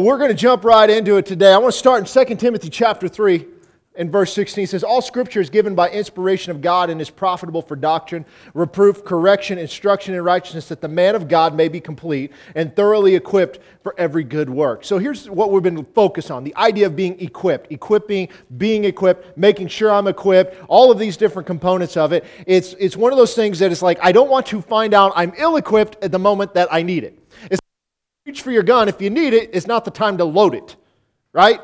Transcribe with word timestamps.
We're 0.00 0.18
going 0.18 0.30
to 0.30 0.34
jump 0.34 0.64
right 0.64 0.90
into 0.90 1.18
it 1.18 1.26
today. 1.26 1.52
I 1.52 1.58
want 1.58 1.72
to 1.72 1.78
start 1.78 2.16
in 2.16 2.26
2 2.26 2.34
Timothy 2.34 2.68
chapter 2.68 3.06
3 3.06 3.46
and 3.94 4.10
verse 4.10 4.32
16. 4.32 4.64
It 4.64 4.70
says, 4.70 4.82
All 4.82 5.00
scripture 5.00 5.40
is 5.40 5.48
given 5.48 5.76
by 5.76 5.88
inspiration 5.88 6.50
of 6.50 6.60
God 6.60 6.90
and 6.90 7.00
is 7.00 7.10
profitable 7.10 7.62
for 7.62 7.76
doctrine, 7.76 8.26
reproof, 8.54 9.04
correction, 9.04 9.56
instruction 9.56 10.16
in 10.16 10.24
righteousness, 10.24 10.66
that 10.66 10.80
the 10.80 10.88
man 10.88 11.14
of 11.14 11.28
God 11.28 11.54
may 11.54 11.68
be 11.68 11.78
complete 11.78 12.32
and 12.56 12.74
thoroughly 12.74 13.14
equipped 13.14 13.60
for 13.84 13.94
every 13.96 14.24
good 14.24 14.50
work. 14.50 14.84
So 14.84 14.98
here's 14.98 15.30
what 15.30 15.52
we've 15.52 15.62
been 15.62 15.84
focused 15.84 16.32
on 16.32 16.42
the 16.42 16.56
idea 16.56 16.86
of 16.86 16.96
being 16.96 17.20
equipped, 17.20 17.70
equipping, 17.70 18.30
being 18.58 18.86
equipped, 18.86 19.38
making 19.38 19.68
sure 19.68 19.92
I'm 19.92 20.08
equipped, 20.08 20.60
all 20.66 20.90
of 20.90 20.98
these 20.98 21.16
different 21.16 21.46
components 21.46 21.96
of 21.96 22.12
it. 22.12 22.24
It's, 22.48 22.72
it's 22.80 22.96
one 22.96 23.12
of 23.12 23.16
those 23.16 23.34
things 23.34 23.60
that 23.60 23.70
it's 23.70 23.80
like, 23.80 24.00
I 24.02 24.10
don't 24.10 24.28
want 24.28 24.46
to 24.46 24.60
find 24.60 24.92
out 24.92 25.12
I'm 25.14 25.32
ill 25.38 25.54
equipped 25.54 26.02
at 26.02 26.10
the 26.10 26.18
moment 26.18 26.52
that 26.54 26.66
I 26.72 26.82
need 26.82 27.04
it. 27.04 27.16
Reach 28.26 28.42
for 28.42 28.50
your 28.50 28.62
gun. 28.62 28.88
If 28.88 29.00
you 29.00 29.10
need 29.10 29.34
it, 29.34 29.50
it's 29.52 29.66
not 29.66 29.84
the 29.84 29.90
time 29.90 30.18
to 30.18 30.24
load 30.24 30.54
it. 30.54 30.76
Right? 31.32 31.60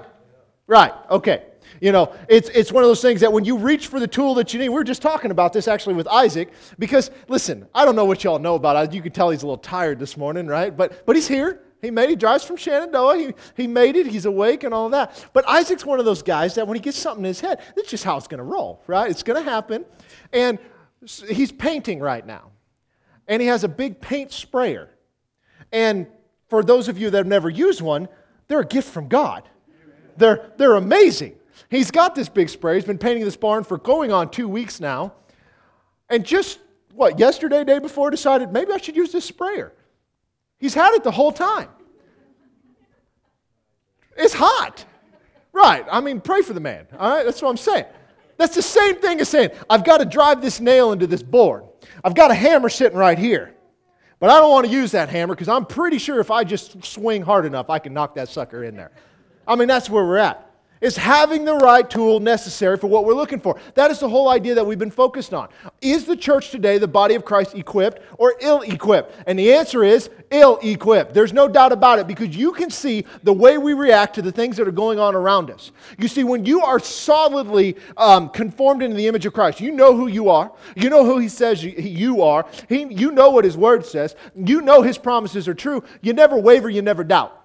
Right. 0.66 0.92
Okay. 1.10 1.44
You 1.80 1.92
know, 1.92 2.12
it's, 2.28 2.48
it's 2.50 2.70
one 2.70 2.82
of 2.82 2.88
those 2.88 3.00
things 3.00 3.20
that 3.22 3.32
when 3.32 3.44
you 3.44 3.56
reach 3.56 3.86
for 3.86 3.98
the 3.98 4.06
tool 4.06 4.34
that 4.34 4.52
you 4.52 4.60
need, 4.60 4.68
we 4.68 4.76
are 4.76 4.84
just 4.84 5.00
talking 5.00 5.30
about 5.30 5.52
this 5.52 5.66
actually 5.66 5.94
with 5.94 6.06
Isaac, 6.08 6.50
because 6.78 7.10
listen, 7.28 7.66
I 7.74 7.84
don't 7.86 7.96
know 7.96 8.04
what 8.04 8.22
y'all 8.22 8.38
know 8.38 8.54
about 8.56 8.76
Isaac. 8.76 8.92
You 8.92 9.00
can 9.00 9.12
tell 9.12 9.30
he's 9.30 9.42
a 9.42 9.46
little 9.46 9.56
tired 9.56 9.98
this 9.98 10.16
morning, 10.16 10.46
right? 10.46 10.76
But, 10.76 11.06
but 11.06 11.16
he's 11.16 11.28
here. 11.28 11.62
He 11.80 11.90
made 11.90 12.04
it. 12.04 12.10
He 12.10 12.16
drives 12.16 12.44
from 12.44 12.56
Shenandoah. 12.56 13.16
He, 13.16 13.34
he 13.56 13.66
made 13.66 13.96
it. 13.96 14.06
He's 14.06 14.26
awake 14.26 14.64
and 14.64 14.74
all 14.74 14.90
that. 14.90 15.26
But 15.32 15.48
Isaac's 15.48 15.86
one 15.86 15.98
of 15.98 16.04
those 16.04 16.22
guys 16.22 16.54
that 16.56 16.66
when 16.66 16.76
he 16.76 16.80
gets 16.82 16.98
something 16.98 17.24
in 17.24 17.28
his 17.28 17.40
head, 17.40 17.60
that's 17.74 17.88
just 17.88 18.04
how 18.04 18.18
it's 18.18 18.28
going 18.28 18.38
to 18.38 18.44
roll, 18.44 18.82
right? 18.86 19.10
It's 19.10 19.22
going 19.22 19.42
to 19.42 19.50
happen. 19.50 19.86
And 20.34 20.58
he's 21.26 21.50
painting 21.52 22.00
right 22.00 22.26
now. 22.26 22.50
And 23.26 23.40
he 23.40 23.48
has 23.48 23.64
a 23.64 23.68
big 23.68 24.00
paint 24.00 24.32
sprayer. 24.32 24.90
And 25.72 26.06
for 26.50 26.62
those 26.62 26.88
of 26.88 26.98
you 26.98 27.08
that 27.10 27.16
have 27.16 27.26
never 27.26 27.48
used 27.48 27.80
one, 27.80 28.08
they're 28.48 28.60
a 28.60 28.66
gift 28.66 28.90
from 28.92 29.08
God. 29.08 29.48
They're, 30.16 30.50
they're 30.56 30.74
amazing. 30.74 31.36
He's 31.70 31.90
got 31.90 32.14
this 32.14 32.28
big 32.28 32.48
spray. 32.48 32.74
He's 32.74 32.84
been 32.84 32.98
painting 32.98 33.24
this 33.24 33.36
barn 33.36 33.62
for 33.64 33.78
going 33.78 34.12
on 34.12 34.30
two 34.30 34.48
weeks 34.48 34.80
now. 34.80 35.14
And 36.08 36.26
just, 36.26 36.58
what, 36.92 37.18
yesterday, 37.20 37.62
day 37.62 37.78
before, 37.78 38.10
decided 38.10 38.52
maybe 38.52 38.72
I 38.72 38.78
should 38.78 38.96
use 38.96 39.12
this 39.12 39.24
sprayer. 39.24 39.72
He's 40.58 40.74
had 40.74 40.92
it 40.94 41.04
the 41.04 41.12
whole 41.12 41.32
time. 41.32 41.68
It's 44.16 44.34
hot. 44.34 44.84
Right. 45.52 45.86
I 45.90 46.00
mean, 46.00 46.20
pray 46.20 46.42
for 46.42 46.52
the 46.52 46.60
man. 46.60 46.86
All 46.98 47.16
right. 47.16 47.24
That's 47.24 47.40
what 47.40 47.48
I'm 47.48 47.56
saying. 47.56 47.86
That's 48.36 48.54
the 48.54 48.62
same 48.62 48.96
thing 48.96 49.20
as 49.20 49.28
saying, 49.28 49.50
I've 49.68 49.84
got 49.84 49.98
to 49.98 50.04
drive 50.04 50.42
this 50.42 50.60
nail 50.60 50.92
into 50.92 51.06
this 51.06 51.22
board. 51.22 51.64
I've 52.02 52.14
got 52.14 52.30
a 52.30 52.34
hammer 52.34 52.68
sitting 52.68 52.98
right 52.98 53.18
here. 53.18 53.54
But 54.20 54.28
I 54.28 54.38
don't 54.38 54.50
want 54.50 54.66
to 54.66 54.72
use 54.72 54.92
that 54.92 55.08
hammer 55.08 55.34
because 55.34 55.48
I'm 55.48 55.64
pretty 55.64 55.98
sure 55.98 56.20
if 56.20 56.30
I 56.30 56.44
just 56.44 56.84
swing 56.84 57.22
hard 57.22 57.46
enough, 57.46 57.70
I 57.70 57.78
can 57.78 57.94
knock 57.94 58.14
that 58.14 58.28
sucker 58.28 58.62
in 58.64 58.76
there. 58.76 58.92
I 59.48 59.56
mean, 59.56 59.66
that's 59.66 59.90
where 59.90 60.04
we're 60.04 60.18
at. 60.18 60.49
Is 60.80 60.96
having 60.96 61.44
the 61.44 61.56
right 61.56 61.88
tool 61.88 62.20
necessary 62.20 62.78
for 62.78 62.86
what 62.86 63.04
we're 63.04 63.12
looking 63.12 63.38
for. 63.38 63.60
That 63.74 63.90
is 63.90 63.98
the 63.98 64.08
whole 64.08 64.30
idea 64.30 64.54
that 64.54 64.64
we've 64.64 64.78
been 64.78 64.90
focused 64.90 65.34
on. 65.34 65.50
Is 65.82 66.06
the 66.06 66.16
church 66.16 66.50
today, 66.50 66.78
the 66.78 66.88
body 66.88 67.14
of 67.14 67.22
Christ, 67.22 67.54
equipped 67.54 68.00
or 68.16 68.34
ill 68.40 68.62
equipped? 68.62 69.14
And 69.26 69.38
the 69.38 69.52
answer 69.52 69.84
is 69.84 70.08
ill 70.30 70.58
equipped. 70.62 71.12
There's 71.12 71.34
no 71.34 71.48
doubt 71.48 71.72
about 71.72 71.98
it 71.98 72.06
because 72.06 72.34
you 72.34 72.52
can 72.52 72.70
see 72.70 73.04
the 73.24 73.32
way 73.32 73.58
we 73.58 73.74
react 73.74 74.14
to 74.14 74.22
the 74.22 74.32
things 74.32 74.56
that 74.56 74.66
are 74.66 74.72
going 74.72 74.98
on 74.98 75.14
around 75.14 75.50
us. 75.50 75.70
You 75.98 76.08
see, 76.08 76.24
when 76.24 76.46
you 76.46 76.62
are 76.62 76.78
solidly 76.78 77.76
um, 77.98 78.30
conformed 78.30 78.82
into 78.82 78.96
the 78.96 79.06
image 79.06 79.26
of 79.26 79.34
Christ, 79.34 79.60
you 79.60 79.72
know 79.72 79.94
who 79.94 80.06
you 80.06 80.30
are, 80.30 80.50
you 80.76 80.88
know 80.88 81.04
who 81.04 81.18
He 81.18 81.28
says 81.28 81.62
you 81.62 82.22
are, 82.22 82.46
he, 82.70 82.84
you 82.84 83.10
know 83.10 83.28
what 83.28 83.44
His 83.44 83.56
Word 83.56 83.84
says, 83.84 84.16
you 84.34 84.62
know 84.62 84.80
His 84.80 84.96
promises 84.96 85.46
are 85.46 85.54
true, 85.54 85.84
you 86.00 86.14
never 86.14 86.38
waver, 86.38 86.70
you 86.70 86.80
never 86.80 87.04
doubt. 87.04 87.36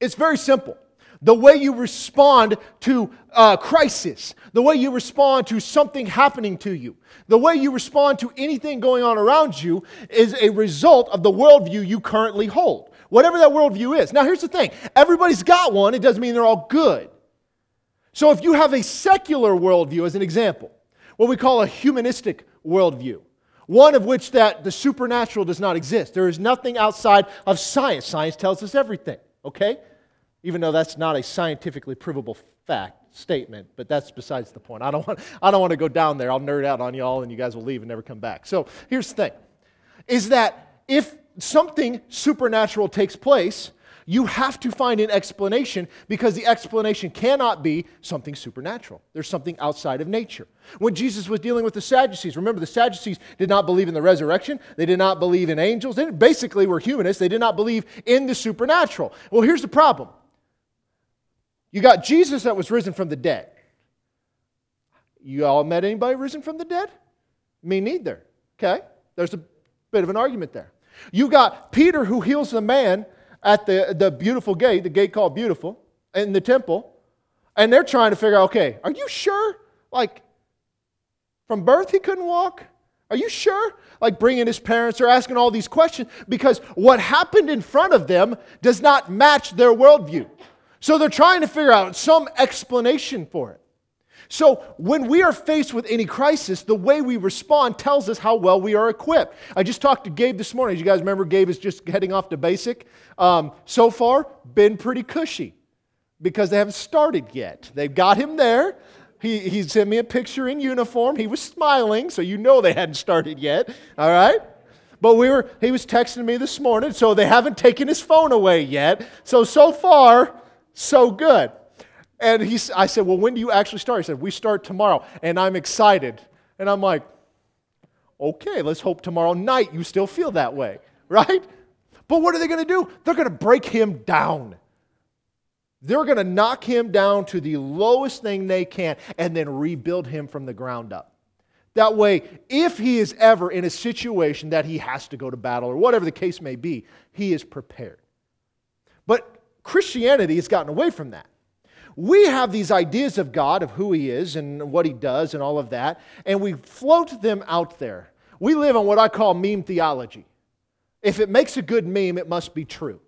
It's 0.00 0.14
very 0.14 0.38
simple 0.38 0.78
the 1.22 1.34
way 1.34 1.56
you 1.56 1.74
respond 1.74 2.56
to 2.80 3.10
uh, 3.32 3.56
crisis, 3.56 4.34
the 4.52 4.62
way 4.62 4.74
you 4.76 4.90
respond 4.90 5.46
to 5.48 5.60
something 5.60 6.06
happening 6.06 6.56
to 6.58 6.72
you, 6.72 6.96
the 7.26 7.38
way 7.38 7.54
you 7.54 7.72
respond 7.72 8.18
to 8.20 8.32
anything 8.36 8.80
going 8.80 9.02
on 9.02 9.18
around 9.18 9.60
you 9.60 9.82
is 10.10 10.34
a 10.40 10.50
result 10.50 11.08
of 11.10 11.22
the 11.22 11.30
worldview 11.30 11.86
you 11.86 12.00
currently 12.00 12.46
hold, 12.46 12.90
whatever 13.08 13.38
that 13.38 13.50
worldview 13.50 13.98
is. 13.98 14.12
Now, 14.12 14.24
here's 14.24 14.40
the 14.40 14.48
thing 14.48 14.70
everybody's 14.94 15.42
got 15.42 15.72
one, 15.72 15.94
it 15.94 16.02
doesn't 16.02 16.20
mean 16.20 16.34
they're 16.34 16.44
all 16.44 16.66
good. 16.68 17.10
So, 18.12 18.30
if 18.30 18.42
you 18.42 18.54
have 18.54 18.72
a 18.72 18.82
secular 18.82 19.52
worldview, 19.52 20.06
as 20.06 20.14
an 20.14 20.22
example, 20.22 20.70
what 21.16 21.28
we 21.28 21.36
call 21.36 21.62
a 21.62 21.66
humanistic 21.66 22.46
worldview, 22.64 23.20
one 23.66 23.94
of 23.94 24.06
which 24.06 24.30
that 24.30 24.64
the 24.64 24.72
supernatural 24.72 25.44
does 25.44 25.60
not 25.60 25.76
exist. 25.76 26.14
There 26.14 26.26
is 26.28 26.38
nothing 26.38 26.78
outside 26.78 27.26
of 27.46 27.58
science. 27.58 28.06
Science 28.06 28.34
tells 28.34 28.62
us 28.62 28.74
everything, 28.74 29.18
okay? 29.44 29.76
Even 30.42 30.60
though 30.60 30.72
that's 30.72 30.96
not 30.96 31.16
a 31.16 31.22
scientifically 31.22 31.94
provable 31.94 32.36
fact 32.66 33.16
statement, 33.16 33.66
but 33.76 33.88
that's 33.88 34.10
besides 34.10 34.52
the 34.52 34.60
point. 34.60 34.82
I 34.82 34.90
don't 34.90 35.06
want, 35.06 35.18
I 35.42 35.50
don't 35.50 35.60
want 35.60 35.72
to 35.72 35.76
go 35.76 35.88
down 35.88 36.18
there. 36.18 36.30
I'll 36.30 36.40
nerd 36.40 36.64
out 36.64 36.80
on 36.80 36.94
y'all 36.94 37.22
and 37.22 37.30
you 37.30 37.38
guys 37.38 37.56
will 37.56 37.64
leave 37.64 37.82
and 37.82 37.88
never 37.88 38.02
come 38.02 38.20
back. 38.20 38.46
So 38.46 38.66
here's 38.88 39.08
the 39.08 39.14
thing 39.14 39.32
is 40.06 40.30
that 40.30 40.82
if 40.88 41.16
something 41.38 42.00
supernatural 42.08 42.88
takes 42.88 43.14
place, 43.14 43.72
you 44.06 44.24
have 44.24 44.58
to 44.60 44.70
find 44.70 45.00
an 45.00 45.10
explanation 45.10 45.86
because 46.08 46.34
the 46.34 46.46
explanation 46.46 47.10
cannot 47.10 47.62
be 47.62 47.84
something 48.00 48.34
supernatural. 48.34 49.02
There's 49.12 49.28
something 49.28 49.58
outside 49.58 50.00
of 50.00 50.08
nature. 50.08 50.46
When 50.78 50.94
Jesus 50.94 51.28
was 51.28 51.40
dealing 51.40 51.62
with 51.62 51.74
the 51.74 51.82
Sadducees, 51.82 52.34
remember 52.34 52.58
the 52.58 52.66
Sadducees 52.66 53.18
did 53.36 53.50
not 53.50 53.66
believe 53.66 53.86
in 53.86 53.92
the 53.92 54.00
resurrection, 54.00 54.60
they 54.76 54.86
did 54.86 54.98
not 54.98 55.18
believe 55.20 55.50
in 55.50 55.58
angels, 55.58 55.94
they 55.94 56.10
basically 56.10 56.66
were 56.66 56.80
humanists, 56.80 57.20
they 57.20 57.28
did 57.28 57.40
not 57.40 57.54
believe 57.54 57.84
in 58.06 58.26
the 58.26 58.34
supernatural. 58.34 59.12
Well, 59.30 59.42
here's 59.42 59.60
the 59.60 59.68
problem 59.68 60.08
you 61.70 61.80
got 61.80 62.04
Jesus 62.04 62.44
that 62.44 62.56
was 62.56 62.70
risen 62.70 62.92
from 62.92 63.08
the 63.08 63.16
dead. 63.16 63.50
You 65.20 65.44
all 65.46 65.64
met 65.64 65.84
anybody 65.84 66.14
risen 66.14 66.42
from 66.42 66.58
the 66.58 66.64
dead? 66.64 66.90
Me 67.62 67.80
neither. 67.80 68.22
Okay? 68.58 68.84
There's 69.16 69.34
a 69.34 69.40
bit 69.90 70.02
of 70.02 70.10
an 70.10 70.16
argument 70.16 70.52
there. 70.52 70.72
You 71.12 71.28
got 71.28 71.72
Peter 71.72 72.04
who 72.04 72.20
heals 72.20 72.50
the 72.50 72.60
man 72.60 73.06
at 73.42 73.66
the, 73.66 73.94
the 73.96 74.10
beautiful 74.10 74.54
gate, 74.54 74.82
the 74.82 74.88
gate 74.88 75.12
called 75.12 75.34
Beautiful, 75.34 75.80
in 76.14 76.32
the 76.32 76.40
temple. 76.40 76.94
And 77.56 77.72
they're 77.72 77.84
trying 77.84 78.10
to 78.10 78.16
figure 78.16 78.36
out 78.36 78.50
okay, 78.50 78.78
are 78.84 78.92
you 78.92 79.08
sure? 79.08 79.56
Like, 79.90 80.22
from 81.46 81.64
birth 81.64 81.90
he 81.90 81.98
couldn't 81.98 82.26
walk? 82.26 82.64
Are 83.10 83.16
you 83.16 83.28
sure? 83.28 83.74
Like 84.00 84.18
bringing 84.18 84.46
his 84.46 84.58
parents 84.58 85.00
or 85.00 85.08
asking 85.08 85.36
all 85.36 85.50
these 85.50 85.66
questions 85.66 86.10
because 86.28 86.58
what 86.74 87.00
happened 87.00 87.48
in 87.48 87.62
front 87.62 87.94
of 87.94 88.06
them 88.06 88.36
does 88.60 88.80
not 88.80 89.10
match 89.10 89.52
their 89.52 89.70
worldview. 89.70 90.28
So 90.80 90.98
they're 90.98 91.08
trying 91.08 91.40
to 91.40 91.48
figure 91.48 91.72
out 91.72 91.96
some 91.96 92.28
explanation 92.38 93.26
for 93.26 93.52
it. 93.52 93.60
So 94.28 94.56
when 94.76 95.08
we 95.08 95.22
are 95.22 95.32
faced 95.32 95.72
with 95.72 95.86
any 95.88 96.04
crisis, 96.04 96.62
the 96.62 96.74
way 96.74 97.00
we 97.00 97.16
respond 97.16 97.78
tells 97.78 98.08
us 98.08 98.18
how 98.18 98.36
well 98.36 98.60
we 98.60 98.74
are 98.74 98.90
equipped. 98.90 99.34
I 99.56 99.62
just 99.62 99.80
talked 99.80 100.04
to 100.04 100.10
Gabe 100.10 100.36
this 100.36 100.54
morning. 100.54 100.74
As 100.74 100.80
you 100.80 100.84
guys 100.84 101.00
remember, 101.00 101.24
Gabe 101.24 101.48
is 101.48 101.58
just 101.58 101.88
heading 101.88 102.12
off 102.12 102.28
to 102.28 102.36
basic. 102.36 102.86
Um, 103.16 103.52
so 103.64 103.90
far, 103.90 104.28
been 104.54 104.76
pretty 104.76 105.02
cushy 105.02 105.54
because 106.20 106.50
they 106.50 106.58
haven't 106.58 106.74
started 106.74 107.26
yet. 107.32 107.70
They've 107.74 107.94
got 107.94 108.18
him 108.18 108.36
there. 108.36 108.76
He, 109.20 109.38
he 109.38 109.62
sent 109.62 109.88
me 109.88 109.98
a 109.98 110.04
picture 110.04 110.48
in 110.48 110.60
uniform. 110.60 111.16
He 111.16 111.26
was 111.26 111.40
smiling, 111.40 112.10
so 112.10 112.22
you 112.22 112.36
know 112.36 112.60
they 112.60 112.74
hadn't 112.74 112.94
started 112.94 113.38
yet. 113.38 113.68
All 113.96 114.10
right? 114.10 114.40
But 115.00 115.14
we 115.14 115.30
were, 115.30 115.48
he 115.60 115.70
was 115.70 115.86
texting 115.86 116.24
me 116.24 116.36
this 116.36 116.60
morning, 116.60 116.92
so 116.92 117.14
they 117.14 117.26
haven't 117.26 117.56
taken 117.56 117.88
his 117.88 118.00
phone 118.00 118.32
away 118.32 118.62
yet. 118.62 119.08
So, 119.24 119.44
so 119.44 119.72
far, 119.72 120.34
so 120.78 121.10
good. 121.10 121.52
And 122.20 122.42
he, 122.42 122.58
I 122.74 122.86
said, 122.86 123.06
Well, 123.06 123.18
when 123.18 123.34
do 123.34 123.40
you 123.40 123.50
actually 123.50 123.78
start? 123.78 124.00
He 124.00 124.04
said, 124.04 124.20
We 124.20 124.30
start 124.30 124.64
tomorrow, 124.64 125.04
and 125.22 125.38
I'm 125.38 125.56
excited. 125.56 126.20
And 126.58 126.68
I'm 126.68 126.80
like, 126.80 127.02
Okay, 128.20 128.62
let's 128.62 128.80
hope 128.80 129.00
tomorrow 129.00 129.32
night 129.32 129.72
you 129.72 129.84
still 129.84 130.06
feel 130.06 130.32
that 130.32 130.54
way, 130.54 130.78
right? 131.08 131.44
But 132.08 132.22
what 132.22 132.34
are 132.34 132.38
they 132.38 132.48
going 132.48 132.64
to 132.64 132.66
do? 132.66 132.90
They're 133.04 133.14
going 133.14 133.28
to 133.28 133.34
break 133.34 133.64
him 133.64 133.98
down. 133.98 134.56
They're 135.82 136.04
going 136.04 136.16
to 136.16 136.24
knock 136.24 136.64
him 136.64 136.90
down 136.90 137.26
to 137.26 137.40
the 137.40 137.56
lowest 137.58 138.22
thing 138.22 138.46
they 138.46 138.64
can 138.64 138.96
and 139.16 139.36
then 139.36 139.48
rebuild 139.48 140.06
him 140.06 140.26
from 140.26 140.46
the 140.46 140.54
ground 140.54 140.92
up. 140.92 141.12
That 141.74 141.96
way, 141.96 142.22
if 142.48 142.78
he 142.78 142.98
is 142.98 143.14
ever 143.18 143.50
in 143.52 143.64
a 143.64 143.70
situation 143.70 144.50
that 144.50 144.64
he 144.64 144.78
has 144.78 145.06
to 145.08 145.16
go 145.16 145.30
to 145.30 145.36
battle 145.36 145.68
or 145.68 145.76
whatever 145.76 146.04
the 146.04 146.10
case 146.10 146.40
may 146.40 146.56
be, 146.56 146.86
he 147.12 147.32
is 147.32 147.44
prepared. 147.44 148.00
But 149.06 149.37
Christianity 149.68 150.36
has 150.36 150.48
gotten 150.48 150.70
away 150.70 150.88
from 150.88 151.10
that. 151.10 151.26
We 151.94 152.24
have 152.24 152.50
these 152.50 152.70
ideas 152.70 153.18
of 153.18 153.32
God, 153.32 153.62
of 153.62 153.70
who 153.72 153.92
He 153.92 154.08
is 154.08 154.34
and 154.34 154.72
what 154.72 154.86
He 154.86 154.94
does 154.94 155.34
and 155.34 155.42
all 155.42 155.58
of 155.58 155.68
that, 155.70 156.00
and 156.24 156.40
we 156.40 156.54
float 156.54 157.20
them 157.20 157.44
out 157.46 157.78
there. 157.78 158.10
We 158.40 158.54
live 158.54 158.76
on 158.76 158.86
what 158.86 158.98
I 158.98 159.08
call 159.08 159.34
meme 159.34 159.64
theology. 159.64 160.24
If 161.02 161.20
it 161.20 161.28
makes 161.28 161.58
a 161.58 161.62
good 161.62 161.86
meme, 161.86 162.16
it 162.16 162.30
must 162.30 162.54
be 162.54 162.64
true. 162.64 162.98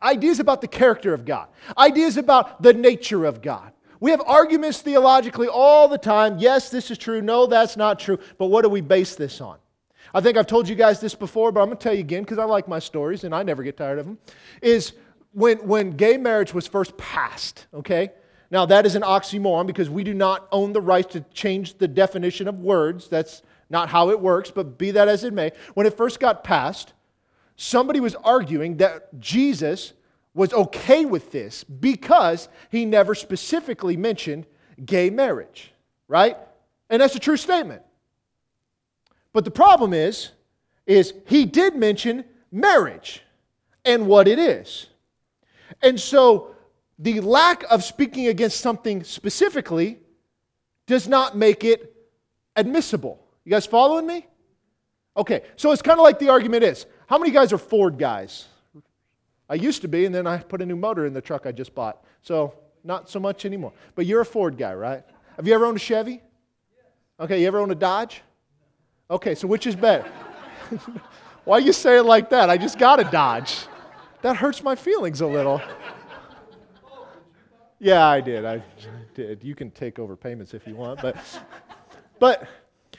Ideas 0.00 0.38
about 0.38 0.60
the 0.60 0.68
character 0.68 1.12
of 1.12 1.24
God, 1.24 1.48
ideas 1.76 2.18
about 2.18 2.62
the 2.62 2.72
nature 2.72 3.24
of 3.24 3.42
God. 3.42 3.72
We 3.98 4.12
have 4.12 4.22
arguments 4.24 4.80
theologically 4.80 5.48
all 5.48 5.88
the 5.88 5.98
time. 5.98 6.38
Yes, 6.38 6.70
this 6.70 6.88
is 6.92 6.98
true. 6.98 7.20
No, 7.20 7.46
that's 7.46 7.76
not 7.76 7.98
true. 7.98 8.20
But 8.38 8.46
what 8.46 8.62
do 8.62 8.68
we 8.68 8.80
base 8.80 9.16
this 9.16 9.40
on? 9.40 9.58
I 10.14 10.20
think 10.20 10.36
I've 10.36 10.46
told 10.46 10.68
you 10.68 10.76
guys 10.76 11.00
this 11.00 11.16
before, 11.16 11.50
but 11.50 11.60
I'm 11.60 11.66
going 11.66 11.78
to 11.78 11.82
tell 11.82 11.94
you 11.94 12.00
again 12.00 12.22
because 12.22 12.38
I 12.38 12.44
like 12.44 12.68
my 12.68 12.78
stories 12.78 13.24
and 13.24 13.34
I 13.34 13.42
never 13.42 13.64
get 13.64 13.76
tired 13.76 13.98
of 13.98 14.06
them. 14.06 14.18
Is 14.62 14.92
when, 15.32 15.58
when 15.58 15.92
gay 15.92 16.16
marriage 16.16 16.54
was 16.54 16.66
first 16.66 16.96
passed, 16.96 17.66
okay? 17.74 18.10
Now, 18.50 18.66
that 18.66 18.86
is 18.86 18.94
an 18.94 19.02
oxymoron 19.02 19.66
because 19.66 19.90
we 19.90 20.04
do 20.04 20.14
not 20.14 20.48
own 20.50 20.72
the 20.72 20.80
right 20.80 21.08
to 21.10 21.20
change 21.32 21.78
the 21.78 21.88
definition 21.88 22.48
of 22.48 22.60
words. 22.60 23.08
That's 23.08 23.42
not 23.68 23.88
how 23.88 24.10
it 24.10 24.18
works, 24.18 24.50
but 24.50 24.78
be 24.78 24.90
that 24.92 25.08
as 25.08 25.24
it 25.24 25.32
may. 25.32 25.52
When 25.74 25.86
it 25.86 25.96
first 25.96 26.18
got 26.18 26.44
passed, 26.44 26.94
somebody 27.56 28.00
was 28.00 28.14
arguing 28.16 28.78
that 28.78 29.18
Jesus 29.18 29.92
was 30.32 30.52
okay 30.52 31.04
with 31.04 31.30
this 31.30 31.64
because 31.64 32.48
he 32.70 32.84
never 32.84 33.14
specifically 33.14 33.96
mentioned 33.96 34.46
gay 34.84 35.10
marriage, 35.10 35.72
right? 36.06 36.36
And 36.88 37.02
that's 37.02 37.16
a 37.16 37.20
true 37.20 37.36
statement. 37.36 37.82
But 39.32 39.44
the 39.44 39.50
problem 39.50 39.92
is, 39.92 40.30
is 40.86 41.12
he 41.26 41.44
did 41.44 41.76
mention 41.76 42.24
marriage 42.50 43.22
and 43.84 44.06
what 44.06 44.26
it 44.26 44.38
is. 44.38 44.86
And 45.82 45.98
so 46.00 46.54
the 46.98 47.20
lack 47.20 47.64
of 47.70 47.84
speaking 47.84 48.26
against 48.26 48.60
something 48.60 49.04
specifically 49.04 49.98
does 50.86 51.06
not 51.06 51.36
make 51.36 51.64
it 51.64 51.94
admissible. 52.56 53.24
You 53.44 53.50
guys 53.50 53.66
following 53.66 54.06
me? 54.06 54.26
Okay, 55.16 55.42
so 55.56 55.72
it's 55.72 55.82
kind 55.82 55.98
of 55.98 56.04
like 56.04 56.18
the 56.18 56.28
argument 56.28 56.64
is 56.64 56.86
how 57.06 57.18
many 57.18 57.30
guys 57.30 57.52
are 57.52 57.58
Ford 57.58 57.98
guys? 57.98 58.46
I 59.48 59.54
used 59.54 59.82
to 59.82 59.88
be, 59.88 60.04
and 60.04 60.14
then 60.14 60.26
I 60.26 60.38
put 60.38 60.60
a 60.60 60.66
new 60.66 60.76
motor 60.76 61.06
in 61.06 61.14
the 61.14 61.22
truck 61.22 61.46
I 61.46 61.52
just 61.52 61.74
bought. 61.74 62.04
So 62.22 62.54
not 62.84 63.08
so 63.08 63.18
much 63.18 63.44
anymore. 63.44 63.72
But 63.94 64.06
you're 64.06 64.20
a 64.20 64.26
Ford 64.26 64.58
guy, 64.58 64.74
right? 64.74 65.02
Have 65.36 65.46
you 65.46 65.54
ever 65.54 65.64
owned 65.64 65.76
a 65.76 65.80
Chevy? 65.80 66.20
Okay, 67.18 67.40
you 67.40 67.46
ever 67.46 67.58
owned 67.58 67.72
a 67.72 67.76
Dodge? 67.76 68.22
Okay, 69.10 69.34
so 69.34 69.48
which 69.48 69.66
is 69.66 69.74
better? 69.74 70.08
Why 71.44 71.58
you 71.58 71.72
say 71.72 71.98
it 71.98 72.02
like 72.02 72.28
that? 72.30 72.50
I 72.50 72.58
just 72.58 72.78
got 72.78 73.00
a 73.00 73.04
Dodge. 73.04 73.56
That 74.22 74.36
hurts 74.36 74.62
my 74.62 74.74
feelings 74.74 75.20
a 75.20 75.26
little. 75.26 75.60
Yeah, 77.78 78.06
I 78.06 78.20
did. 78.20 78.44
I 78.44 78.62
did. 79.14 79.44
You 79.44 79.54
can 79.54 79.70
take 79.70 79.98
over 79.98 80.16
payments 80.16 80.52
if 80.54 80.66
you 80.66 80.74
want, 80.74 81.00
but 81.00 81.16
but 82.18 82.48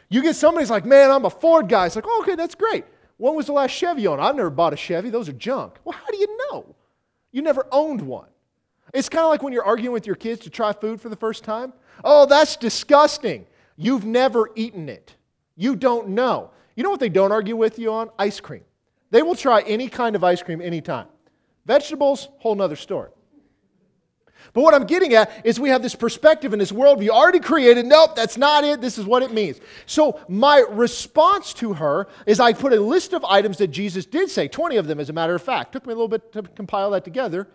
you 0.10 0.22
get 0.22 0.36
somebody's 0.36 0.70
like, 0.70 0.86
man, 0.86 1.12
I'm 1.12 1.26
a 1.26 1.30
Ford 1.30 1.68
guy. 1.68 1.86
It's 1.86 1.96
like, 1.96 2.06
oh, 2.08 2.22
okay, 2.24 2.36
that's 2.36 2.56
great. 2.56 2.86
When 3.18 3.36
was 3.36 3.48
the 3.48 3.52
last 3.52 3.72
Chevy 3.72 4.08
on? 4.08 4.20
I've 4.20 4.36
never 4.36 4.50
bought 4.50 4.72
a 4.72 4.78
Chevy. 4.78 5.10
Those 5.10 5.28
are 5.28 5.34
junk. 5.34 5.76
Well, 5.84 5.98
how 5.98 6.10
do 6.10 6.18
you 6.18 6.38
know? 6.50 6.76
You 7.32 7.42
never 7.42 7.68
owned 7.72 8.02
one. 8.02 8.30
It's 8.94 9.10
kind 9.10 9.24
of 9.24 9.30
like 9.30 9.44
when 9.44 9.52
you're 9.52 9.66
arguing 9.66 9.92
with 9.92 10.08
your 10.08 10.16
kids 10.16 10.42
to 10.42 10.50
try 10.50 10.72
food 10.72 11.02
for 11.02 11.10
the 11.10 11.16
first 11.16 11.44
time. 11.44 11.74
Oh, 12.04 12.26
that's 12.26 12.56
disgusting. 12.56 13.46
You've 13.76 14.06
never 14.06 14.50
eaten 14.56 14.88
it. 14.88 15.16
You 15.58 15.76
don't 15.76 16.10
know. 16.10 16.52
You 16.76 16.84
know 16.84 16.90
what 16.90 17.02
they 17.02 17.10
don't 17.10 17.34
argue 17.34 17.58
with 17.58 17.78
you 17.78 17.92
on? 17.92 18.10
Ice 18.18 18.40
cream. 18.40 18.64
They 19.12 19.22
will 19.22 19.36
try 19.36 19.62
any 19.62 19.90
kind 19.90 20.16
of 20.16 20.24
ice 20.24 20.42
cream 20.44 20.62
anytime. 20.62 21.08
Vegetables, 21.66 22.30
whole 22.40 22.56
nother 22.56 22.76
story. 22.76 23.10
But 24.54 24.64
what 24.64 24.74
I'm 24.74 24.86
getting 24.86 25.14
at 25.14 25.46
is 25.46 25.60
we 25.60 25.70
have 25.70 25.82
this 25.82 25.96
perspective 25.96 26.54
in 26.54 26.60
this 26.60 26.72
world 26.72 26.98
we 26.98 27.10
already 27.10 27.40
created. 27.40 27.86
Nope, 27.86 28.16
that's 28.16 28.38
not 28.38 28.64
it. 28.64 28.82
This 28.82 28.98
is 28.98 29.06
what 29.06 29.22
it 29.22 29.34
means. 29.34 29.60
So 29.86 30.20
my 30.28 30.64
response 30.70 31.54
to 31.56 31.74
her 31.74 32.08
is 32.26 32.40
I 32.40 32.54
put 32.54 32.74
a 32.74 32.80
list 32.80 33.14
of 33.14 33.24
items 33.26 33.58
that 33.58 33.68
Jesus 33.68 34.06
did 34.06 34.30
say, 34.30 34.48
20 34.48 34.78
of 34.78 34.88
them 34.88 35.00
as 35.00 35.10
a 35.10 35.14
matter 35.14 35.36
of 35.36 35.42
fact. 35.42 35.74
Took 35.74 35.86
me 35.86 35.94
a 35.94 35.96
little 35.96 36.08
bit 36.08 36.32
to 36.34 36.44
compile 36.44 36.92
that 36.92 37.04
together 37.04 37.48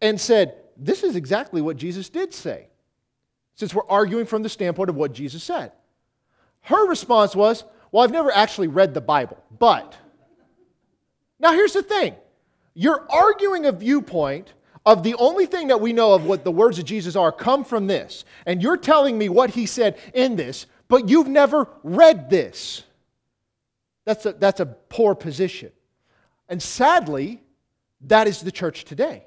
and 0.00 0.20
said, 0.20 0.54
this 0.76 1.02
is 1.02 1.16
exactly 1.16 1.60
what 1.60 1.76
Jesus 1.76 2.08
did 2.08 2.32
say. 2.32 2.68
Since 3.54 3.74
we're 3.74 3.86
arguing 3.88 4.26
from 4.26 4.42
the 4.42 4.48
standpoint 4.48 4.88
of 4.88 4.96
what 4.96 5.12
Jesus 5.12 5.42
said. 5.42 5.72
Her 6.62 6.86
response 6.86 7.34
was, 7.34 7.64
well, 7.90 8.04
I've 8.04 8.12
never 8.12 8.30
actually 8.30 8.68
read 8.68 8.94
the 8.94 9.00
Bible, 9.00 9.42
but. 9.58 9.96
Now 11.40 11.52
here's 11.52 11.72
the 11.72 11.82
thing. 11.82 12.14
You're 12.74 13.06
arguing 13.10 13.66
a 13.66 13.72
viewpoint 13.72 14.52
of 14.86 15.02
the 15.02 15.14
only 15.14 15.46
thing 15.46 15.68
that 15.68 15.80
we 15.80 15.92
know 15.92 16.14
of 16.14 16.24
what 16.24 16.44
the 16.44 16.50
words 16.50 16.78
of 16.78 16.84
Jesus 16.84 17.16
are 17.16 17.32
come 17.32 17.64
from 17.64 17.86
this. 17.86 18.24
And 18.46 18.62
you're 18.62 18.76
telling 18.76 19.18
me 19.18 19.28
what 19.28 19.50
he 19.50 19.66
said 19.66 19.98
in 20.14 20.36
this, 20.36 20.66
but 20.88 21.08
you've 21.08 21.28
never 21.28 21.68
read 21.82 22.30
this. 22.30 22.82
That's 24.04 24.26
a, 24.26 24.32
that's 24.32 24.60
a 24.60 24.66
poor 24.66 25.14
position. 25.14 25.72
And 26.48 26.62
sadly, 26.62 27.42
that 28.02 28.26
is 28.26 28.40
the 28.40 28.52
church 28.52 28.84
today. 28.84 29.24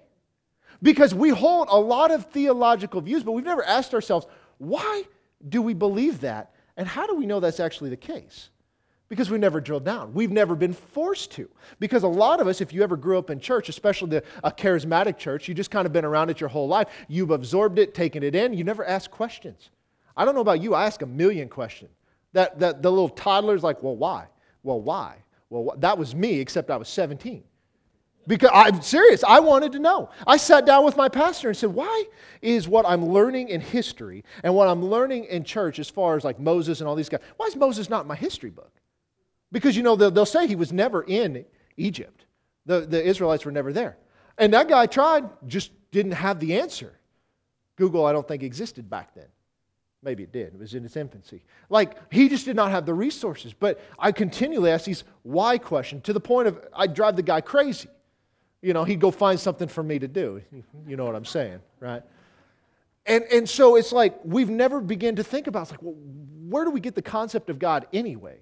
Because 0.81 1.13
we 1.13 1.29
hold 1.29 1.67
a 1.69 1.79
lot 1.79 2.11
of 2.11 2.25
theological 2.31 2.99
views, 2.99 3.23
but 3.23 3.31
we've 3.31 3.45
never 3.45 3.63
asked 3.63 3.93
ourselves, 3.93 4.25
why 4.57 5.03
do 5.47 5.61
we 5.61 5.73
believe 5.73 6.21
that? 6.21 6.53
And 6.75 6.87
how 6.87 7.07
do 7.07 7.15
we 7.15 7.25
know 7.25 7.39
that's 7.39 7.59
actually 7.59 7.91
the 7.91 7.97
case? 7.97 8.49
Because 9.13 9.29
we 9.29 9.37
never 9.37 9.61
drilled 9.61 9.85
down. 9.85 10.11
We've 10.15 10.31
never 10.31 10.55
been 10.55 10.73
forced 10.73 11.33
to. 11.33 11.47
Because 11.79 12.01
a 12.01 12.07
lot 12.07 12.41
of 12.41 12.47
us, 12.47 12.61
if 12.61 12.73
you 12.73 12.81
ever 12.81 12.97
grew 12.97 13.19
up 13.19 13.29
in 13.29 13.39
church, 13.39 13.69
especially 13.69 14.09
the, 14.09 14.23
a 14.43 14.49
charismatic 14.49 15.19
church, 15.19 15.47
you 15.47 15.53
just 15.53 15.69
kind 15.69 15.85
of 15.85 15.93
been 15.93 16.03
around 16.03 16.31
it 16.31 16.39
your 16.39 16.49
whole 16.49 16.67
life. 16.67 16.87
You've 17.07 17.29
absorbed 17.29 17.77
it, 17.77 17.93
taken 17.93 18.23
it 18.23 18.33
in. 18.33 18.55
You 18.55 18.63
never 18.63 18.83
ask 18.83 19.11
questions. 19.11 19.69
I 20.17 20.25
don't 20.25 20.33
know 20.33 20.41
about 20.41 20.63
you, 20.63 20.73
I 20.73 20.87
ask 20.87 21.03
a 21.03 21.05
million 21.05 21.47
questions. 21.47 21.91
That, 22.31 22.57
that 22.57 22.81
the 22.81 22.89
little 22.89 23.07
toddler's 23.07 23.61
like, 23.61 23.83
well, 23.83 23.95
why? 23.95 24.25
Well, 24.63 24.81
why? 24.81 25.17
Well, 25.51 25.75
wh-? 25.75 25.79
that 25.81 25.95
was 25.95 26.15
me, 26.15 26.39
except 26.39 26.71
I 26.71 26.77
was 26.77 26.89
17. 26.89 27.43
Because 28.25 28.49
I'm 28.51 28.81
serious, 28.81 29.23
I 29.23 29.41
wanted 29.41 29.73
to 29.73 29.79
know. 29.79 30.09
I 30.25 30.37
sat 30.37 30.65
down 30.65 30.85
with 30.85 30.97
my 30.97 31.07
pastor 31.07 31.49
and 31.49 31.57
said, 31.57 31.69
Why 31.71 32.05
is 32.41 32.67
what 32.67 32.87
I'm 32.87 33.09
learning 33.09 33.49
in 33.49 33.61
history 33.61 34.23
and 34.43 34.55
what 34.55 34.69
I'm 34.69 34.83
learning 34.83 35.25
in 35.25 35.43
church, 35.43 35.77
as 35.77 35.89
far 35.89 36.15
as 36.15 36.23
like 36.23 36.39
Moses 36.39 36.79
and 36.79 36.87
all 36.87 36.95
these 36.95 37.09
guys, 37.09 37.19
why 37.37 37.45
is 37.45 37.55
Moses 37.55 37.89
not 37.89 38.03
in 38.03 38.07
my 38.07 38.15
history 38.15 38.49
book? 38.49 38.71
Because, 39.53 39.77
you 39.77 39.83
know, 39.83 39.95
they'll, 39.95 40.11
they'll 40.11 40.25
say 40.25 40.47
he 40.47 40.57
was 40.57 40.73
never 40.73 41.03
in 41.03 41.45
Egypt, 41.77 42.25
the, 42.65 42.81
the 42.81 43.01
Israelites 43.01 43.45
were 43.45 43.51
never 43.51 43.71
there. 43.71 43.97
And 44.37 44.53
that 44.53 44.67
guy 44.67 44.87
tried, 44.87 45.29
just 45.47 45.71
didn't 45.91 46.13
have 46.13 46.39
the 46.39 46.59
answer. 46.59 46.91
Google, 47.77 48.05
I 48.05 48.11
don't 48.11 48.27
think, 48.27 48.43
existed 48.43 48.89
back 48.89 49.13
then. 49.13 49.27
Maybe 50.01 50.23
it 50.23 50.33
did. 50.33 50.47
It 50.47 50.59
was 50.59 50.73
in 50.73 50.83
its 50.83 50.97
infancy. 50.97 51.43
Like, 51.69 52.11
he 52.11 52.27
just 52.27 52.45
did 52.45 52.55
not 52.55 52.71
have 52.71 52.85
the 52.85 52.93
resources. 52.93 53.53
But 53.53 53.79
I 53.97 54.11
continually 54.11 54.71
ask 54.71 54.85
these 54.85 55.03
why 55.21 55.59
questions 55.59 56.03
to 56.03 56.13
the 56.13 56.19
point 56.19 56.47
of 56.47 56.59
I'd 56.73 56.93
drive 56.93 57.15
the 57.15 57.23
guy 57.23 57.39
crazy. 57.39 57.89
You 58.61 58.73
know, 58.73 58.83
he'd 58.83 58.99
go 58.99 59.11
find 59.11 59.39
something 59.39 59.67
for 59.67 59.83
me 59.83 59.99
to 59.99 60.07
do. 60.07 60.41
You 60.87 60.97
know 60.97 61.05
what 61.05 61.15
I'm 61.15 61.25
saying, 61.25 61.59
right? 61.79 62.03
And, 63.05 63.23
and 63.31 63.47
so 63.47 63.75
it's 63.75 63.93
like 63.93 64.19
we've 64.25 64.49
never 64.49 64.81
begun 64.81 65.15
to 65.15 65.23
think 65.23 65.47
about, 65.47 65.63
it's 65.63 65.71
like, 65.71 65.81
well, 65.81 65.95
where 66.49 66.65
do 66.65 66.71
we 66.71 66.79
get 66.81 66.95
the 66.95 67.01
concept 67.01 67.49
of 67.49 67.59
God 67.59 67.87
anyway? 67.93 68.39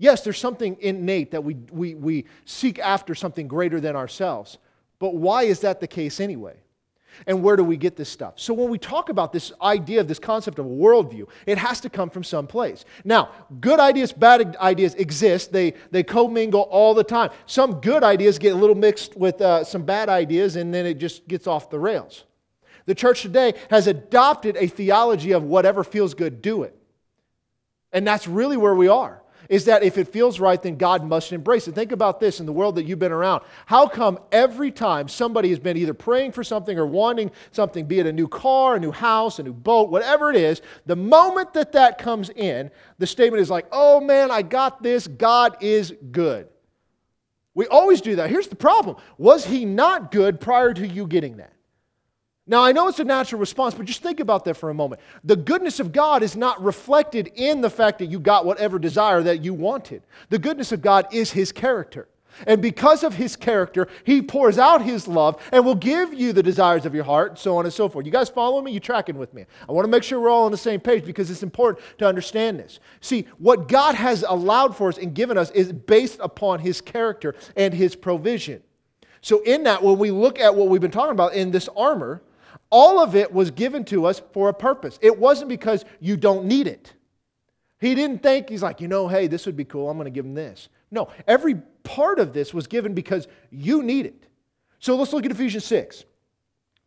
Yes, 0.00 0.22
there's 0.22 0.38
something 0.38 0.78
innate 0.80 1.32
that 1.32 1.44
we, 1.44 1.56
we, 1.70 1.94
we 1.94 2.24
seek 2.46 2.78
after 2.78 3.14
something 3.14 3.46
greater 3.46 3.80
than 3.80 3.96
ourselves. 3.96 4.56
But 4.98 5.14
why 5.14 5.42
is 5.42 5.60
that 5.60 5.78
the 5.78 5.86
case 5.86 6.20
anyway? 6.20 6.56
And 7.26 7.42
where 7.42 7.54
do 7.54 7.62
we 7.62 7.76
get 7.76 7.96
this 7.96 8.08
stuff? 8.08 8.34
So, 8.36 8.54
when 8.54 8.70
we 8.70 8.78
talk 8.78 9.10
about 9.10 9.30
this 9.30 9.52
idea 9.60 10.00
of 10.00 10.08
this 10.08 10.18
concept 10.18 10.58
of 10.58 10.64
a 10.64 10.70
worldview, 10.70 11.28
it 11.44 11.58
has 11.58 11.82
to 11.82 11.90
come 11.90 12.08
from 12.08 12.24
some 12.24 12.46
place. 12.46 12.86
Now, 13.04 13.30
good 13.60 13.78
ideas, 13.78 14.10
bad 14.10 14.56
ideas 14.56 14.94
exist. 14.94 15.52
They, 15.52 15.74
they 15.90 16.02
commingle 16.02 16.62
all 16.62 16.94
the 16.94 17.04
time. 17.04 17.30
Some 17.44 17.80
good 17.82 18.02
ideas 18.02 18.38
get 18.38 18.54
a 18.54 18.56
little 18.56 18.76
mixed 18.76 19.18
with 19.18 19.42
uh, 19.42 19.64
some 19.64 19.82
bad 19.82 20.08
ideas, 20.08 20.56
and 20.56 20.72
then 20.72 20.86
it 20.86 20.94
just 20.94 21.28
gets 21.28 21.46
off 21.46 21.68
the 21.68 21.78
rails. 21.78 22.24
The 22.86 22.94
church 22.94 23.20
today 23.20 23.52
has 23.68 23.86
adopted 23.86 24.56
a 24.56 24.66
theology 24.66 25.32
of 25.32 25.42
whatever 25.42 25.84
feels 25.84 26.14
good, 26.14 26.40
do 26.40 26.62
it. 26.62 26.74
And 27.92 28.06
that's 28.06 28.26
really 28.26 28.56
where 28.56 28.74
we 28.74 28.88
are 28.88 29.19
is 29.50 29.64
that 29.64 29.82
if 29.82 29.98
it 29.98 30.08
feels 30.08 30.38
right, 30.38 30.62
then 30.62 30.76
God 30.76 31.04
must 31.04 31.32
embrace 31.32 31.66
it. 31.66 31.74
Think 31.74 31.90
about 31.90 32.20
this 32.20 32.38
in 32.38 32.46
the 32.46 32.52
world 32.52 32.76
that 32.76 32.84
you've 32.84 33.00
been 33.00 33.10
around. 33.10 33.42
How 33.66 33.88
come 33.88 34.20
every 34.30 34.70
time 34.70 35.08
somebody 35.08 35.48
has 35.50 35.58
been 35.58 35.76
either 35.76 35.92
praying 35.92 36.32
for 36.32 36.44
something 36.44 36.78
or 36.78 36.86
wanting 36.86 37.32
something, 37.50 37.84
be 37.84 37.98
it 37.98 38.06
a 38.06 38.12
new 38.12 38.28
car, 38.28 38.76
a 38.76 38.80
new 38.80 38.92
house, 38.92 39.40
a 39.40 39.42
new 39.42 39.52
boat, 39.52 39.90
whatever 39.90 40.30
it 40.30 40.36
is, 40.36 40.62
the 40.86 40.94
moment 40.94 41.52
that 41.54 41.72
that 41.72 41.98
comes 41.98 42.30
in, 42.30 42.70
the 42.98 43.06
statement 43.08 43.42
is 43.42 43.50
like, 43.50 43.66
oh 43.72 44.00
man, 44.00 44.30
I 44.30 44.42
got 44.42 44.84
this. 44.84 45.08
God 45.08 45.56
is 45.60 45.92
good. 46.12 46.48
We 47.52 47.66
always 47.66 48.00
do 48.00 48.16
that. 48.16 48.30
Here's 48.30 48.46
the 48.46 48.56
problem 48.56 48.98
Was 49.18 49.44
he 49.44 49.64
not 49.64 50.12
good 50.12 50.40
prior 50.40 50.72
to 50.72 50.86
you 50.86 51.08
getting 51.08 51.38
that? 51.38 51.52
Now, 52.50 52.64
I 52.64 52.72
know 52.72 52.88
it's 52.88 52.98
a 52.98 53.04
natural 53.04 53.40
response, 53.40 53.74
but 53.74 53.86
just 53.86 54.02
think 54.02 54.18
about 54.18 54.44
that 54.46 54.54
for 54.54 54.70
a 54.70 54.74
moment. 54.74 55.00
The 55.22 55.36
goodness 55.36 55.78
of 55.78 55.92
God 55.92 56.24
is 56.24 56.34
not 56.34 56.60
reflected 56.60 57.30
in 57.36 57.60
the 57.60 57.70
fact 57.70 58.00
that 58.00 58.06
you 58.06 58.18
got 58.18 58.44
whatever 58.44 58.76
desire 58.76 59.22
that 59.22 59.44
you 59.44 59.54
wanted. 59.54 60.02
The 60.30 60.38
goodness 60.40 60.72
of 60.72 60.82
God 60.82 61.06
is 61.12 61.30
His 61.30 61.52
character. 61.52 62.08
And 62.48 62.60
because 62.60 63.04
of 63.04 63.14
His 63.14 63.36
character, 63.36 63.86
He 64.02 64.20
pours 64.20 64.58
out 64.58 64.82
His 64.82 65.06
love 65.06 65.40
and 65.52 65.64
will 65.64 65.76
give 65.76 66.12
you 66.12 66.32
the 66.32 66.42
desires 66.42 66.86
of 66.86 66.92
your 66.92 67.04
heart, 67.04 67.38
so 67.38 67.56
on 67.56 67.66
and 67.66 67.72
so 67.72 67.88
forth. 67.88 68.04
You 68.04 68.10
guys 68.10 68.28
follow 68.28 68.60
me? 68.60 68.72
You 68.72 68.80
tracking 68.80 69.16
with 69.16 69.32
me? 69.32 69.44
I 69.68 69.70
want 69.70 69.84
to 69.84 69.90
make 69.90 70.02
sure 70.02 70.18
we're 70.18 70.30
all 70.30 70.46
on 70.46 70.50
the 70.50 70.58
same 70.58 70.80
page 70.80 71.04
because 71.04 71.30
it's 71.30 71.44
important 71.44 71.84
to 71.98 72.06
understand 72.08 72.58
this. 72.58 72.80
See, 73.00 73.28
what 73.38 73.68
God 73.68 73.94
has 73.94 74.24
allowed 74.26 74.76
for 74.76 74.88
us 74.88 74.98
and 74.98 75.14
given 75.14 75.38
us 75.38 75.52
is 75.52 75.72
based 75.72 76.18
upon 76.20 76.58
His 76.58 76.80
character 76.80 77.36
and 77.54 77.72
His 77.72 77.94
provision. 77.94 78.60
So, 79.22 79.40
in 79.42 79.62
that, 79.64 79.84
when 79.84 79.98
we 79.98 80.10
look 80.10 80.40
at 80.40 80.52
what 80.52 80.66
we've 80.66 80.80
been 80.80 80.90
talking 80.90 81.12
about 81.12 81.34
in 81.34 81.52
this 81.52 81.68
armor, 81.76 82.22
all 82.70 83.02
of 83.02 83.14
it 83.16 83.32
was 83.32 83.50
given 83.50 83.84
to 83.86 84.06
us 84.06 84.22
for 84.32 84.48
a 84.48 84.54
purpose. 84.54 84.98
It 85.02 85.18
wasn't 85.18 85.48
because 85.48 85.84
you 85.98 86.16
don't 86.16 86.44
need 86.46 86.66
it. 86.66 86.92
He 87.80 87.94
didn't 87.94 88.22
think, 88.22 88.48
he's 88.48 88.62
like, 88.62 88.80
you 88.80 88.88
know, 88.88 89.08
hey, 89.08 89.26
this 89.26 89.46
would 89.46 89.56
be 89.56 89.64
cool. 89.64 89.90
I'm 89.90 89.96
going 89.96 90.04
to 90.04 90.10
give 90.10 90.24
him 90.24 90.34
this. 90.34 90.68
No, 90.90 91.08
every 91.26 91.56
part 91.82 92.18
of 92.18 92.32
this 92.32 92.52
was 92.52 92.66
given 92.66 92.94
because 92.94 93.26
you 93.50 93.82
need 93.82 94.06
it. 94.06 94.26
So 94.78 94.96
let's 94.96 95.12
look 95.12 95.24
at 95.24 95.30
Ephesians 95.30 95.64
6, 95.64 96.04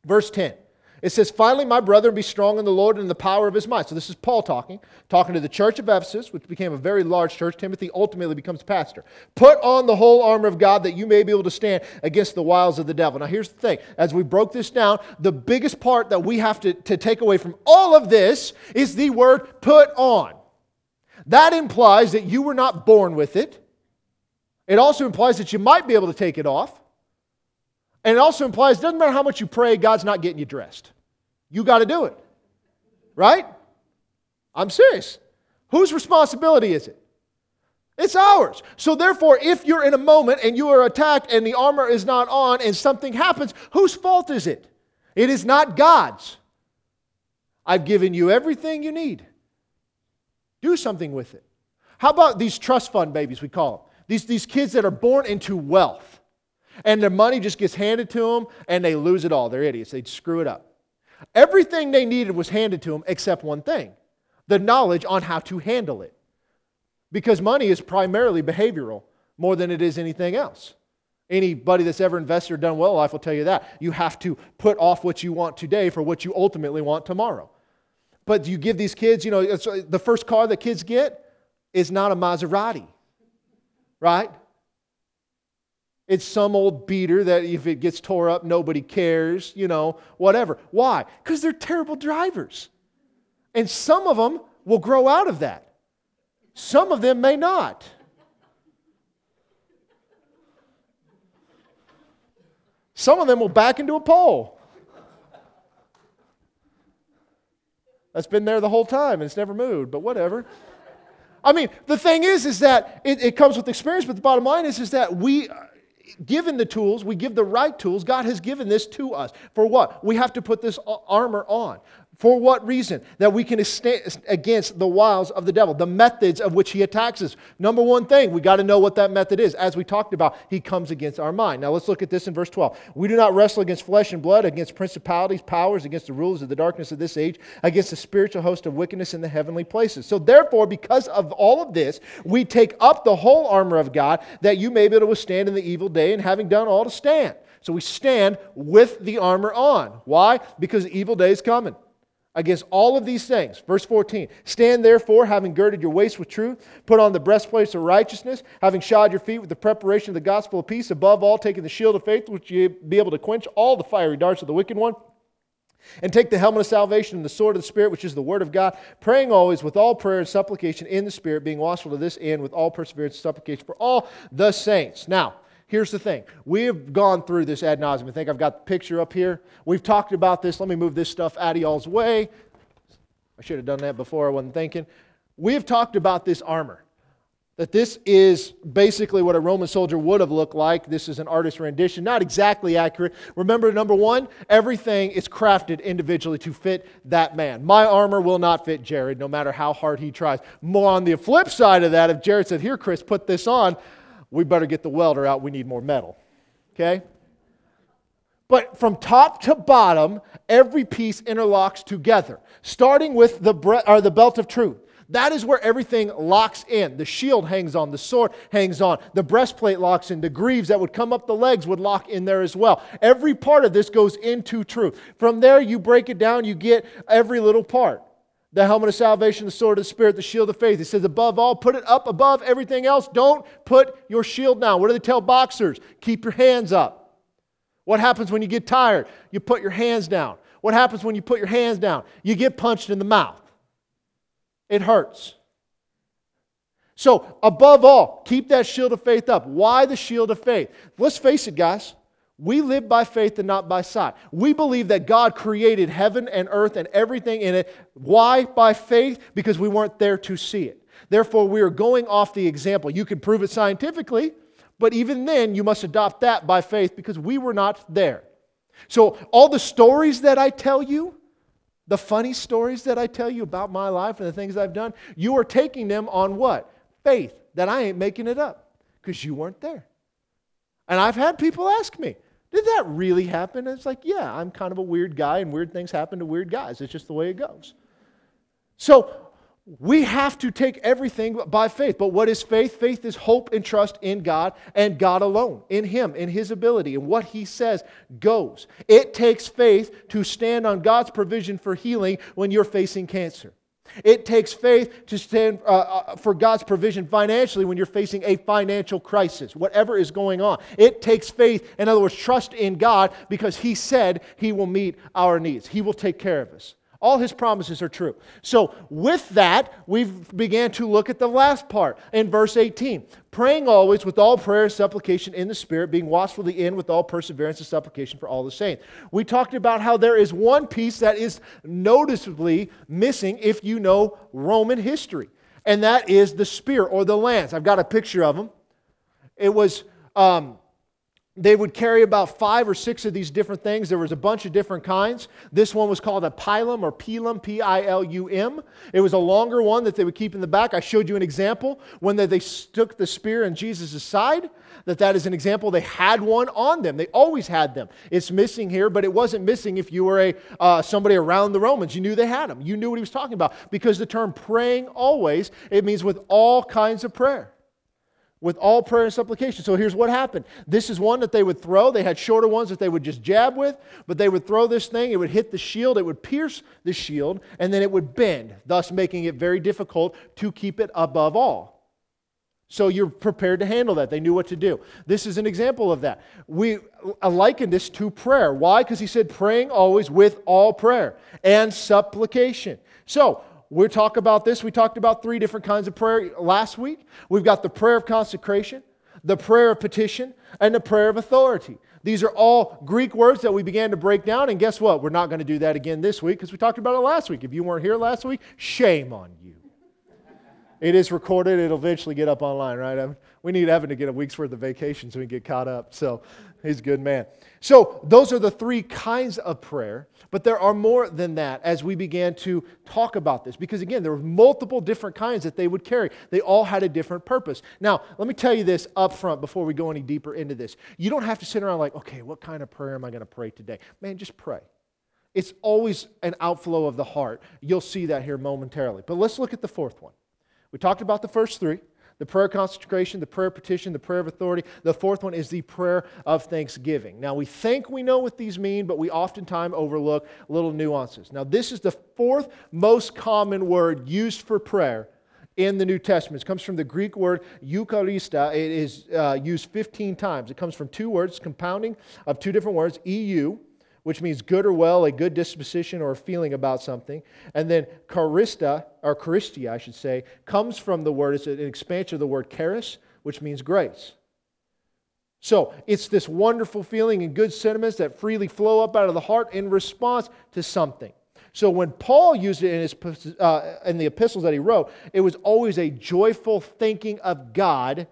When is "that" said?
10.83-10.93, 16.10-16.24, 21.25-21.51, 22.13-22.24, 25.38-25.51, 54.74-54.86, 73.46-73.77, 80.48-80.58, 87.24-87.43, 95.39-95.74, 112.60-113.01, 114.91-115.13, 123.17-123.34, 128.96-129.12, 144.41-144.58, 183.80-183.98, 187.58-187.72, 197.06-197.36, 201.94-202.12, 215.10-215.32, 220.70-220.80, 248.50-248.67, 254.88-255.06, 266.22-266.48, 270.22-270.38, 272.84-272.98, 277.56-277.70, 282.65-282.83, 319.31-319.74, 331.00-331.17, 335.83-336.10, 349.86-349.96, 354.86-355.00, 355.00-355.16, 371.21-371.31, 372.69-372.77, 383.95-384.09, 386.01-386.21, 403.42-403.51, 405.60-405.75, 421.36-421.62, 425.46-425.56, 438.08-438.24, 477.98-478.18, 484.44-484.54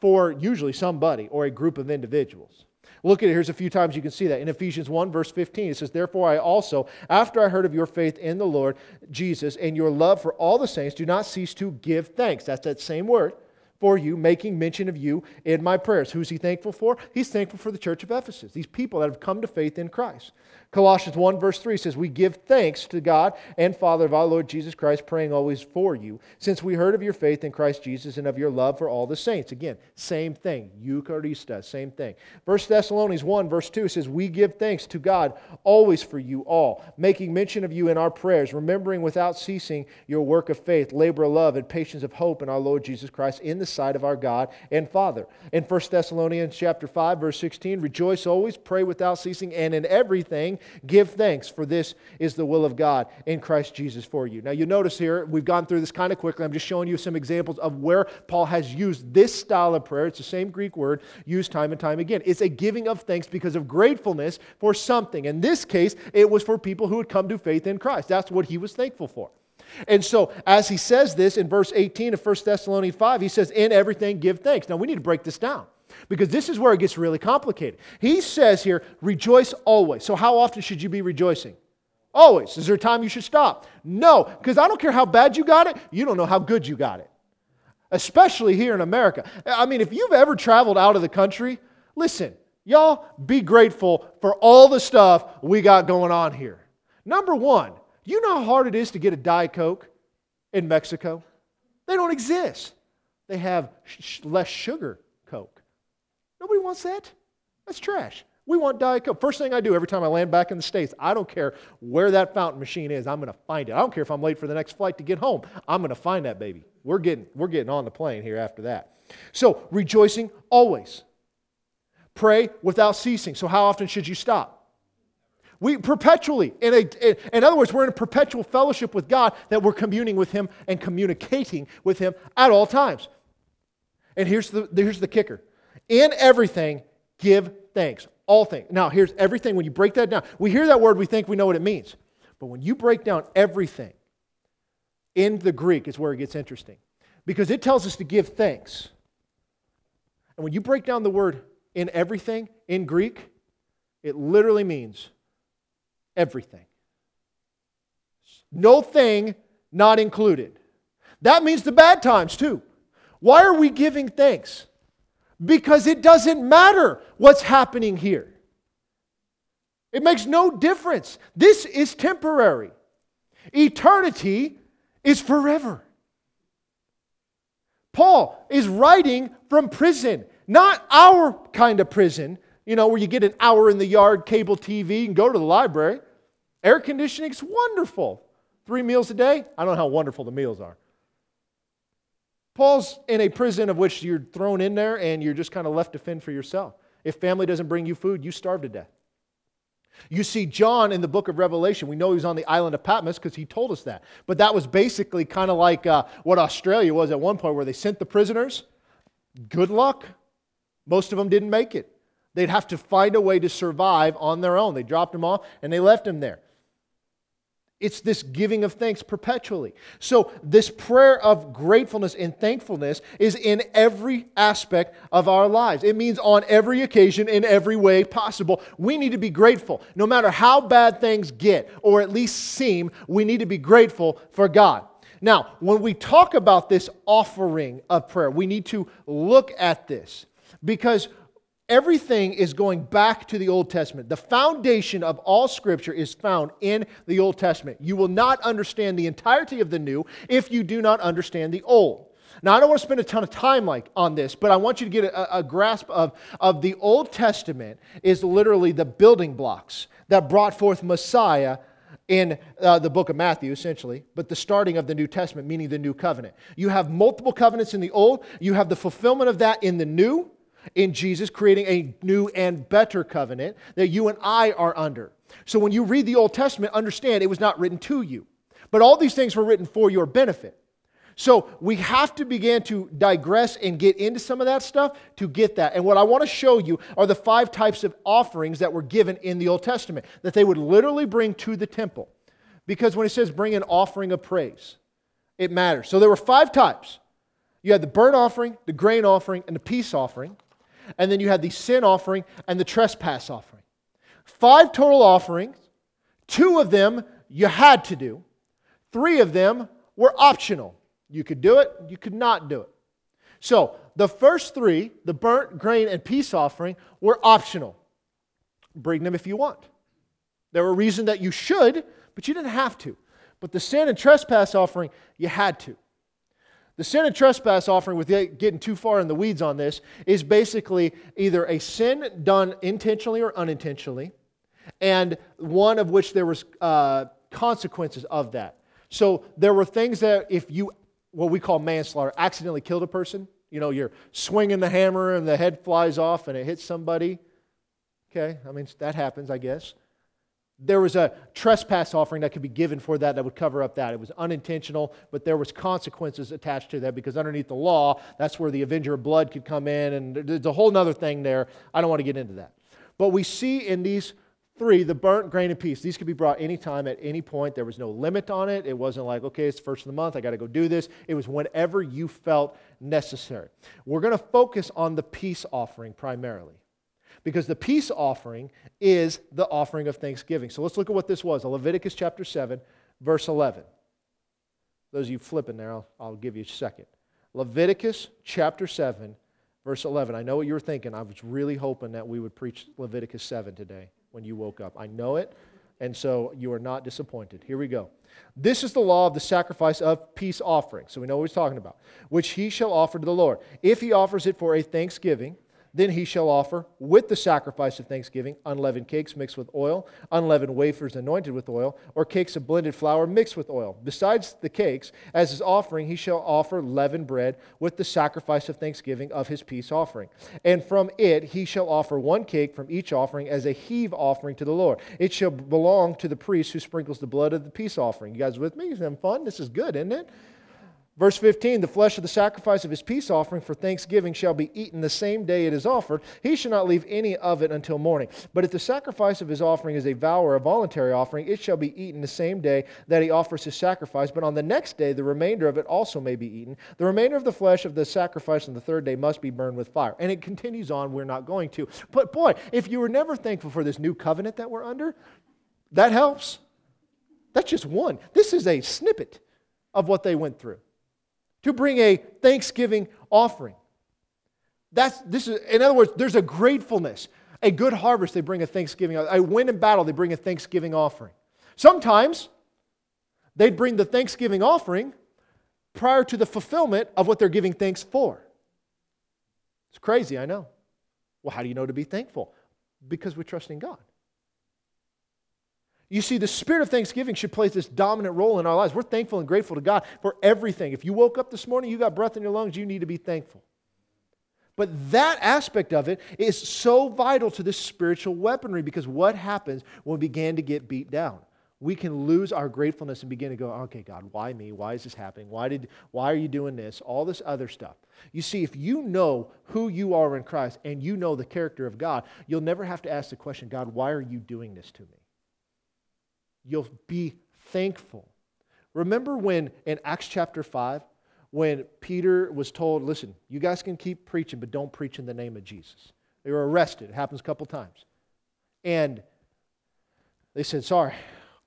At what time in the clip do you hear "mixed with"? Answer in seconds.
409.14-409.50, 413.06-413.50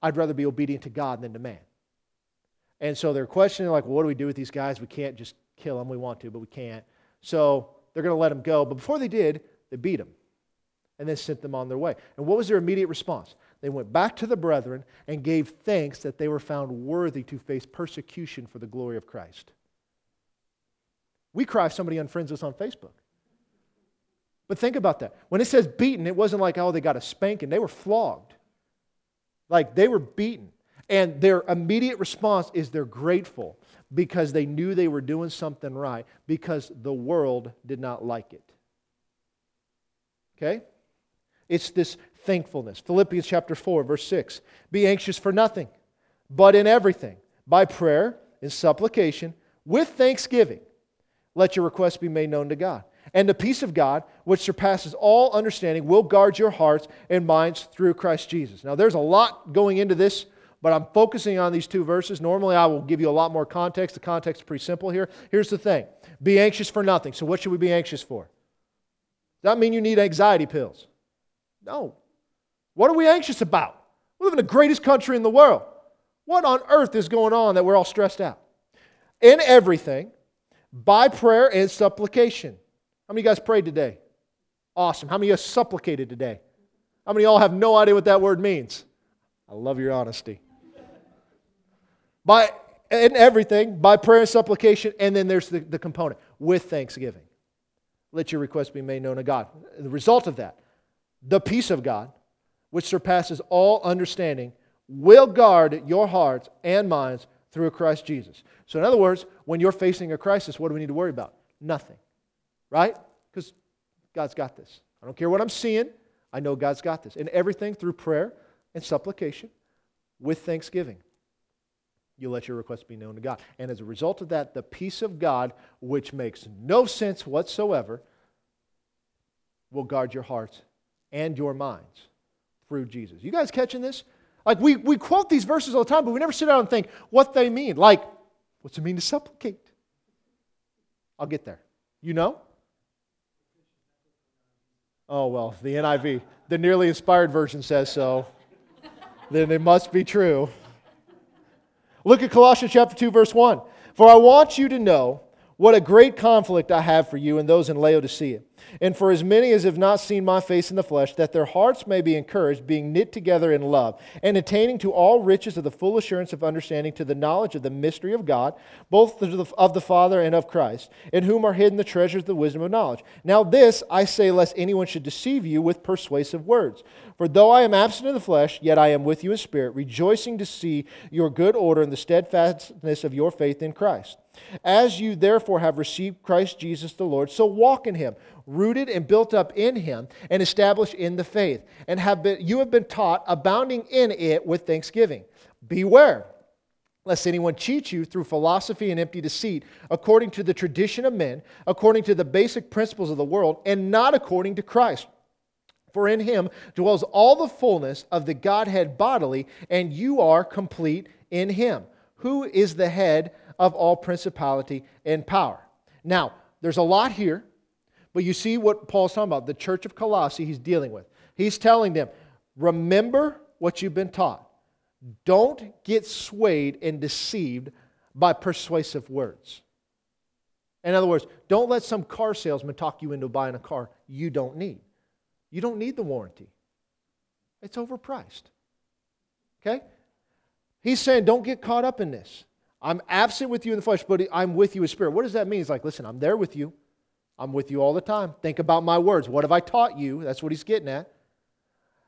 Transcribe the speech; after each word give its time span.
I'd 0.01 0.17
rather 0.17 0.33
be 0.33 0.45
obedient 0.45 0.83
to 0.83 0.89
God 0.89 1.21
than 1.21 1.33
to 1.33 1.39
man. 1.39 1.59
And 2.81 2.97
so 2.97 3.11
they're 3.13 3.25
questioning, 3.25 3.71
like, 3.71 3.85
well, 3.85 3.95
what 3.95 4.03
do 4.03 4.07
we 4.07 4.15
do 4.15 4.25
with 4.25 4.35
these 4.35 4.51
guys? 4.51 4.79
We 4.79 4.87
can't 4.87 5.15
just 5.15 5.35
kill 5.57 5.77
them. 5.77 5.89
We 5.89 5.97
want 5.97 6.21
to, 6.21 6.31
but 6.31 6.39
we 6.39 6.47
can't. 6.47 6.83
So 7.21 7.71
they're 7.93 8.03
going 8.03 8.15
to 8.15 8.19
let 8.19 8.29
them 8.29 8.41
go. 8.41 8.65
But 8.65 8.75
before 8.75 8.99
they 8.99 9.09
did, 9.09 9.41
they 9.69 9.77
beat 9.77 9.97
them 9.97 10.09
and 10.97 11.07
then 11.07 11.17
sent 11.17 11.41
them 11.41 11.55
on 11.55 11.67
their 11.67 11.77
way. 11.77 11.95
And 12.17 12.25
what 12.25 12.37
was 12.37 12.47
their 12.47 12.57
immediate 12.57 12.87
response? 12.87 13.35
They 13.61 13.69
went 13.69 13.91
back 13.91 14.15
to 14.17 14.27
the 14.27 14.37
brethren 14.37 14.85
and 15.07 15.23
gave 15.23 15.49
thanks 15.49 15.99
that 15.99 16.17
they 16.17 16.27
were 16.27 16.39
found 16.39 16.71
worthy 16.71 17.23
to 17.23 17.37
face 17.37 17.65
persecution 17.65 18.47
for 18.47 18.59
the 18.59 18.67
glory 18.67 18.95
of 18.95 19.05
Christ. 19.05 19.51
We 21.33 21.45
cry 21.45 21.65
if 21.65 21.73
somebody 21.73 21.97
unfriends 21.97 22.31
us 22.31 22.43
on 22.43 22.53
Facebook. 22.53 22.93
But 24.47 24.57
think 24.57 24.75
about 24.75 24.99
that. 24.99 25.15
When 25.29 25.41
it 25.41 25.45
says 25.45 25.67
beaten, 25.67 26.07
it 26.07 26.15
wasn't 26.15 26.41
like, 26.41 26.57
oh, 26.57 26.71
they 26.71 26.81
got 26.81 26.97
a 26.97 27.01
spanking. 27.01 27.49
They 27.49 27.59
were 27.59 27.67
flogged. 27.67 28.33
Like 29.49 29.75
they 29.75 29.87
were 29.87 29.99
beaten. 29.99 30.49
And 30.89 31.21
their 31.21 31.43
immediate 31.47 31.99
response 31.99 32.49
is 32.53 32.69
they're 32.69 32.83
grateful 32.83 33.59
because 33.93 34.33
they 34.33 34.47
knew 34.47 34.73
they 34.73 34.87
were 34.87 35.01
doing 35.01 35.29
something 35.29 35.73
right 35.73 36.05
because 36.25 36.71
the 36.81 36.93
world 36.93 37.51
did 37.65 37.79
not 37.79 38.03
like 38.03 38.33
it. 38.33 38.43
Okay? 40.37 40.63
It's 41.47 41.69
this 41.71 41.97
thankfulness. 42.23 42.79
Philippians 42.79 43.25
chapter 43.25 43.55
4, 43.55 43.83
verse 43.83 44.07
6. 44.07 44.41
Be 44.71 44.87
anxious 44.87 45.17
for 45.17 45.31
nothing, 45.31 45.67
but 46.29 46.55
in 46.55 46.67
everything, 46.67 47.17
by 47.47 47.65
prayer 47.65 48.17
and 48.41 48.51
supplication, 48.51 49.33
with 49.65 49.89
thanksgiving, 49.89 50.59
let 51.35 51.55
your 51.55 51.65
requests 51.65 51.97
be 51.97 52.09
made 52.09 52.29
known 52.29 52.49
to 52.49 52.55
God. 52.55 52.83
And 53.13 53.27
the 53.27 53.33
peace 53.33 53.63
of 53.63 53.73
God, 53.73 54.03
which 54.23 54.41
surpasses 54.41 54.93
all 54.93 55.31
understanding, 55.31 55.85
will 55.85 56.03
guard 56.03 56.37
your 56.37 56.51
hearts 56.51 56.87
and 57.09 57.25
minds 57.25 57.63
through 57.63 57.95
Christ 57.95 58.29
Jesus. 58.29 58.63
Now, 58.63 58.75
there's 58.75 58.93
a 58.93 58.99
lot 58.99 59.53
going 59.53 59.77
into 59.77 59.95
this, 59.95 60.25
but 60.61 60.73
I'm 60.73 60.85
focusing 60.93 61.39
on 61.39 61.51
these 61.51 61.67
two 61.67 61.83
verses. 61.83 62.21
Normally, 62.21 62.55
I 62.55 62.65
will 62.65 62.81
give 62.81 63.01
you 63.01 63.09
a 63.09 63.11
lot 63.11 63.31
more 63.31 63.45
context. 63.45 63.95
The 63.95 63.99
context 63.99 64.41
is 64.41 64.45
pretty 64.45 64.63
simple 64.63 64.89
here. 64.89 65.09
Here's 65.31 65.49
the 65.49 65.57
thing 65.57 65.85
be 66.21 66.39
anxious 66.39 66.69
for 66.69 66.83
nothing. 66.83 67.13
So, 67.13 67.25
what 67.25 67.41
should 67.41 67.51
we 67.51 67.57
be 67.57 67.71
anxious 67.71 68.01
for? 68.01 68.23
Does 69.41 69.51
that 69.51 69.57
mean 69.57 69.73
you 69.73 69.81
need 69.81 69.99
anxiety 69.99 70.45
pills? 70.45 70.87
No. 71.65 71.95
What 72.79 72.89
are 72.89 72.93
we 72.93 73.09
anxious 73.09 73.41
about? 73.41 73.77
We 74.19 74.23
live 74.23 74.31
in 74.31 74.37
the 74.37 74.43
greatest 74.43 74.83
country 74.83 75.17
in 75.17 75.21
the 75.21 75.29
world. 75.29 75.63
What 76.23 76.45
on 76.45 76.61
earth 76.69 76.95
is 76.95 77.09
going 77.09 77.33
on 77.33 77.55
that 77.55 77.65
we're 77.65 77.75
all 77.75 77.83
stressed 77.83 78.21
out? 78.21 78.39
In 79.19 79.41
everything, 79.41 80.11
by 80.71 81.09
prayer 81.09 81.53
and 81.53 81.69
supplication. 81.69 82.55
How 83.05 83.13
many 83.13 83.19
of 83.19 83.25
you 83.25 83.31
guys 83.31 83.39
prayed 83.45 83.65
today? 83.65 83.97
Awesome. 84.77 85.09
How 85.09 85.17
many 85.17 85.27
of 85.27 85.31
you 85.31 85.33
guys 85.33 85.43
supplicated 85.43 86.07
today? 86.07 86.39
How 87.05 87.11
many 87.11 87.25
of 87.25 87.31
y'all 87.31 87.39
have 87.39 87.51
no 87.51 87.75
idea 87.75 87.93
what 87.93 88.05
that 88.05 88.21
word 88.21 88.39
means? 88.39 88.85
I 89.49 89.55
love 89.55 89.77
your 89.77 89.91
honesty. 89.91 90.39
By 92.23 92.49
in 92.89 93.13
everything, 93.13 93.81
by 93.81 93.97
prayer 93.97 94.21
and 94.21 94.29
supplication, 94.29 94.93
and 95.01 95.13
then 95.13 95.27
there's 95.27 95.49
the, 95.49 95.59
the 95.59 95.79
component 95.79 96.17
with 96.39 96.69
thanksgiving. 96.69 97.23
Let 98.13 98.31
your 98.31 98.39
request 98.39 98.73
be 98.73 98.81
made 98.81 99.01
known 99.01 99.17
to 99.17 99.23
God. 99.23 99.47
The 99.77 99.89
result 99.89 100.27
of 100.27 100.37
that, 100.37 100.59
the 101.21 101.41
peace 101.41 101.71
of 101.71 101.83
God, 101.83 102.13
which 102.71 102.85
surpasses 102.85 103.41
all 103.49 103.81
understanding, 103.83 104.53
will 104.87 105.27
guard 105.27 105.83
your 105.87 106.07
hearts 106.07 106.49
and 106.63 106.89
minds 106.89 107.27
through 107.51 107.71
Christ 107.71 108.05
Jesus. 108.05 108.43
So, 108.65 108.79
in 108.79 108.85
other 108.85 108.97
words, 108.97 109.25
when 109.45 109.59
you're 109.59 109.71
facing 109.71 110.11
a 110.11 110.17
crisis, 110.17 110.59
what 110.59 110.67
do 110.69 110.73
we 110.73 110.79
need 110.79 110.87
to 110.87 110.93
worry 110.93 111.09
about? 111.09 111.33
Nothing. 111.59 111.97
Right? 112.69 112.95
Because 113.31 113.53
God's 114.13 114.33
got 114.33 114.55
this. 114.55 114.81
I 115.01 115.05
don't 115.05 115.17
care 115.17 115.29
what 115.29 115.41
I'm 115.41 115.49
seeing, 115.49 115.89
I 116.31 116.39
know 116.39 116.55
God's 116.55 116.81
got 116.81 117.03
this. 117.03 117.15
And 117.15 117.29
everything 117.29 117.73
through 117.73 117.93
prayer 117.93 118.33
and 118.75 118.83
supplication 118.83 119.49
with 120.19 120.39
thanksgiving. 120.45 120.97
You 122.17 122.29
let 122.29 122.47
your 122.47 122.57
requests 122.57 122.83
be 122.83 122.97
known 122.97 123.15
to 123.15 123.21
God. 123.21 123.39
And 123.57 123.71
as 123.71 123.79
a 123.79 123.85
result 123.85 124.21
of 124.21 124.29
that, 124.29 124.53
the 124.53 124.61
peace 124.61 125.01
of 125.01 125.19
God, 125.19 125.53
which 125.79 126.11
makes 126.11 126.47
no 126.61 126.85
sense 126.85 127.25
whatsoever, 127.25 128.03
will 129.71 129.85
guard 129.85 130.13
your 130.13 130.23
hearts 130.23 130.61
and 131.11 131.37
your 131.37 131.53
minds 131.53 132.08
through 132.69 132.85
Jesus. 132.85 133.17
You 133.21 133.31
guys 133.31 133.51
catching 133.51 133.81
this? 133.81 134.03
Like, 134.45 134.61
we, 134.61 134.77
we 134.77 134.97
quote 134.97 135.29
these 135.29 135.43
verses 135.43 135.75
all 135.75 135.83
the 135.83 135.89
time, 135.89 136.05
but 136.05 136.11
we 136.11 136.19
never 136.19 136.31
sit 136.31 136.45
down 136.45 136.61
and 136.61 136.69
think 136.69 136.87
what 137.09 137.33
they 137.33 137.49
mean. 137.49 137.75
Like, 137.75 138.01
what's 138.61 138.77
it 138.77 138.81
mean 138.81 138.95
to 138.95 139.01
supplicate? 139.01 139.59
I'll 141.17 141.27
get 141.27 141.43
there. 141.43 141.59
You 142.01 142.13
know? 142.13 142.37
Oh, 145.09 145.27
well, 145.27 145.55
the 145.61 145.73
NIV, 145.73 146.21
the 146.47 146.57
nearly 146.57 146.87
inspired 146.87 147.31
version 147.31 147.61
says 147.61 147.91
so. 147.91 148.27
then 149.29 149.51
it 149.51 149.59
must 149.59 149.91
be 149.91 150.03
true. 150.03 150.49
Look 152.05 152.23
at 152.23 152.31
Colossians 152.31 152.71
chapter 152.71 152.95
2, 152.95 153.11
verse 153.11 153.33
1. 153.33 153.59
For 153.95 154.07
I 154.07 154.15
want 154.15 154.57
you 154.57 154.69
to 154.69 154.79
know 154.79 155.21
what 155.57 155.75
a 155.75 155.81
great 155.81 156.15
conflict 156.15 156.71
I 156.71 156.79
have 156.79 157.09
for 157.09 157.17
you 157.17 157.39
and 157.39 157.49
those 157.49 157.69
in 157.69 157.75
Laodicea 157.75 158.41
And 158.81 158.95
for 158.95 159.11
as 159.11 159.23
many 159.23 159.51
as 159.51 159.63
have 159.63 159.77
not 159.77 159.99
seen 159.99 160.25
my 160.25 160.39
face 160.39 160.69
in 160.69 160.75
the 160.75 160.83
flesh, 160.83 161.15
that 161.15 161.31
their 161.33 161.45
hearts 161.45 161.87
may 161.87 162.01
be 162.01 162.15
encouraged, 162.15 162.67
being 162.67 162.93
knit 162.93 163.11
together 163.11 163.51
in 163.51 163.61
love, 163.61 164.01
and 164.23 164.37
attaining 164.37 164.77
to 164.79 164.91
all 164.91 165.23
riches 165.23 165.57
of 165.57 165.63
the 165.63 165.71
full 165.71 165.97
assurance 165.97 166.33
of 166.33 166.43
understanding, 166.43 166.93
to 166.93 167.05
the 167.05 167.15
knowledge 167.15 167.55
of 167.55 167.63
the 167.63 167.69
mystery 167.69 168.13
of 168.13 168.25
God, 168.25 168.53
both 168.89 169.21
of 169.21 169.73
the 169.73 169.81
Father 169.81 170.21
and 170.21 170.35
of 170.35 170.47
Christ, 170.47 170.89
in 171.11 171.23
whom 171.23 171.45
are 171.45 171.53
hidden 171.53 171.77
the 171.77 171.83
treasures 171.83 172.21
of 172.21 172.27
the 172.27 172.35
wisdom 172.35 172.61
of 172.61 172.71
knowledge. 172.71 173.03
Now, 173.23 173.43
this 173.43 173.83
I 173.89 174.05
say, 174.05 174.31
lest 174.31 174.53
anyone 174.57 174.87
should 174.87 175.03
deceive 175.03 175.45
you 175.45 175.61
with 175.61 175.83
persuasive 175.83 176.45
words. 176.45 176.83
For 177.19 177.27
though 177.27 177.51
I 177.51 177.63
am 177.63 177.73
absent 177.73 178.07
in 178.07 178.13
the 178.13 178.21
flesh, 178.21 178.59
yet 178.61 178.77
I 178.79 178.87
am 178.87 179.03
with 179.03 179.25
you 179.25 179.33
in 179.33 179.37
spirit, 179.37 179.71
rejoicing 179.71 180.37
to 180.37 180.45
see 180.45 180.85
your 181.11 181.29
good 181.29 181.53
order 181.53 181.81
and 181.81 181.91
the 181.91 181.97
steadfastness 181.97 183.03
of 183.03 183.13
your 183.13 183.29
faith 183.29 183.61
in 183.61 183.73
Christ. 183.73 184.17
As 184.63 185.01
you 185.01 185.17
therefore 185.17 185.59
have 185.59 185.77
received 185.77 186.23
Christ 186.23 186.57
Jesus 186.57 186.93
the 186.93 187.03
Lord, 187.03 187.29
so 187.29 187.45
walk 187.45 187.87
in 187.87 187.95
him, 187.95 188.15
rooted 188.47 188.87
and 188.87 189.05
built 189.05 189.33
up 189.33 189.51
in 189.57 189.75
him, 189.75 190.07
and 190.29 190.41
established 190.41 190.93
in 190.93 191.17
the 191.17 191.25
faith, 191.25 191.61
and 191.89 191.99
have 191.99 192.23
been, 192.23 192.37
you 192.39 192.59
have 192.59 192.71
been 192.71 192.85
taught, 192.85 193.25
abounding 193.27 193.83
in 193.91 194.11
it 194.11 194.45
with 194.45 194.65
thanksgiving. 194.65 195.25
Beware 195.67 196.25
lest 197.03 197.27
anyone 197.27 197.55
cheat 197.55 197.91
you 197.91 198.05
through 198.05 198.23
philosophy 198.23 198.91
and 198.91 198.99
empty 198.99 199.19
deceit, 199.19 199.65
according 199.91 200.31
to 200.31 200.41
the 200.41 200.53
tradition 200.53 201.03
of 201.03 201.11
men, 201.11 201.41
according 201.67 202.03
to 202.03 202.15
the 202.15 202.23
basic 202.23 202.69
principles 202.69 203.09
of 203.09 203.17
the 203.17 203.25
world, 203.25 203.59
and 203.65 203.91
not 203.91 204.13
according 204.13 204.55
to 204.55 204.61
Christ. 204.61 205.07
For 205.93 206.07
in 206.07 206.19
him 206.19 206.49
dwells 206.75 207.03
all 207.03 207.35
the 207.35 207.47
fullness 207.47 208.05
of 208.11 208.25
the 208.25 208.33
Godhead 208.33 208.97
bodily, 208.97 209.47
and 209.69 209.93
you 209.93 210.21
are 210.21 210.43
complete 210.43 211.09
in 211.31 211.49
him, 211.49 211.83
who 212.17 212.43
is 212.43 212.75
the 212.75 212.89
head 212.89 213.31
of 213.57 213.73
all 213.73 213.95
principality 213.95 214.83
and 215.05 215.25
power. 215.25 215.59
Now, 216.03 216.33
there's 216.61 216.77
a 216.77 216.81
lot 216.81 217.11
here, 217.11 217.43
but 218.13 218.23
you 218.23 218.33
see 218.33 218.57
what 218.57 218.87
Paul's 218.87 219.13
talking 219.13 219.29
about. 219.29 219.45
The 219.45 219.53
church 219.53 219.85
of 219.85 219.95
Colossae, 219.95 220.45
he's 220.45 220.59
dealing 220.59 220.91
with. 220.91 221.05
He's 221.35 221.57
telling 221.57 221.93
them, 221.93 222.09
remember 222.55 223.41
what 223.59 223.81
you've 223.81 223.93
been 223.93 224.09
taught. 224.09 224.47
Don't 225.25 225.73
get 225.83 226.05
swayed 226.05 226.79
and 226.81 226.99
deceived 226.99 227.71
by 228.15 228.33
persuasive 228.33 229.09
words. 229.09 229.61
In 230.83 230.95
other 230.95 231.07
words, 231.07 231.25
don't 231.47 231.69
let 231.69 231.83
some 231.83 232.03
car 232.03 232.33
salesman 232.33 232.75
talk 232.75 233.01
you 233.01 233.11
into 233.11 233.27
buying 233.27 233.55
a 233.55 233.59
car 233.59 233.89
you 234.07 234.29
don't 234.29 234.57
need. 234.57 234.79
You 235.51 235.61
don't 235.61 235.77
need 235.77 235.95
the 235.95 236.03
warranty, 236.03 236.49
it's 237.61 237.77
overpriced. 237.77 238.43
Okay? 239.61 239.83
He's 240.81 240.99
saying, 240.99 241.25
don't 241.25 241.43
get 241.43 241.61
caught 241.61 241.83
up 241.83 241.99
in 241.99 242.11
this. 242.11 242.45
I'm 242.81 243.01
absent 243.09 243.49
with 243.49 243.65
you 243.65 243.73
in 243.73 243.77
the 243.77 243.83
flesh, 243.83 244.03
but 244.07 244.21
I'm 244.31 244.55
with 244.55 244.75
you 244.75 244.81
in 244.83 244.87
spirit. 244.87 245.11
What 245.11 245.23
does 245.23 245.33
that 245.33 245.47
mean? 245.47 245.59
He's 245.59 245.69
like, 245.69 245.83
listen, 245.83 246.05
I'm 246.05 246.19
there 246.19 246.37
with 246.37 246.55
you. 246.55 246.71
I'm 247.37 247.51
with 247.51 247.71
you 247.71 247.81
all 247.81 247.93
the 247.93 248.01
time. 248.01 248.33
Think 248.41 248.59
about 248.59 248.83
my 248.83 248.97
words. 248.97 249.27
What 249.27 249.43
have 249.43 249.51
I 249.51 249.59
taught 249.59 249.97
you? 249.97 250.23
That's 250.23 250.41
what 250.41 250.51
he's 250.51 250.63
getting 250.63 250.87
at. 250.87 251.11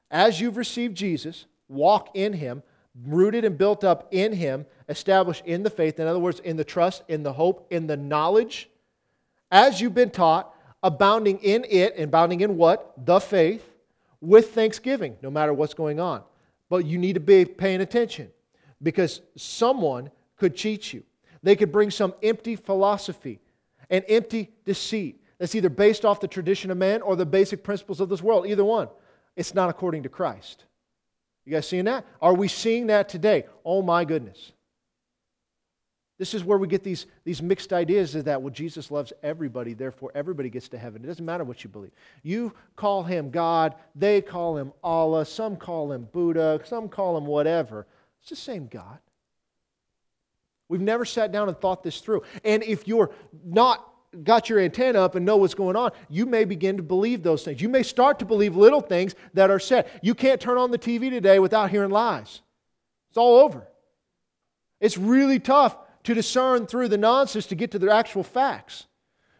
As 0.10 0.40
you've 0.40 0.58
received 0.58 0.96
Jesus, 0.96 1.46
walk 1.68 2.10
in 2.14 2.34
him, 2.34 2.64
rooted 3.06 3.46
and 3.46 3.58
built 3.58 3.84
up 3.84 4.08
in 4.12 4.34
him, 4.34 4.66
established 4.90 5.46
in 5.46 5.64
the 5.64 5.70
faith. 5.70 6.00
In 6.00 6.08
other 6.08 6.20
words, 6.20 6.40
in 6.40 6.58
the 6.58 6.64
trust, 6.64 7.04
in 7.08 7.24
the 7.24 7.34
hope, 7.34 7.68
in 7.70 7.88
the 7.88 7.98
knowledge. 7.98 8.70
As 9.50 9.80
you've 9.80 9.94
been 9.96 10.10
taught, 10.10 10.51
abounding 10.84 11.40
in 11.40 11.66
it, 11.70 11.96
and 11.96 12.06
abounding 12.06 12.42
in 12.42 12.58
what? 12.58 12.94
The 13.06 13.20
faith, 13.20 13.68
with 14.22 14.54
thanksgiving, 14.54 15.18
no 15.22 15.32
matter 15.32 15.54
what's 15.54 15.74
going 15.74 16.00
on. 16.00 16.24
But 16.70 16.86
you 16.86 16.98
need 16.98 17.14
to 17.14 17.20
be 17.20 17.44
paying 17.44 17.82
attention 17.82 18.30
because 18.82 19.22
someone 19.36 20.12
could 20.38 20.56
cheat 20.56 20.94
you. 20.94 21.04
They 21.44 21.56
could 21.56 21.72
bring 21.72 21.92
some 21.92 22.14
empty 22.22 22.56
philosophy, 22.56 23.40
an 23.90 24.04
empty 24.08 24.52
deceit 24.64 25.22
that's 25.38 25.56
either 25.56 25.70
based 25.70 26.06
off 26.06 26.20
the 26.20 26.28
tradition 26.28 26.70
of 26.70 26.78
man 26.78 27.02
or 27.02 27.16
the 27.16 27.26
basic 27.26 27.64
principles 27.64 28.00
of 28.00 28.10
this 28.10 28.22
world. 28.22 28.46
Either 28.48 28.64
one. 28.64 28.88
It's 29.36 29.56
not 29.56 29.70
according 29.70 30.04
to 30.04 30.10
Christ. 30.10 30.66
You 31.46 31.54
guys 31.54 31.68
seeing 31.68 31.86
that? 31.86 32.06
Are 32.22 32.34
we 32.34 32.48
seeing 32.48 32.88
that 32.88 33.10
today? 33.10 33.46
Oh 33.66 33.82
my 33.82 34.06
goodness. 34.06 34.52
This 36.22 36.36
is 36.36 36.44
where 36.44 36.60
we 36.60 36.68
get 36.68 36.84
these, 36.84 37.08
these 37.24 37.42
mixed 37.42 37.74
ideas 37.74 38.14
is 38.14 38.26
that, 38.26 38.40
well, 38.40 38.54
Jesus 38.54 38.92
loves 38.92 39.12
everybody, 39.24 39.74
therefore 39.74 40.12
everybody 40.14 40.52
gets 40.52 40.70
to 40.70 40.78
heaven. 40.78 41.04
It 41.04 41.08
doesn't 41.08 41.26
matter 41.26 41.44
what 41.44 41.64
you 41.64 41.70
believe. 41.72 41.94
You 42.22 42.54
call 42.76 43.02
him 43.02 43.32
God, 43.32 43.74
they 43.96 44.22
call 44.22 44.56
him 44.56 44.72
Allah, 44.84 45.26
some 45.26 45.56
call 45.56 45.92
him 45.92 46.08
Buddha, 46.12 46.62
some 46.64 46.90
call 46.90 47.18
him 47.18 47.26
whatever. 47.26 47.88
It's 48.20 48.30
the 48.30 48.36
same 48.36 48.68
God. 48.68 49.00
We've 50.70 50.80
never 50.80 51.06
sat 51.06 51.32
down 51.32 51.48
and 51.48 51.58
thought 51.58 51.82
this 51.82 52.02
through. 52.02 52.22
And 52.46 52.62
if 52.62 52.88
you're 52.88 53.10
not 53.44 53.84
got 54.24 54.48
your 54.48 54.60
antenna 54.60 55.00
up 55.02 55.16
and 55.16 55.26
know 55.26 55.38
what's 55.38 55.56
going 55.56 55.76
on, 55.76 55.90
you 56.08 56.28
may 56.28 56.46
begin 56.46 56.78
to 56.78 56.84
believe 56.84 57.24
those 57.24 57.44
things. 57.44 57.64
You 57.64 57.70
may 57.70 57.82
start 57.82 58.20
to 58.20 58.26
believe 58.26 58.56
little 58.56 58.82
things 58.82 59.16
that 59.34 59.50
are 59.50 59.58
said. 59.58 59.90
You 60.04 60.14
can't 60.14 60.40
turn 60.40 60.60
on 60.60 60.70
the 60.70 60.78
TV 60.78 61.10
today 61.10 61.40
without 61.40 61.72
hearing 61.72 61.90
lies. 61.90 62.44
It's 63.10 63.18
all 63.18 63.40
over. 63.40 63.68
It's 64.80 65.00
really 65.00 65.40
tough 65.40 65.76
to 66.04 66.14
discern 66.14 66.66
through 66.66 66.88
the 66.88 66.98
nonsense 66.98 67.46
to 67.48 67.56
get 67.56 67.72
to 67.72 67.80
the 67.80 67.92
actual 67.92 68.24
facts. 68.24 68.88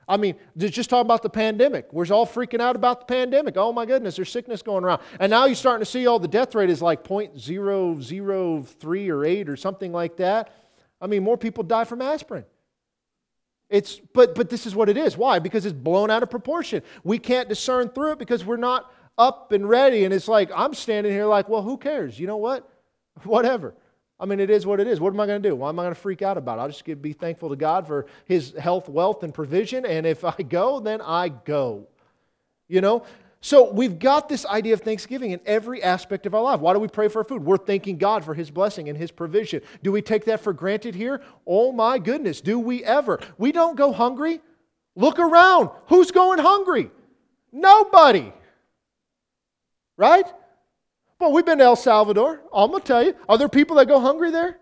I 0.08 0.18
mean, 0.18 0.36
just 0.58 0.90
talk 0.90 1.06
about 1.06 1.22
the 1.22 1.30
pandemic. 1.30 1.94
We're 1.94 2.06
all 2.12 2.28
freaking 2.28 2.60
out 2.60 2.76
about 2.76 3.00
the 3.00 3.06
pandemic. 3.06 3.56
Oh 3.56 3.72
my 3.72 3.86
goodness, 3.86 4.18
there's 4.18 4.30
sickness 4.30 4.62
going 4.62 4.84
around. 4.84 5.02
And 5.20 5.30
now 5.30 5.46
you're 5.46 5.56
starting 5.56 5.86
to 5.86 5.90
see 5.90 6.06
all 6.06 6.20
the 6.20 6.28
death 6.28 6.54
rate 6.54 6.70
is 6.70 6.82
like 6.82 7.04
0.003 7.04 9.10
or 9.10 9.26
8 9.26 9.50
or 9.50 9.56
something 9.56 9.94
like 9.94 10.18
that. 10.18 10.54
I 11.00 11.08
mean, 11.08 11.24
more 11.24 11.38
people 11.38 11.64
die 11.64 11.86
from 11.86 12.02
aspirin. 12.02 12.44
It's, 13.70 14.02
but, 14.14 14.36
but 14.36 14.50
this 14.50 14.68
is 14.68 14.76
what 14.76 14.90
it 14.90 14.98
is. 14.98 15.16
Why? 15.16 15.40
Because 15.40 15.66
it's 15.66 15.74
blown 15.74 16.12
out 16.12 16.24
of 16.24 16.30
proportion. 16.30 16.82
We 17.06 17.18
can't 17.18 17.48
discern 17.48 17.88
through 17.88 18.12
it 18.12 18.20
because 18.20 18.44
we're 18.44 18.58
not 18.58 18.92
up 19.18 19.54
and 19.54 19.68
ready. 19.68 20.04
And 20.04 20.14
it's 20.14 20.28
like, 20.28 20.52
I'm 20.54 20.74
standing 20.74 21.14
here 21.14 21.26
like, 21.26 21.48
well, 21.48 21.62
who 21.62 21.78
cares? 21.78 22.20
You 22.20 22.28
know 22.28 22.38
what? 22.38 22.70
Whatever. 23.24 23.76
I 24.22 24.26
mean, 24.26 24.40
it 24.40 24.52
is 24.52 24.68
what 24.68 24.80
it 24.80 24.86
is. 24.86 25.00
What 25.00 25.14
am 25.14 25.20
I 25.20 25.26
going 25.26 25.42
to 25.42 25.50
do? 25.50 25.56
Why 25.56 25.70
am 25.70 25.80
I 25.80 25.84
going 25.84 25.96
to 25.96 26.00
freak 26.00 26.22
out 26.22 26.38
about 26.38 26.60
it? 26.60 26.62
I'll 26.62 26.68
just 26.68 27.02
be 27.02 27.12
thankful 27.12 27.50
to 27.50 27.56
God 27.56 27.88
for 27.88 28.06
His 28.26 28.54
health, 28.54 28.88
wealth, 28.88 29.24
and 29.24 29.34
provision. 29.34 29.84
And 29.84 30.06
if 30.06 30.24
I 30.24 30.36
go, 30.48 30.80
then 30.80 31.02
I 31.02 31.30
go. 31.30 31.88
You 32.68 32.82
know? 32.82 33.04
So 33.44 33.72
we've 33.72 33.98
got 33.98 34.30
this 34.30 34.46
idea 34.46 34.76
of 34.76 34.82
thanksgiving 34.82 35.32
in 35.32 35.42
every 35.48 35.82
aspect 35.82 36.28
of 36.28 36.36
our 36.36 36.44
life. 36.44 36.60
Why 36.60 36.74
do 36.74 36.80
we 36.80 36.88
pray 36.88 37.08
for 37.08 37.24
food? 37.24 37.44
We're 37.44 37.58
thanking 37.58 37.98
God 37.98 38.24
for 38.24 38.36
His 38.36 38.52
blessing 38.52 38.88
and 38.88 38.96
His 38.96 39.10
provision. 39.10 39.64
Do 39.82 39.92
we 39.92 40.04
take 40.04 40.26
that 40.26 40.42
for 40.42 40.54
granted 40.54 40.94
here? 40.94 41.22
Oh 41.48 41.72
my 41.72 41.98
goodness, 41.98 42.40
do 42.42 42.60
we 42.60 42.84
ever? 42.84 43.20
We 43.40 43.52
don't 43.52 43.76
go 43.76 43.92
hungry. 43.92 44.40
Look 44.96 45.18
around. 45.18 45.72
Who's 45.88 46.12
going 46.12 46.38
hungry? 46.38 46.92
Nobody. 47.52 48.32
Right? 49.98 50.32
Well, 51.22 51.32
we've 51.32 51.46
been 51.46 51.60
to 51.60 51.64
El 51.64 51.76
Salvador. 51.76 52.42
I'm 52.52 52.72
going 52.72 52.82
to 52.82 52.88
tell 52.88 53.04
you. 53.04 53.14
Are 53.30 53.38
there 53.38 53.48
people 53.48 53.76
that 53.76 53.88
go 53.88 54.00
hungry 54.00 54.32
there? 54.32 54.58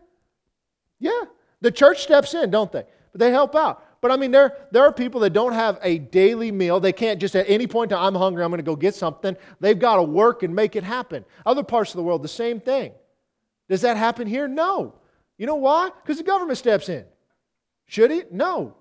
Yeah. 1.00 1.24
The 1.62 1.72
church 1.72 2.04
steps 2.04 2.34
in, 2.34 2.52
don't 2.52 2.70
they? 2.70 2.84
But 3.14 3.20
they 3.20 3.32
help 3.32 3.56
out. 3.56 3.86
But 4.02 4.12
I 4.12 4.18
mean, 4.18 4.32
there, 4.32 4.58
there 4.72 4.84
are 4.84 4.92
people 4.92 5.22
that 5.22 5.30
don't 5.32 5.54
have 5.54 5.80
a 5.82 6.00
daily 6.00 6.52
meal. 6.52 6.82
They 6.82 6.92
can't 6.92 7.18
just 7.18 7.34
at 7.38 7.50
any 7.50 7.66
point, 7.66 7.94
I'm 7.94 8.14
hungry, 8.14 8.44
I'm 8.44 8.50
going 8.50 8.60
to 8.60 8.64
go 8.64 8.76
get 8.76 8.94
something. 8.94 9.38
They've 9.62 9.80
got 9.80 9.96
to 9.96 10.04
work 10.04 10.44
and 10.44 10.54
make 10.54 10.76
it 10.76 10.84
happen. 10.84 11.24
Other 11.46 11.64
parts 11.64 11.92
of 11.92 11.96
the 11.96 12.04
world, 12.04 12.24
the 12.24 12.28
same 12.28 12.60
thing. 12.60 12.92
Does 13.70 13.82
that 13.82 13.96
happen 13.96 14.28
here? 14.28 14.48
No. 14.48 14.96
You 15.38 15.46
know 15.46 15.56
why? 15.56 15.92
Because 16.04 16.18
the 16.18 16.24
government 16.24 16.58
steps 16.58 16.90
in. 16.90 17.06
Should 17.88 18.12
it? 18.12 18.34
No. 18.34 18.76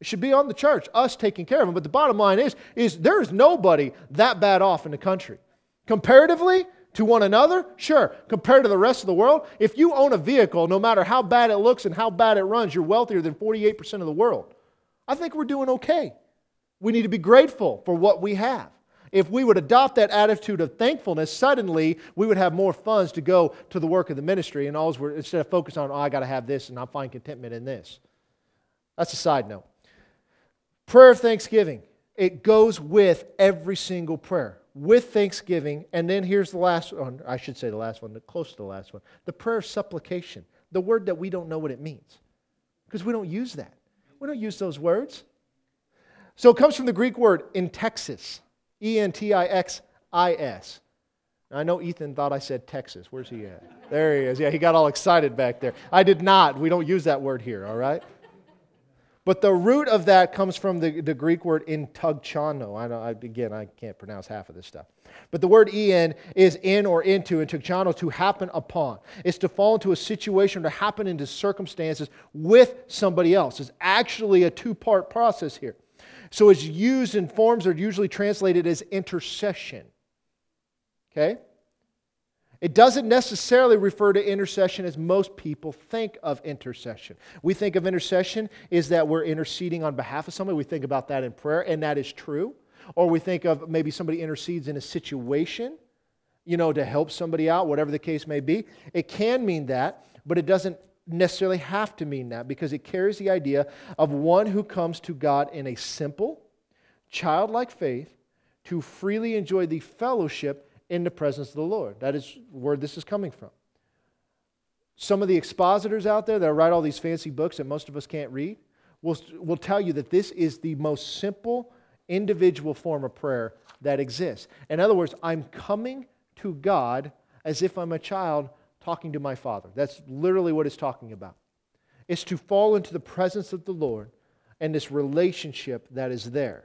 It 0.00 0.06
should 0.06 0.20
be 0.20 0.32
on 0.32 0.46
the 0.46 0.54
church, 0.54 0.88
us 0.94 1.16
taking 1.16 1.46
care 1.46 1.60
of 1.60 1.66
them. 1.66 1.74
But 1.74 1.82
the 1.82 1.88
bottom 1.88 2.16
line 2.16 2.38
is, 2.38 2.54
is 2.76 2.96
there 2.96 3.20
is 3.20 3.32
nobody 3.32 3.90
that 4.12 4.38
bad 4.38 4.62
off 4.62 4.86
in 4.86 4.92
the 4.92 4.98
country. 4.98 5.38
Comparatively, 5.86 6.66
to 6.94 7.04
one 7.04 7.22
another? 7.22 7.66
Sure. 7.76 8.14
Compared 8.28 8.62
to 8.62 8.68
the 8.68 8.78
rest 8.78 9.02
of 9.02 9.06
the 9.06 9.14
world, 9.14 9.46
if 9.58 9.76
you 9.76 9.92
own 9.94 10.12
a 10.12 10.18
vehicle, 10.18 10.66
no 10.68 10.78
matter 10.78 11.04
how 11.04 11.22
bad 11.22 11.50
it 11.50 11.58
looks 11.58 11.84
and 11.84 11.94
how 11.94 12.10
bad 12.10 12.38
it 12.38 12.44
runs, 12.44 12.74
you're 12.74 12.84
wealthier 12.84 13.20
than 13.20 13.34
48% 13.34 13.94
of 13.94 14.06
the 14.06 14.12
world. 14.12 14.54
I 15.06 15.14
think 15.14 15.34
we're 15.34 15.44
doing 15.44 15.68
okay. 15.68 16.14
We 16.80 16.92
need 16.92 17.02
to 17.02 17.08
be 17.08 17.18
grateful 17.18 17.82
for 17.84 17.94
what 17.94 18.22
we 18.22 18.34
have. 18.34 18.70
If 19.12 19.30
we 19.30 19.44
would 19.44 19.56
adopt 19.56 19.94
that 19.94 20.10
attitude 20.10 20.60
of 20.60 20.76
thankfulness, 20.76 21.32
suddenly 21.32 21.98
we 22.16 22.26
would 22.26 22.36
have 22.36 22.52
more 22.52 22.72
funds 22.72 23.12
to 23.12 23.20
go 23.20 23.54
to 23.70 23.78
the 23.78 23.86
work 23.86 24.10
of 24.10 24.16
the 24.16 24.22
ministry 24.22 24.66
and 24.66 24.76
always 24.76 24.98
we're, 24.98 25.12
instead 25.12 25.40
of 25.40 25.48
focus 25.48 25.76
on, 25.76 25.92
oh, 25.92 25.94
I 25.94 26.08
got 26.08 26.20
to 26.20 26.26
have 26.26 26.48
this 26.48 26.68
and 26.68 26.78
I 26.78 26.84
find 26.86 27.12
contentment 27.12 27.54
in 27.54 27.64
this. 27.64 28.00
That's 28.98 29.12
a 29.12 29.16
side 29.16 29.48
note. 29.48 29.64
Prayer 30.86 31.10
of 31.10 31.20
thanksgiving. 31.20 31.82
It 32.16 32.42
goes 32.42 32.80
with 32.80 33.24
every 33.38 33.76
single 33.76 34.18
prayer, 34.18 34.58
with 34.74 35.12
thanksgiving. 35.12 35.84
And 35.92 36.10
then 36.10 36.24
here's 36.24 36.50
the 36.50 36.58
last 36.58 36.92
one, 36.92 37.20
I 37.26 37.36
should 37.36 37.56
say 37.56 37.70
the 37.70 37.76
last 37.76 38.02
one, 38.02 38.12
the 38.12 38.20
close 38.20 38.50
to 38.50 38.56
the 38.56 38.64
last 38.64 38.92
one 38.92 39.02
the 39.24 39.32
prayer 39.32 39.58
of 39.58 39.66
supplication, 39.66 40.44
the 40.72 40.80
word 40.80 41.06
that 41.06 41.16
we 41.16 41.30
don't 41.30 41.48
know 41.48 41.58
what 41.58 41.70
it 41.70 41.80
means 41.80 42.18
because 42.86 43.04
we 43.04 43.12
don't 43.12 43.28
use 43.28 43.54
that. 43.54 43.74
We 44.20 44.26
don't 44.26 44.38
use 44.38 44.58
those 44.58 44.78
words. 44.78 45.24
So 46.36 46.50
it 46.50 46.56
comes 46.56 46.74
from 46.76 46.86
the 46.86 46.92
Greek 46.92 47.16
word 47.16 47.52
entexis, 47.54 48.40
E 48.82 48.98
N 48.98 49.12
T 49.12 49.32
I 49.32 49.44
X 49.46 49.82
I 50.12 50.34
S. 50.34 50.80
I 51.50 51.62
know 51.62 51.80
Ethan 51.80 52.14
thought 52.14 52.32
I 52.32 52.40
said 52.40 52.66
Texas. 52.66 53.06
Where's 53.10 53.28
he 53.28 53.46
at? 53.46 53.62
There 53.90 54.18
he 54.18 54.24
is. 54.24 54.40
Yeah, 54.40 54.50
he 54.50 54.58
got 54.58 54.74
all 54.74 54.88
excited 54.88 55.36
back 55.36 55.60
there. 55.60 55.74
I 55.92 56.02
did 56.02 56.22
not. 56.22 56.58
We 56.58 56.68
don't 56.68 56.86
use 56.86 57.04
that 57.04 57.20
word 57.20 57.42
here, 57.42 57.66
all 57.66 57.76
right? 57.76 58.02
But 59.24 59.40
the 59.40 59.52
root 59.52 59.88
of 59.88 60.04
that 60.04 60.34
comes 60.34 60.56
from 60.56 60.78
the, 60.80 61.00
the 61.00 61.14
Greek 61.14 61.46
word 61.46 61.66
intugchano. 61.66 62.78
I 62.78 62.88
know, 62.88 63.00
I, 63.00 63.10
again, 63.10 63.54
I 63.54 63.64
can't 63.64 63.98
pronounce 63.98 64.26
half 64.26 64.50
of 64.50 64.54
this 64.54 64.66
stuff. 64.66 64.86
But 65.30 65.40
the 65.40 65.48
word 65.48 65.70
en 65.72 66.14
is 66.36 66.58
in 66.62 66.84
or 66.84 67.02
into, 67.02 67.40
and 67.40 67.48
tugchano, 67.48 67.96
to 67.96 68.10
happen 68.10 68.50
upon. 68.52 68.98
It's 69.24 69.38
to 69.38 69.48
fall 69.48 69.76
into 69.76 69.92
a 69.92 69.96
situation 69.96 70.60
or 70.60 70.68
to 70.68 70.76
happen 70.76 71.06
into 71.06 71.26
circumstances 71.26 72.10
with 72.34 72.74
somebody 72.86 73.34
else. 73.34 73.60
It's 73.60 73.72
actually 73.80 74.42
a 74.42 74.50
two 74.50 74.74
part 74.74 75.08
process 75.08 75.56
here. 75.56 75.76
So 76.30 76.50
it's 76.50 76.64
used 76.64 77.14
in 77.14 77.28
forms 77.28 77.64
that 77.64 77.70
are 77.70 77.80
usually 77.80 78.08
translated 78.08 78.66
as 78.66 78.82
intercession. 78.82 79.86
Okay? 81.12 81.38
It 82.64 82.72
doesn't 82.72 83.06
necessarily 83.06 83.76
refer 83.76 84.14
to 84.14 84.26
intercession 84.26 84.86
as 84.86 84.96
most 84.96 85.36
people 85.36 85.70
think 85.70 86.16
of 86.22 86.40
intercession. 86.46 87.18
We 87.42 87.52
think 87.52 87.76
of 87.76 87.86
intercession 87.86 88.48
is 88.70 88.88
that 88.88 89.06
we're 89.06 89.24
interceding 89.24 89.84
on 89.84 89.94
behalf 89.96 90.28
of 90.28 90.32
somebody. 90.32 90.56
We 90.56 90.64
think 90.64 90.82
about 90.82 91.08
that 91.08 91.24
in 91.24 91.32
prayer, 91.32 91.60
and 91.60 91.82
that 91.82 91.98
is 91.98 92.10
true. 92.10 92.54
Or 92.94 93.10
we 93.10 93.18
think 93.18 93.44
of 93.44 93.68
maybe 93.68 93.90
somebody 93.90 94.22
intercedes 94.22 94.66
in 94.66 94.78
a 94.78 94.80
situation, 94.80 95.76
you 96.46 96.56
know, 96.56 96.72
to 96.72 96.86
help 96.86 97.10
somebody 97.10 97.50
out, 97.50 97.66
whatever 97.66 97.90
the 97.90 97.98
case 97.98 98.26
may 98.26 98.40
be. 98.40 98.64
It 98.94 99.08
can 99.08 99.44
mean 99.44 99.66
that, 99.66 100.06
but 100.24 100.38
it 100.38 100.46
doesn't 100.46 100.78
necessarily 101.06 101.58
have 101.58 101.94
to 101.96 102.06
mean 102.06 102.30
that 102.30 102.48
because 102.48 102.72
it 102.72 102.82
carries 102.82 103.18
the 103.18 103.28
idea 103.28 103.66
of 103.98 104.10
one 104.10 104.46
who 104.46 104.64
comes 104.64 105.00
to 105.00 105.12
God 105.12 105.50
in 105.52 105.66
a 105.66 105.74
simple, 105.74 106.40
childlike 107.10 107.70
faith 107.70 108.16
to 108.64 108.80
freely 108.80 109.36
enjoy 109.36 109.66
the 109.66 109.80
fellowship 109.80 110.70
in 110.88 111.04
the 111.04 111.10
presence 111.10 111.48
of 111.48 111.54
the 111.54 111.62
Lord. 111.62 112.00
That 112.00 112.14
is 112.14 112.38
where 112.50 112.76
this 112.76 112.96
is 112.96 113.04
coming 113.04 113.30
from. 113.30 113.50
Some 114.96 115.22
of 115.22 115.28
the 115.28 115.36
expositors 115.36 116.06
out 116.06 116.26
there 116.26 116.38
that 116.38 116.52
write 116.52 116.72
all 116.72 116.82
these 116.82 116.98
fancy 116.98 117.30
books 117.30 117.56
that 117.56 117.64
most 117.64 117.88
of 117.88 117.96
us 117.96 118.06
can't 118.06 118.30
read 118.30 118.58
will, 119.02 119.16
will 119.38 119.56
tell 119.56 119.80
you 119.80 119.92
that 119.94 120.10
this 120.10 120.30
is 120.32 120.58
the 120.58 120.74
most 120.76 121.18
simple 121.18 121.72
individual 122.08 122.74
form 122.74 123.04
of 123.04 123.14
prayer 123.14 123.54
that 123.80 123.98
exists. 123.98 124.46
In 124.70 124.80
other 124.80 124.94
words, 124.94 125.14
I'm 125.22 125.44
coming 125.44 126.06
to 126.36 126.54
God 126.54 127.10
as 127.44 127.62
if 127.62 127.76
I'm 127.76 127.92
a 127.92 127.98
child 127.98 128.50
talking 128.80 129.12
to 129.12 129.20
my 129.20 129.34
father. 129.34 129.68
That's 129.74 130.00
literally 130.06 130.52
what 130.52 130.66
it's 130.66 130.76
talking 130.76 131.12
about. 131.12 131.36
It's 132.06 132.24
to 132.24 132.36
fall 132.36 132.76
into 132.76 132.92
the 132.92 133.00
presence 133.00 133.52
of 133.52 133.64
the 133.64 133.72
Lord 133.72 134.10
and 134.60 134.74
this 134.74 134.90
relationship 134.90 135.88
that 135.90 136.10
is 136.12 136.30
there. 136.30 136.64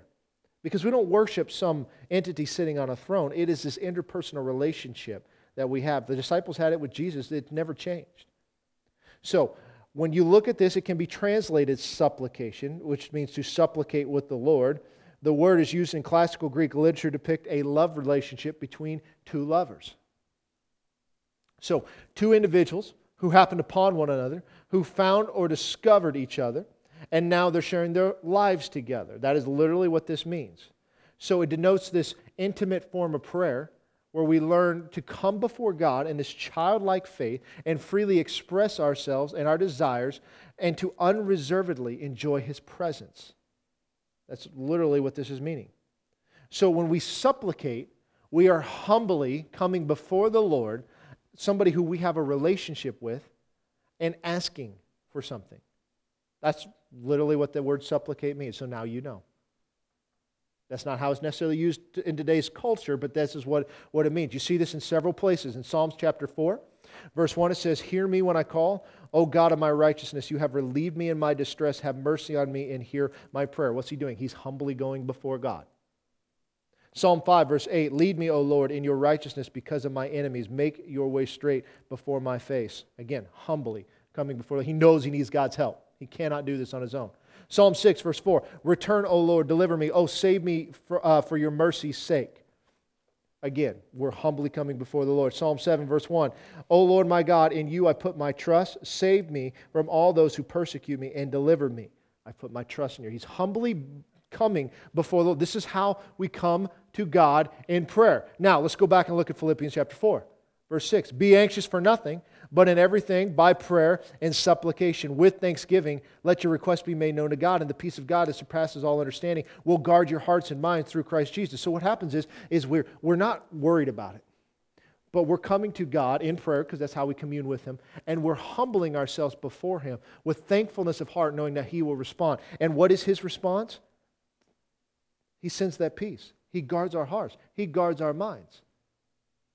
Because 0.62 0.84
we 0.84 0.92
don't 0.92 1.08
worship 1.08 1.52
some 1.52 1.86
entity 2.12 2.46
sitting 2.46 2.78
on 2.78 2.90
a 2.90 2.96
throne. 2.96 3.32
It 3.34 3.50
is 3.50 3.64
this 3.64 3.78
interpersonal 3.78 4.46
relationship 4.46 5.28
that 5.56 5.70
we 5.70 5.82
have. 5.82 6.08
The 6.08 6.16
disciples 6.16 6.58
had 6.58 6.74
it 6.74 6.80
with 6.80 6.92
Jesus, 6.92 7.32
it 7.32 7.52
never 7.52 7.74
changed. 7.74 8.26
So, 9.22 9.56
when 9.94 10.14
you 10.14 10.24
look 10.24 10.48
at 10.48 10.58
this, 10.58 10.76
it 10.78 10.82
can 10.82 10.98
be 10.98 11.08
translated 11.08 11.80
supplication, 11.80 12.80
which 12.80 13.12
means 13.12 13.32
to 13.32 13.44
supplicate 13.44 14.08
with 14.08 14.30
the 14.30 14.36
Lord. 14.36 14.82
The 15.24 15.34
word 15.34 15.60
is 15.60 15.74
used 15.74 15.96
in 15.96 16.04
classical 16.04 16.48
Greek 16.48 16.76
literature 16.76 17.10
to 17.10 17.18
depict 17.18 17.48
a 17.50 17.64
love 17.64 17.98
relationship 17.98 18.60
between 18.60 19.02
two 19.26 19.44
lovers. 19.44 19.96
So, 21.60 21.86
two 22.16 22.34
individuals 22.34 22.94
who 23.18 23.32
happened 23.32 23.60
upon 23.60 23.96
one 23.96 24.10
another, 24.10 24.44
who 24.70 24.84
found 24.84 25.28
or 25.30 25.48
discovered 25.48 26.16
each 26.16 26.40
other, 26.40 26.66
and 27.12 27.30
now 27.30 27.50
they're 27.50 27.62
sharing 27.62 27.94
their 27.94 28.16
lives 28.24 28.70
together. 28.70 29.18
That 29.18 29.36
is 29.36 29.48
literally 29.48 29.88
what 29.88 30.08
this 30.08 30.26
means. 30.26 30.70
So 31.18 31.42
it 31.42 31.50
denotes 31.50 31.90
this 31.90 32.16
intimate 32.38 32.92
form 32.92 33.16
of 33.16 33.24
prayer 33.24 33.72
where 34.12 34.24
we 34.24 34.40
learn 34.40 34.90
to 34.92 35.02
come 35.02 35.40
before 35.40 35.74
God 35.74 36.08
in 36.08 36.18
this 36.18 36.32
childlike 36.32 37.06
faith 37.06 37.42
and 37.66 37.80
freely 37.80 38.20
express 38.20 38.80
ourselves 38.80 39.34
and 39.34 39.48
our 39.48 39.58
desires 39.58 40.22
and 40.58 40.78
to 40.78 40.94
unreservedly 40.98 42.02
enjoy 42.02 42.42
His 42.42 42.60
presence. 42.60 43.34
That's 44.28 44.48
literally 44.56 45.00
what 45.00 45.16
this 45.16 45.30
is 45.30 45.42
meaning. 45.42 45.70
So 46.50 46.70
when 46.70 46.90
we 46.90 47.00
supplicate, 47.00 47.90
we 48.32 48.50
are 48.50 48.62
humbly 48.62 49.48
coming 49.52 49.86
before 49.86 50.30
the 50.30 50.42
Lord, 50.42 50.84
somebody 51.36 51.72
who 51.72 51.84
we 51.84 52.00
have 52.00 52.18
a 52.18 52.24
relationship 52.24 53.02
with, 53.02 53.28
and 54.00 54.16
asking 54.24 54.74
for 55.12 55.22
something. 55.22 55.60
That's 56.42 56.68
literally 56.92 57.36
what 57.36 57.54
the 57.54 57.62
word 57.62 57.84
supplicate 57.84 58.38
means. 58.38 58.58
So 58.58 58.66
now 58.66 58.84
you 58.84 59.02
know. 59.02 59.24
That's 60.70 60.86
not 60.86 61.00
how 61.00 61.12
it's 61.12 61.22
necessarily 61.22 61.58
used 61.58 61.98
in 61.98 62.16
today's 62.16 62.48
culture, 62.48 62.96
but 62.96 63.14
this 63.14 63.36
is 63.36 63.46
what, 63.46 63.70
what 63.92 64.06
it 64.06 64.12
means. 64.12 64.34
You 64.34 64.40
see 64.40 64.58
this 64.58 64.76
in 64.76 64.80
several 64.80 65.14
places. 65.14 65.56
In 65.56 65.64
Psalms 65.64 65.96
chapter 65.98 66.28
4, 66.28 66.60
verse 67.16 67.36
1, 67.36 67.52
it 67.52 67.56
says, 67.56 67.82
Hear 67.82 68.08
me 68.08 68.22
when 68.22 68.38
I 68.38 68.44
call. 68.44 68.86
O 69.12 69.26
God 69.26 69.52
of 69.52 69.58
my 69.58 69.72
righteousness, 69.72 70.30
you 70.30 70.38
have 70.38 70.54
relieved 70.54 70.96
me 70.96 71.10
in 71.10 71.18
my 71.18 71.34
distress. 71.34 71.80
Have 71.80 71.96
mercy 71.96 72.36
on 72.36 72.52
me 72.52 72.72
and 72.72 72.84
hear 72.84 73.12
my 73.34 73.48
prayer. 73.48 73.74
What's 73.74 73.90
he 73.90 73.96
doing? 73.96 74.16
He's 74.16 74.34
humbly 74.34 74.76
going 74.76 75.08
before 75.08 75.40
God. 75.40 75.66
Psalm 76.94 77.24
5, 77.26 77.50
verse 77.50 77.68
8 77.72 77.92
Lead 77.92 78.20
me, 78.20 78.30
O 78.30 78.42
Lord, 78.42 78.72
in 78.72 78.84
your 78.84 78.98
righteousness 78.98 79.50
because 79.50 79.86
of 79.86 79.92
my 79.92 80.08
enemies. 80.10 80.50
Make 80.50 80.84
your 80.88 81.08
way 81.08 81.26
straight 81.26 81.66
before 81.90 82.20
my 82.20 82.38
face. 82.38 82.84
Again, 83.00 83.26
humbly 83.34 83.88
coming 84.14 84.38
before. 84.38 84.62
He 84.62 84.74
knows 84.74 85.04
he 85.04 85.10
needs 85.10 85.32
God's 85.32 85.56
help. 85.56 85.89
He 86.00 86.08
cannot 86.08 86.46
do 86.46 86.58
this 86.58 86.74
on 86.74 86.82
his 86.82 86.96
own. 86.96 87.10
Psalm 87.50 87.76
6, 87.76 88.02
verse 88.02 88.20
4 88.20 88.44
Return, 88.64 89.06
O 89.06 89.20
Lord, 89.20 89.48
deliver 89.48 89.76
me. 89.76 89.92
Oh, 89.92 90.06
save 90.06 90.44
me 90.44 90.70
for, 90.88 91.06
uh, 91.06 91.22
for 91.22 91.38
your 91.38 91.52
mercy's 91.52 91.98
sake. 91.98 92.44
Again, 93.42 93.76
we're 93.94 94.12
humbly 94.12 94.50
coming 94.50 94.78
before 94.78 95.06
the 95.06 95.12
Lord. 95.12 95.34
Psalm 95.34 95.58
7, 95.58 95.88
verse 95.88 96.10
1 96.10 96.32
O 96.70 96.84
Lord 96.84 97.08
my 97.08 97.24
God, 97.24 97.54
in 97.54 97.68
you 97.68 97.88
I 97.88 97.94
put 97.94 98.18
my 98.18 98.32
trust. 98.32 98.78
Save 98.84 99.32
me 99.32 99.54
from 99.72 99.88
all 99.88 100.14
those 100.14 100.36
who 100.36 100.44
persecute 100.44 101.00
me 101.00 101.12
and 101.16 101.32
deliver 101.32 101.70
me. 101.70 101.90
I 102.26 102.32
put 102.32 102.52
my 102.52 102.64
trust 102.64 103.00
in 103.00 103.06
you. 103.06 103.10
He's 103.10 103.24
humbly 103.24 103.84
coming 104.30 104.70
before 104.94 105.24
the 105.24 105.28
Lord. 105.28 105.40
This 105.40 105.56
is 105.56 105.66
how 105.66 106.00
we 106.18 106.28
come 106.28 106.70
to 106.94 107.06
God 107.06 107.50
in 107.68 107.86
prayer. 107.86 108.26
Now, 108.38 108.60
let's 108.60 108.76
go 108.76 108.88
back 108.88 109.08
and 109.08 109.18
look 109.18 109.30
at 109.30 109.38
Philippians 109.38 109.74
chapter 109.74 109.96
4, 109.96 110.26
verse 110.70 110.88
6. 110.90 111.14
Be 111.14 111.36
anxious 111.36 111.66
for 111.66 111.82
nothing, 111.82 112.22
but 112.52 112.68
in 112.68 112.80
everything, 112.80 113.34
by 113.34 113.54
prayer 113.54 114.02
and 114.22 114.36
supplication, 114.36 115.18
with 115.18 115.40
thanksgiving, 115.40 116.02
let 116.24 116.44
your 116.44 116.52
requests 116.52 116.82
be 116.82 116.96
made 116.96 117.14
known 117.14 117.30
to 117.30 117.36
God, 117.36 117.62
and 117.62 117.70
the 117.70 117.76
peace 117.76 118.00
of 118.00 118.08
God 118.08 118.28
that 118.28 118.36
surpasses 118.36 118.84
all 118.84 119.00
understanding 119.00 119.46
will 119.66 119.78
guard 119.78 120.10
your 120.10 120.20
hearts 120.20 120.50
and 120.50 120.60
minds 120.60 120.90
through 120.90 121.04
Christ 121.04 121.32
Jesus. 121.32 121.62
So 121.62 121.70
what 121.70 121.84
happens 121.84 122.16
is, 122.16 122.28
is 122.50 122.66
we're, 122.66 122.88
we're 123.02 123.16
not 123.16 123.54
worried 123.54 123.88
about 123.88 124.16
it. 124.16 124.24
But 125.12 125.24
we're 125.24 125.38
coming 125.38 125.72
to 125.74 125.86
God 125.86 126.22
in 126.22 126.38
prayer 126.38 126.64
because 126.64 126.80
that's 126.80 126.94
how 126.94 127.06
we 127.06 127.14
commune 127.16 127.48
with 127.48 127.66
Him. 127.66 127.80
And 128.06 128.24
we're 128.24 128.36
humbling 128.36 128.96
ourselves 128.96 129.36
before 129.36 129.80
Him 129.80 130.00
with 130.24 130.42
thankfulness 130.42 131.02
of 131.02 131.10
heart, 131.10 131.36
knowing 131.36 131.56
that 131.56 131.68
He 131.68 131.82
will 131.82 131.96
respond. 131.96 132.40
And 132.60 132.76
what 132.76 132.92
is 132.92 133.04
His 133.04 133.24
response? 133.24 133.80
He 135.42 135.50
sends 135.50 135.78
that 135.78 135.96
peace. 135.96 136.34
He 136.52 136.62
guards 136.62 136.96
our 136.96 137.06
hearts, 137.06 137.38
He 137.54 137.66
guards 137.66 138.02
our 138.02 138.14
minds. 138.14 138.62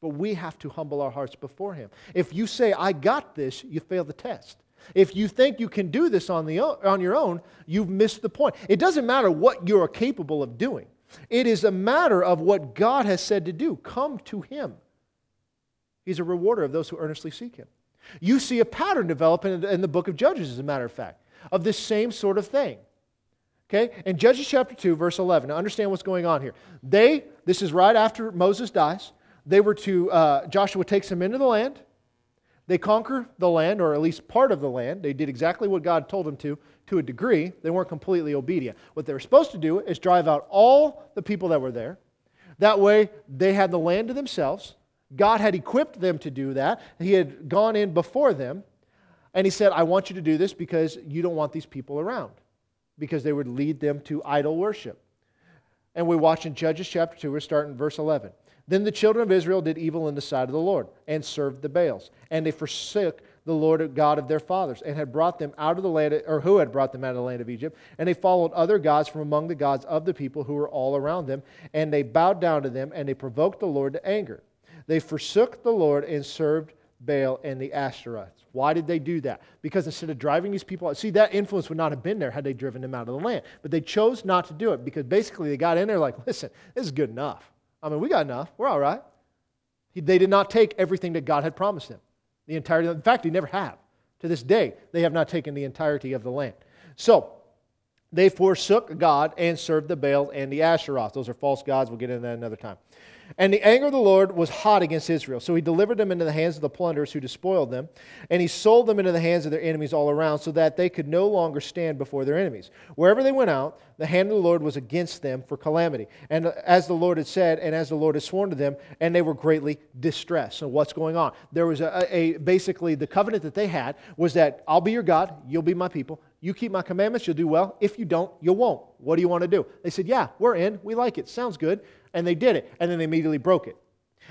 But 0.05 0.17
we 0.17 0.35
have 0.35 0.59
to 0.59 0.69
humble 0.69 1.01
our 1.01 1.11
hearts 1.11 1.35
before 1.35 1.73
Him. 1.73 1.89
If 2.13 2.35
you 2.35 2.47
say, 2.47 2.75
I 2.75 2.93
got 2.93 3.35
this, 3.35 3.65
you 3.65 3.81
fail 3.81 4.05
the 4.05 4.13
test. 4.13 4.59
If 4.95 5.17
you 5.17 5.29
think 5.29 5.59
you 5.59 5.71
can 5.71 5.91
do 5.91 6.11
this 6.11 6.29
on, 6.29 6.45
the, 6.45 6.61
on 6.61 7.01
your 7.01 7.17
own, 7.17 7.41
you've 7.65 7.89
missed 7.89 8.21
the 8.21 8.29
point. 8.29 8.55
It 8.69 8.79
doesn't 8.79 9.07
matter 9.07 9.31
what 9.31 9.67
you're 9.67 9.89
capable 9.89 10.43
of 10.43 10.59
doing, 10.59 10.89
it 11.31 11.47
is 11.47 11.65
a 11.65 11.71
matter 11.71 12.23
of 12.23 12.43
what 12.43 12.75
God 12.75 13.07
has 13.07 13.23
said 13.23 13.47
to 13.47 13.53
do. 13.55 13.77
Come 13.77 14.19
to 14.27 14.43
Him. 14.43 14.75
He's 16.05 16.19
a 16.19 16.25
rewarder 16.25 16.65
of 16.65 16.73
those 16.73 16.91
who 16.91 16.99
earnestly 16.99 17.31
seek 17.31 17.57
Him. 17.57 17.67
You 18.21 18.39
see 18.41 18.61
a 18.61 18.67
pattern 18.67 19.07
develop 19.07 19.47
in, 19.47 19.65
in 19.65 19.81
the 19.81 19.89
book 19.89 20.07
of 20.07 20.17
Judges, 20.17 20.51
as 20.51 20.59
a 20.59 20.63
matter 20.63 20.85
of 20.85 20.93
fact, 20.93 21.23
of 21.51 21.65
this 21.65 21.79
same 21.79 22.13
sort 22.13 22.37
of 22.37 22.47
thing. 22.47 22.77
Okay? 23.71 24.03
In 24.05 24.19
Judges 24.19 24.47
chapter 24.47 24.75
2, 24.75 24.97
verse 24.97 25.19
11, 25.19 25.49
now 25.49 25.57
understand 25.57 25.91
what's 25.91 26.03
going 26.03 26.27
on 26.27 26.43
here. 26.43 26.53
They, 26.83 27.25
this 27.47 27.63
is 27.63 27.73
right 27.73 27.97
after 27.97 28.31
Moses 28.33 28.71
dies, 28.71 29.13
they 29.47 29.61
were 29.61 29.75
to, 29.75 30.11
uh, 30.11 30.47
Joshua 30.47 30.85
takes 30.85 31.09
them 31.09 31.23
into 31.23 31.39
the 31.39 31.47
land. 31.47 31.81
They 32.67 32.79
conquer 32.79 33.29
the 33.39 33.49
land, 33.49 33.81
or 33.81 33.93
at 33.93 34.01
least 34.01 34.27
part 34.27 34.51
of 34.51 34.61
the 34.61 34.71
land. 34.71 35.03
They 35.03 35.13
did 35.13 35.29
exactly 35.29 35.69
what 35.69 35.83
God 35.83 36.09
told 36.09 36.27
them 36.27 36.37
to, 36.39 36.59
to 36.87 36.99
a 36.99 37.03
degree. 37.03 37.53
They 37.63 37.71
weren't 37.71 37.89
completely 37.89 38.35
obedient. 38.35 38.79
What 38.95 39.05
they 39.05 39.13
were 39.13 39.21
supposed 39.21 39.51
to 39.53 39.59
do 39.59 39.81
is 39.81 39.99
drive 39.99 40.29
out 40.29 40.47
all 40.49 41.11
the 41.15 41.23
people 41.23 41.49
that 41.51 41.61
were 41.61 41.73
there. 41.73 41.99
That 42.59 42.81
way, 42.81 43.11
they 43.29 43.53
had 43.53 43.71
the 43.71 43.79
land 43.79 44.09
to 44.09 44.15
themselves. 44.15 44.77
God 45.15 45.41
had 45.41 45.55
equipped 45.55 46.01
them 46.01 46.19
to 46.21 46.31
do 46.31 46.55
that. 46.55 46.81
He 46.99 47.13
had 47.13 47.49
gone 47.49 47.77
in 47.77 47.93
before 47.93 48.33
them. 48.33 48.65
And 49.35 49.47
He 49.47 49.51
said, 49.51 49.73
I 49.73 49.83
want 49.83 50.09
you 50.09 50.15
to 50.15 50.23
do 50.23 50.39
this 50.39 50.55
because 50.55 50.97
you 51.07 51.21
don't 51.21 51.35
want 51.35 51.53
these 51.53 51.67
people 51.67 52.01
around, 52.01 52.33
because 52.99 53.23
they 53.23 53.33
would 53.33 53.49
lead 53.49 53.81
them 53.81 54.01
to 54.03 54.23
idol 54.25 54.57
worship. 54.57 55.01
And 55.95 56.07
we 56.07 56.17
watch 56.17 56.47
in 56.47 56.55
Judges 56.55 56.89
chapter 56.89 57.19
2, 57.19 57.31
we're 57.31 57.41
starting 57.41 57.77
verse 57.77 57.99
11. 57.99 58.31
Then 58.67 58.85
the 58.85 58.93
children 58.93 59.23
of 59.23 59.33
Israel 59.33 59.61
did 59.61 59.77
evil 59.77 60.09
in 60.09 60.15
the 60.15 60.21
sight 60.21 60.45
of 60.45 60.53
the 60.53 60.59
Lord 60.59 60.89
and 61.07 61.25
served 61.25 61.61
the 61.61 61.69
Baals. 61.69 62.11
And 62.31 62.47
they 62.47 62.51
forsook 62.51 63.23
the 63.45 63.53
Lord 63.53 63.95
God 63.95 64.19
of 64.19 64.27
their 64.27 64.41
fathers 64.41 64.81
and 64.81 64.97
had 64.97 65.13
brought 65.13 65.39
them 65.39 65.53
out 65.59 65.77
of 65.77 65.83
the 65.83 65.89
land, 65.91 66.23
or 66.27 66.41
who 66.41 66.57
had 66.57 66.73
brought 66.73 66.93
them 66.93 67.05
out 67.05 67.11
of 67.11 67.17
the 67.17 67.23
land 67.23 67.43
of 67.43 67.51
Egypt. 67.51 67.77
And 67.99 68.09
they 68.09 68.15
followed 68.15 68.53
other 68.53 68.79
gods 68.79 69.09
from 69.09 69.21
among 69.21 69.49
the 69.49 69.55
gods 69.55 69.85
of 69.85 70.07
the 70.07 70.15
people 70.15 70.45
who 70.45 70.55
were 70.55 70.69
all 70.69 70.97
around 70.97 71.27
them. 71.27 71.43
And 71.75 71.93
they 71.93 72.03
bowed 72.03 72.41
down 72.41 72.63
to 72.63 72.71
them 72.71 72.91
and 72.95 73.07
they 73.07 73.15
provoked 73.15 73.61
the 73.61 73.67
Lord 73.67 73.93
to 73.93 74.07
anger. 74.07 74.43
They 74.87 74.99
forsook 75.01 75.63
the 75.63 75.71
Lord 75.71 76.05
and 76.05 76.25
served 76.25 76.73
Baal 77.01 77.41
and 77.45 77.61
the 77.61 77.71
Ashtoreths. 77.71 78.45
Why 78.53 78.73
did 78.73 78.87
they 78.87 78.99
do 78.99 79.21
that? 79.23 79.43
Because 79.63 79.85
instead 79.87 80.11
of 80.11 80.19
driving 80.19 80.53
these 80.53 80.65
people 80.65 80.89
out, 80.89 80.97
see, 80.97 81.11
that 81.11 81.35
influence 81.35 81.69
would 81.69 81.77
not 81.77 81.93
have 81.93 82.03
been 82.03 82.19
there 82.19 82.31
had 82.31 82.45
they 82.45 82.53
driven 82.53 82.81
them 82.81 82.95
out 82.95 83.09
of 83.09 83.19
the 83.19 83.27
land. 83.27 83.43
But 83.63 83.71
they 83.71 83.81
chose 83.81 84.25
not 84.25 84.47
to 84.47 84.55
do 84.55 84.73
it 84.73 84.85
because 84.85 85.03
basically 85.03 85.51
they 85.51 85.57
got 85.57 85.77
in 85.77 85.89
there 85.89 85.99
like, 85.99 86.15
listen, 86.27 86.51
this 86.75 86.85
is 86.85 86.93
good 86.93 87.11
enough. 87.11 87.51
I 87.85 87.91
mean, 87.91 88.01
we 88.01 88.09
got 88.09 88.23
enough. 88.23 88.51
We're 88.57 88.67
all 88.67 88.81
right. 88.81 89.03
They 89.95 90.19
did 90.19 90.31
not 90.31 90.51
take 90.51 90.75
everything 90.79 91.13
that 91.13 91.27
God 91.27 91.45
had 91.45 91.55
promised 91.55 91.91
them. 91.91 92.01
The 92.47 92.57
entirety. 92.57 92.89
In 92.89 93.03
fact, 93.03 93.23
they 93.23 93.31
never 93.31 93.47
have. 93.47 93.77
To 94.21 94.29
this 94.29 94.43
day, 94.43 94.75
they 94.93 95.03
have 95.03 95.13
not 95.13 95.29
taken 95.29 95.55
the 95.55 95.65
entirety 95.65 96.15
of 96.15 96.23
the 96.23 96.31
land. 96.31 96.55
So, 96.97 97.31
they 98.11 98.29
forsook 98.31 98.97
God 98.97 99.35
and 99.37 99.59
served 99.59 99.89
the 99.89 99.97
Baal 99.97 100.31
and 100.31 100.51
the 100.51 100.61
Asheroth. 100.61 101.13
Those 101.13 101.29
are 101.29 101.35
false 101.35 101.63
gods. 101.63 101.91
We'll 101.91 101.99
get 101.99 102.11
into 102.11 102.23
that 102.23 102.39
another 102.39 102.57
time. 102.57 102.79
And 103.37 103.53
the 103.53 103.67
anger 103.67 103.87
of 103.87 103.93
the 103.93 103.99
Lord 103.99 104.33
was 104.33 104.49
hot 104.49 104.83
against 104.83 105.11
Israel. 105.11 105.41
So 105.41 105.55
he 105.55 105.61
delivered 105.63 105.99
them 105.99 106.13
into 106.13 106.25
the 106.25 106.33
hands 106.33 106.57
of 106.57 106.63
the 106.63 106.71
plunderers 106.71 107.11
who 107.11 107.21
despoiled 107.21 107.71
them, 107.71 107.89
and 108.31 108.41
he 108.41 108.47
sold 108.47 108.87
them 108.87 108.99
into 108.99 109.13
the 109.13 109.21
hands 109.21 109.45
of 109.45 109.51
their 109.51 109.63
enemies 109.63 109.93
all 109.93 110.11
around, 110.11 110.39
so 110.39 110.53
that 110.53 110.77
they 110.77 110.89
could 110.89 111.09
no 111.09 111.27
longer 111.27 111.61
stand 111.61 111.99
before 111.99 112.25
their 112.25 112.39
enemies. 112.39 112.71
Wherever 112.95 113.23
they 113.23 113.33
went 113.33 113.51
out, 113.51 113.81
the 113.99 114.07
hand 114.07 114.29
of 114.29 114.37
the 114.37 114.43
Lord 114.43 114.63
was 114.63 114.77
against 114.77 115.23
them 115.23 115.43
for 115.47 115.57
calamity. 115.57 116.07
And 116.31 116.47
as 116.47 116.87
the 116.87 116.95
Lord 116.95 117.19
had 117.19 117.27
said, 117.27 117.59
and 117.59 117.75
as 117.75 117.89
the 117.89 117.95
Lord 117.95 118.15
had 118.15 118.23
sworn 118.23 118.51
to 118.51 118.57
them, 118.57 118.77
and 119.01 119.15
they 119.15 119.23
were 119.23 119.35
greatly 119.35 119.79
distressed. 120.01 120.59
So 120.59 120.69
what's 120.69 120.93
going 120.93 121.17
on? 121.17 121.33
There 121.53 121.67
was 121.67 121.81
a, 121.81 122.07
a 122.11 122.37
basically 122.39 122.95
the 122.95 123.07
covenant 123.07 123.43
that 123.43 123.55
they 123.55 123.67
had 123.67 123.97
was 124.17 124.35
that 124.35 124.63
I'll 124.69 124.81
be 124.81 124.93
your 124.93 125.03
God, 125.03 125.35
you'll 125.49 125.63
be 125.63 125.75
my 125.75 125.89
people. 125.89 126.21
You 126.41 126.53
keep 126.53 126.71
my 126.71 126.83
commandments, 126.83 127.27
you'll 127.27 127.37
do 127.37 127.49
well. 127.49 127.77
If 127.81 127.99
you 127.99 128.05
don't, 128.05 128.31
you 128.41 128.53
won't. 128.53 128.83
What 128.99 129.17
do 129.17 129.23
you 129.23 129.29
want 129.29 129.43
to 129.43 129.49
do? 129.49 129.65
They 129.83 129.91
said, 129.91 130.07
Yeah, 130.07 130.29
we're 130.39 130.57
in. 130.57 130.79
We 130.83 130.95
like 130.95 131.19
it. 131.19 131.29
Sounds 131.29 131.57
good 131.57 131.81
and 132.15 132.27
they 132.27 132.35
did 132.35 132.57
it, 132.57 132.73
and 132.81 132.91
then 132.91 132.99
they 132.99 133.05
immediately 133.05 133.39
broke 133.39 133.67
it. 133.67 133.77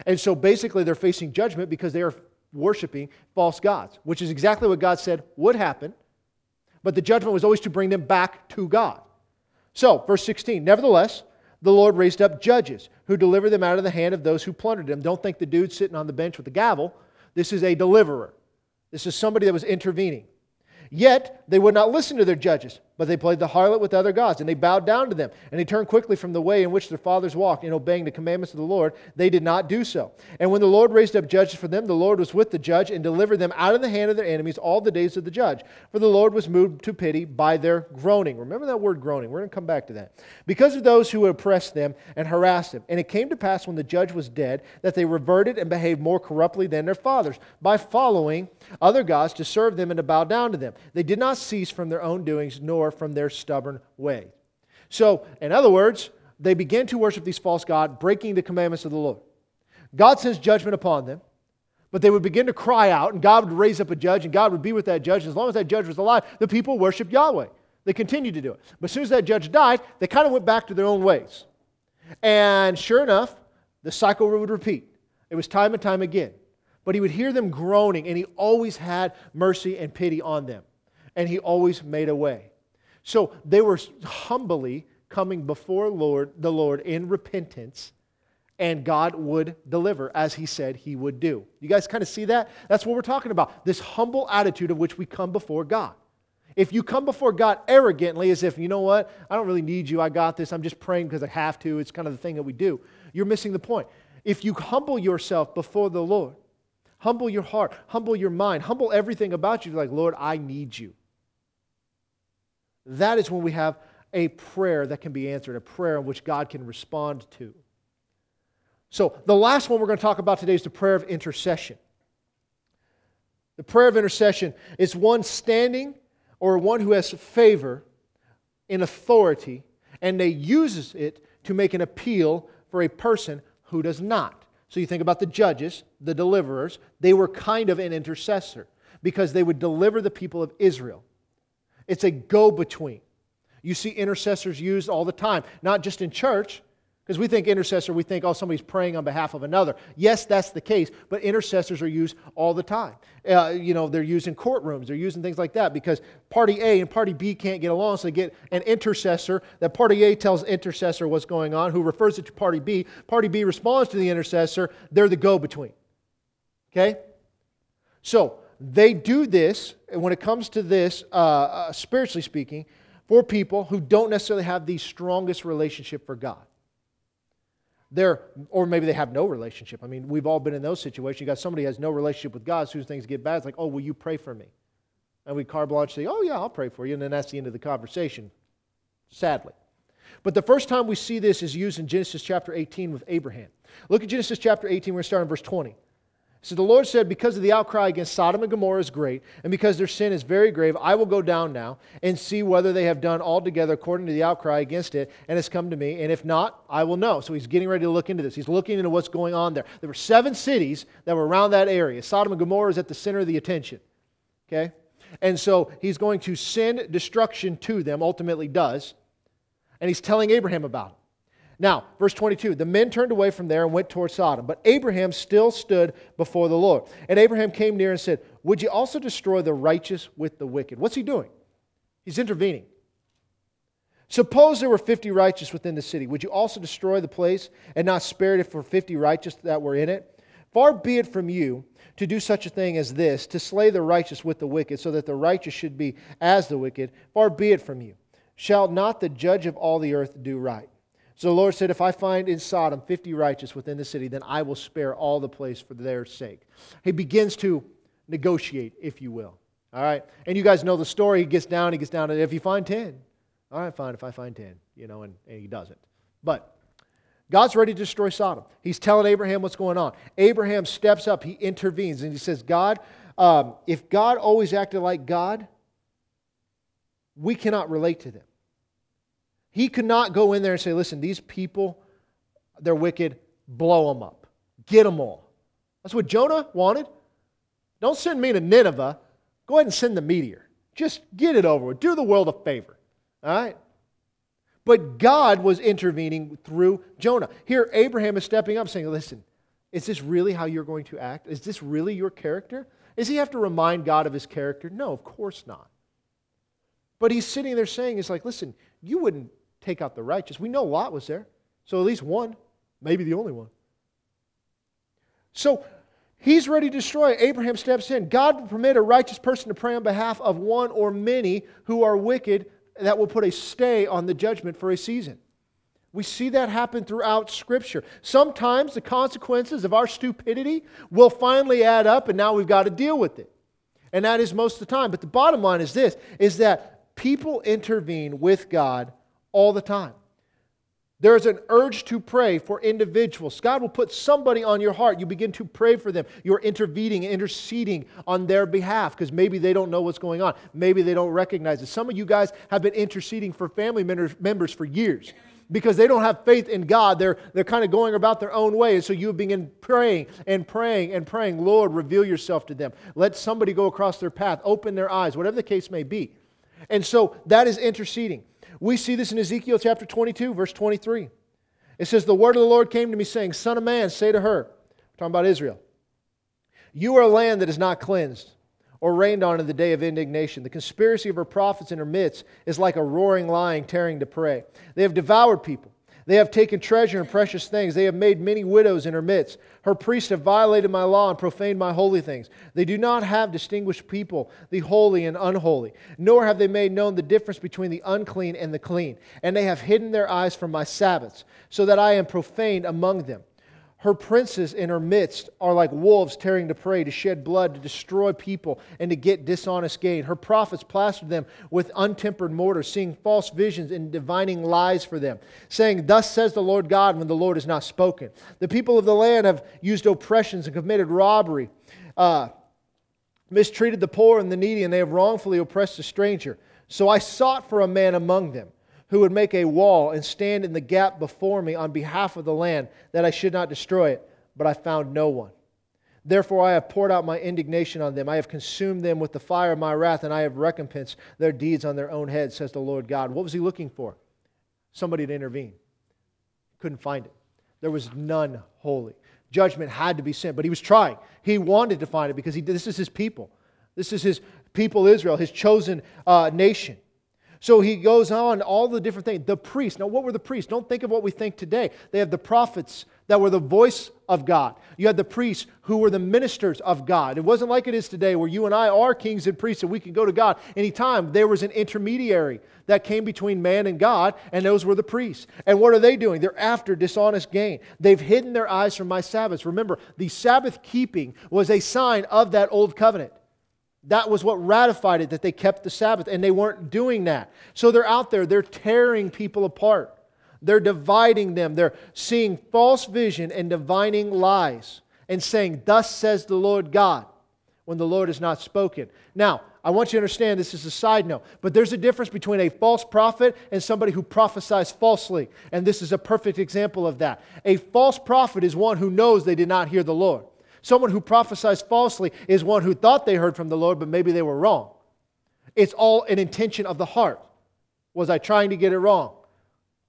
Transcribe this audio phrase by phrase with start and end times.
[0.07, 2.15] And so basically, they're facing judgment because they are
[2.51, 5.93] worshiping false gods, which is exactly what God said would happen.
[6.81, 9.01] But the judgment was always to bring them back to God.
[9.73, 11.23] So, verse 16, nevertheless,
[11.61, 14.53] the Lord raised up judges who delivered them out of the hand of those who
[14.53, 15.01] plundered them.
[15.01, 16.93] Don't think the dude sitting on the bench with the gavel.
[17.35, 18.33] This is a deliverer.
[18.91, 20.25] This is somebody that was intervening.
[20.91, 24.13] Yet they would not listen to their judges, but they played the harlot with other
[24.13, 25.29] gods, and they bowed down to them.
[25.51, 28.11] And they turned quickly from the way in which their fathers walked in obeying the
[28.11, 28.93] commandments of the Lord.
[29.17, 30.13] They did not do so.
[30.39, 32.91] And when the Lord raised up judges for them, the Lord was with the judge
[32.91, 35.31] and delivered them out of the hand of their enemies all the days of the
[35.31, 35.63] judge.
[35.91, 38.37] For the Lord was moved to pity by their groaning.
[38.37, 39.29] Remember that word groaning.
[39.29, 40.13] We're going to come back to that.
[40.45, 42.85] Because of those who oppressed them and harassed them.
[42.87, 45.99] And it came to pass when the judge was dead that they reverted and behaved
[45.99, 48.47] more corruptly than their fathers by following
[48.81, 50.73] other gods to serve them and to bow down to them.
[50.93, 54.27] They did not cease from their own doings nor from their stubborn way.
[54.89, 58.91] So, in other words, they begin to worship these false gods, breaking the commandments of
[58.91, 59.19] the Lord.
[59.95, 61.21] God sends judgment upon them,
[61.91, 64.33] but they would begin to cry out, and God would raise up a judge, and
[64.33, 65.25] God would be with that judge.
[65.25, 67.47] As long as that judge was alive, the people worshiped Yahweh.
[67.85, 68.59] They continued to do it.
[68.79, 71.03] But as soon as that judge died, they kind of went back to their own
[71.03, 71.45] ways.
[72.21, 73.35] And sure enough,
[73.83, 74.87] the cycle would repeat.
[75.29, 76.31] It was time and time again.
[76.85, 80.63] But he would hear them groaning, and he always had mercy and pity on them.
[81.15, 82.52] And he always made a way.
[83.03, 87.93] So they were humbly coming before Lord, the Lord in repentance,
[88.57, 91.45] and God would deliver as he said he would do.
[91.59, 92.49] You guys kind of see that?
[92.69, 93.65] That's what we're talking about.
[93.65, 95.93] This humble attitude of which we come before God.
[96.55, 99.89] If you come before God arrogantly, as if, you know what, I don't really need
[99.89, 102.19] you, I got this, I'm just praying because I have to, it's kind of the
[102.19, 102.79] thing that we do,
[103.11, 103.87] you're missing the point.
[104.23, 106.35] If you humble yourself before the Lord,
[106.99, 110.93] humble your heart, humble your mind, humble everything about you, like, Lord, I need you.
[112.85, 113.77] That is when we have
[114.13, 117.53] a prayer that can be answered, a prayer in which God can respond to.
[118.89, 121.77] So, the last one we're going to talk about today is the prayer of intercession.
[123.57, 125.95] The prayer of intercession is one standing
[126.39, 127.83] or one who has favor
[128.69, 129.63] in authority,
[130.01, 134.45] and they uses it to make an appeal for a person who does not.
[134.69, 138.67] So you think about the judges, the deliverers, they were kind of an intercessor
[139.03, 141.03] because they would deliver the people of Israel.
[141.87, 143.01] It's a go between.
[143.61, 146.61] You see intercessors used all the time, not just in church,
[147.05, 149.75] because we think intercessor, we think, oh, somebody's praying on behalf of another.
[149.97, 152.95] Yes, that's the case, but intercessors are used all the time.
[153.29, 156.61] Uh, you know, they're used in courtrooms, they're used in things like that because party
[156.61, 159.41] A and party B can't get along, so they get an intercessor.
[159.59, 162.85] That party A tells intercessor what's going on, who refers it to party B.
[163.07, 164.69] Party B responds to the intercessor.
[164.89, 165.73] They're the go between.
[166.71, 166.99] Okay?
[168.01, 168.39] So,
[168.71, 172.65] they do this, when it comes to this, uh, uh, spiritually speaking,
[173.07, 176.45] for people who don't necessarily have the strongest relationship for God.
[177.91, 179.83] They're, or maybe they have no relationship.
[179.83, 181.19] I mean, we've all been in those situations.
[181.19, 183.45] You got somebody has no relationship with God, as soon as things get bad, it's
[183.45, 184.45] like, oh, will you pray for me?
[185.25, 186.93] And we carte blanche say, oh, yeah, I'll pray for you.
[186.93, 188.31] And then that's the end of the conversation,
[189.09, 189.53] sadly.
[190.23, 193.49] But the first time we see this is used in Genesis chapter 18 with Abraham.
[193.89, 195.75] Look at Genesis chapter 18, we're going to start in verse 20.
[196.43, 199.49] So the Lord said, Because of the outcry against Sodom and Gomorrah is great, and
[199.49, 202.83] because their sin is very grave, I will go down now and see whether they
[202.83, 206.03] have done altogether according to the outcry against it, and has come to me.
[206.03, 207.21] And if not, I will know.
[207.21, 208.35] So he's getting ready to look into this.
[208.35, 209.63] He's looking into what's going on there.
[209.79, 212.03] There were seven cities that were around that area.
[212.03, 213.79] Sodom and Gomorrah is at the center of the attention.
[214.49, 214.73] Okay?
[215.21, 218.95] And so he's going to send destruction to them, ultimately does.
[219.79, 221.02] And he's telling Abraham about it.
[221.59, 225.11] Now, verse 22 the men turned away from there and went toward Sodom, but Abraham
[225.11, 226.83] still stood before the Lord.
[227.09, 230.79] And Abraham came near and said, Would you also destroy the righteous with the wicked?
[230.79, 231.29] What's he doing?
[232.03, 232.65] He's intervening.
[234.09, 236.05] Suppose there were 50 righteous within the city.
[236.05, 239.75] Would you also destroy the place and not spare it for 50 righteous that were
[239.75, 240.19] in it?
[240.53, 241.65] Far be it from you
[241.97, 244.91] to do such a thing as this, to slay the righteous with the wicked, so
[244.91, 246.91] that the righteous should be as the wicked.
[247.13, 247.95] Far be it from you.
[248.35, 250.69] Shall not the judge of all the earth do right?
[251.15, 254.21] So the Lord said, If I find in Sodom 50 righteous within the city, then
[254.23, 256.41] I will spare all the place for their sake.
[256.83, 257.63] He begins to
[258.07, 259.37] negotiate, if you will.
[259.73, 260.03] All right?
[260.25, 261.19] And you guys know the story.
[261.19, 262.99] He gets down, he gets down, and if you find 10,
[263.51, 265.77] all right, fine, if I find 10, you know, and, and he doesn't.
[266.23, 266.55] But
[267.29, 268.43] God's ready to destroy Sodom.
[268.61, 269.93] He's telling Abraham what's going on.
[270.17, 272.79] Abraham steps up, he intervenes, and he says, God,
[273.17, 275.47] um, if God always acted like God,
[277.15, 278.23] we cannot relate to them.
[279.53, 281.79] He could not go in there and say, listen, these people,
[282.59, 284.27] they're wicked, blow them up,
[284.65, 285.29] get them all.
[285.83, 286.87] That's what Jonah wanted.
[287.79, 288.97] Don't send me to Nineveh.
[289.45, 290.49] Go ahead and send the meteor.
[290.73, 291.79] Just get it over with.
[291.79, 292.77] Do the world a favor.
[293.23, 293.57] All right?
[294.65, 297.29] But God was intervening through Jonah.
[297.45, 299.23] Here, Abraham is stepping up saying, Listen,
[299.71, 301.27] is this really how you're going to act?
[301.27, 302.67] Is this really your character?
[302.95, 304.69] Does he have to remind God of his character?
[304.69, 305.67] No, of course not.
[306.99, 309.29] But he's sitting there saying, It's like, listen, you wouldn't
[309.63, 310.39] take out the righteous.
[310.39, 311.27] We know Lot was there.
[311.65, 312.35] So at least one,
[312.81, 313.47] maybe the only one.
[315.33, 315.65] So
[316.17, 317.15] he's ready to destroy.
[317.17, 318.09] Abraham steps in.
[318.09, 321.83] God will permit a righteous person to pray on behalf of one or many who
[321.83, 322.47] are wicked
[322.79, 325.19] that will put a stay on the judgment for a season.
[325.91, 327.83] We see that happen throughout Scripture.
[328.01, 332.71] Sometimes the consequences of our stupidity will finally add up, and now we've got to
[332.71, 333.29] deal with it.
[333.91, 334.89] And that is most of the time.
[334.89, 338.91] But the bottom line is this is that people intervene with God
[339.33, 339.93] all the time.
[341.03, 343.41] There is an urge to pray for individuals.
[343.41, 345.01] God will put somebody on your heart.
[345.01, 346.05] You begin to pray for them.
[346.23, 350.33] You're intervening, interceding on their behalf because maybe they don't know what's going on.
[350.53, 351.65] Maybe they don't recognize it.
[351.65, 355.11] Some of you guys have been interceding for family members for years
[355.51, 356.99] because they don't have faith in God.
[356.99, 358.75] They're, they're kind of going about their own way.
[358.75, 362.71] And so you begin praying and praying and praying, Lord, reveal yourself to them.
[362.95, 366.15] Let somebody go across their path, open their eyes, whatever the case may be.
[366.69, 368.23] And so that is interceding.
[368.63, 371.09] We see this in Ezekiel chapter 22, verse 23.
[371.79, 374.09] It says, The word of the Lord came to me, saying, Son of man, say
[374.09, 374.51] to her,
[374.97, 375.59] talking about Israel,
[376.71, 378.31] You are a land that is not cleansed
[378.79, 380.43] or rained on in the day of indignation.
[380.43, 384.05] The conspiracy of her prophets in her midst is like a roaring lion tearing to
[384.05, 384.45] prey.
[384.75, 385.72] They have devoured people.
[386.05, 387.75] They have taken treasure and precious things.
[387.75, 389.37] They have made many widows in her midst.
[389.63, 392.29] Her priests have violated my law and profaned my holy things.
[392.53, 396.95] They do not have distinguished people, the holy and unholy, nor have they made known
[396.95, 398.97] the difference between the unclean and the clean.
[399.21, 403.03] And they have hidden their eyes from my Sabbaths, so that I am profaned among
[403.03, 403.23] them.
[403.83, 407.59] Her princes in her midst are like wolves tearing to prey, to shed blood, to
[407.59, 410.05] destroy people, and to get dishonest gain.
[410.05, 415.19] Her prophets plastered them with untempered mortar, seeing false visions and divining lies for them,
[415.49, 418.09] saying, Thus says the Lord God, when the Lord has not spoken.
[418.39, 421.49] The people of the land have used oppressions and committed robbery,
[421.97, 422.29] uh,
[423.29, 426.37] mistreated the poor and the needy, and they have wrongfully oppressed the stranger.
[426.69, 428.47] So I sought for a man among them
[428.93, 432.25] who would make a wall and stand in the gap before me on behalf of
[432.25, 434.07] the land, that I should not destroy it.
[434.37, 435.31] But I found no one.
[436.05, 438.07] Therefore, I have poured out my indignation on them.
[438.07, 441.31] I have consumed them with the fire of my wrath, and I have recompensed their
[441.31, 443.09] deeds on their own heads, says the Lord God.
[443.09, 443.97] What was he looking for?
[444.73, 445.53] Somebody to intervene.
[446.59, 447.13] Couldn't find it.
[447.61, 448.93] There was none holy.
[449.31, 450.97] Judgment had to be sent, but he was trying.
[451.23, 453.31] He wanted to find it because he, this is his people.
[453.73, 454.21] This is his
[454.53, 456.77] people, Israel, his chosen uh, nation.
[457.43, 459.25] So he goes on, all the different things.
[459.25, 459.77] The priests.
[459.77, 460.47] Now, what were the priests?
[460.47, 461.71] Don't think of what we think today.
[461.91, 464.55] They have the prophets that were the voice of God.
[464.77, 467.17] You had the priests who were the ministers of God.
[467.17, 469.69] It wasn't like it is today where you and I are kings and priests and
[469.69, 471.11] we can go to God anytime.
[471.11, 475.27] There was an intermediary that came between man and God, and those were the priests.
[475.45, 476.21] And what are they doing?
[476.21, 477.59] They're after dishonest gain.
[477.77, 479.45] They've hidden their eyes from my Sabbaths.
[479.45, 483.11] Remember, the Sabbath keeping was a sign of that old covenant.
[483.85, 487.31] That was what ratified it, that they kept the Sabbath, and they weren't doing that.
[487.53, 489.93] So they're out there, they're tearing people apart.
[490.41, 491.55] They're dividing them.
[491.55, 497.05] They're seeing false vision and divining lies and saying, Thus says the Lord God,
[497.65, 498.89] when the Lord has not spoken.
[499.15, 502.09] Now, I want you to understand this is a side note, but there's a difference
[502.09, 505.29] between a false prophet and somebody who prophesies falsely.
[505.53, 507.21] And this is a perfect example of that.
[507.45, 510.25] A false prophet is one who knows they did not hear the Lord.
[510.63, 514.11] Someone who prophesies falsely is one who thought they heard from the Lord, but maybe
[514.13, 514.71] they were wrong.
[515.55, 517.19] It's all an intention of the heart.
[517.93, 519.13] Was I trying to get it wrong?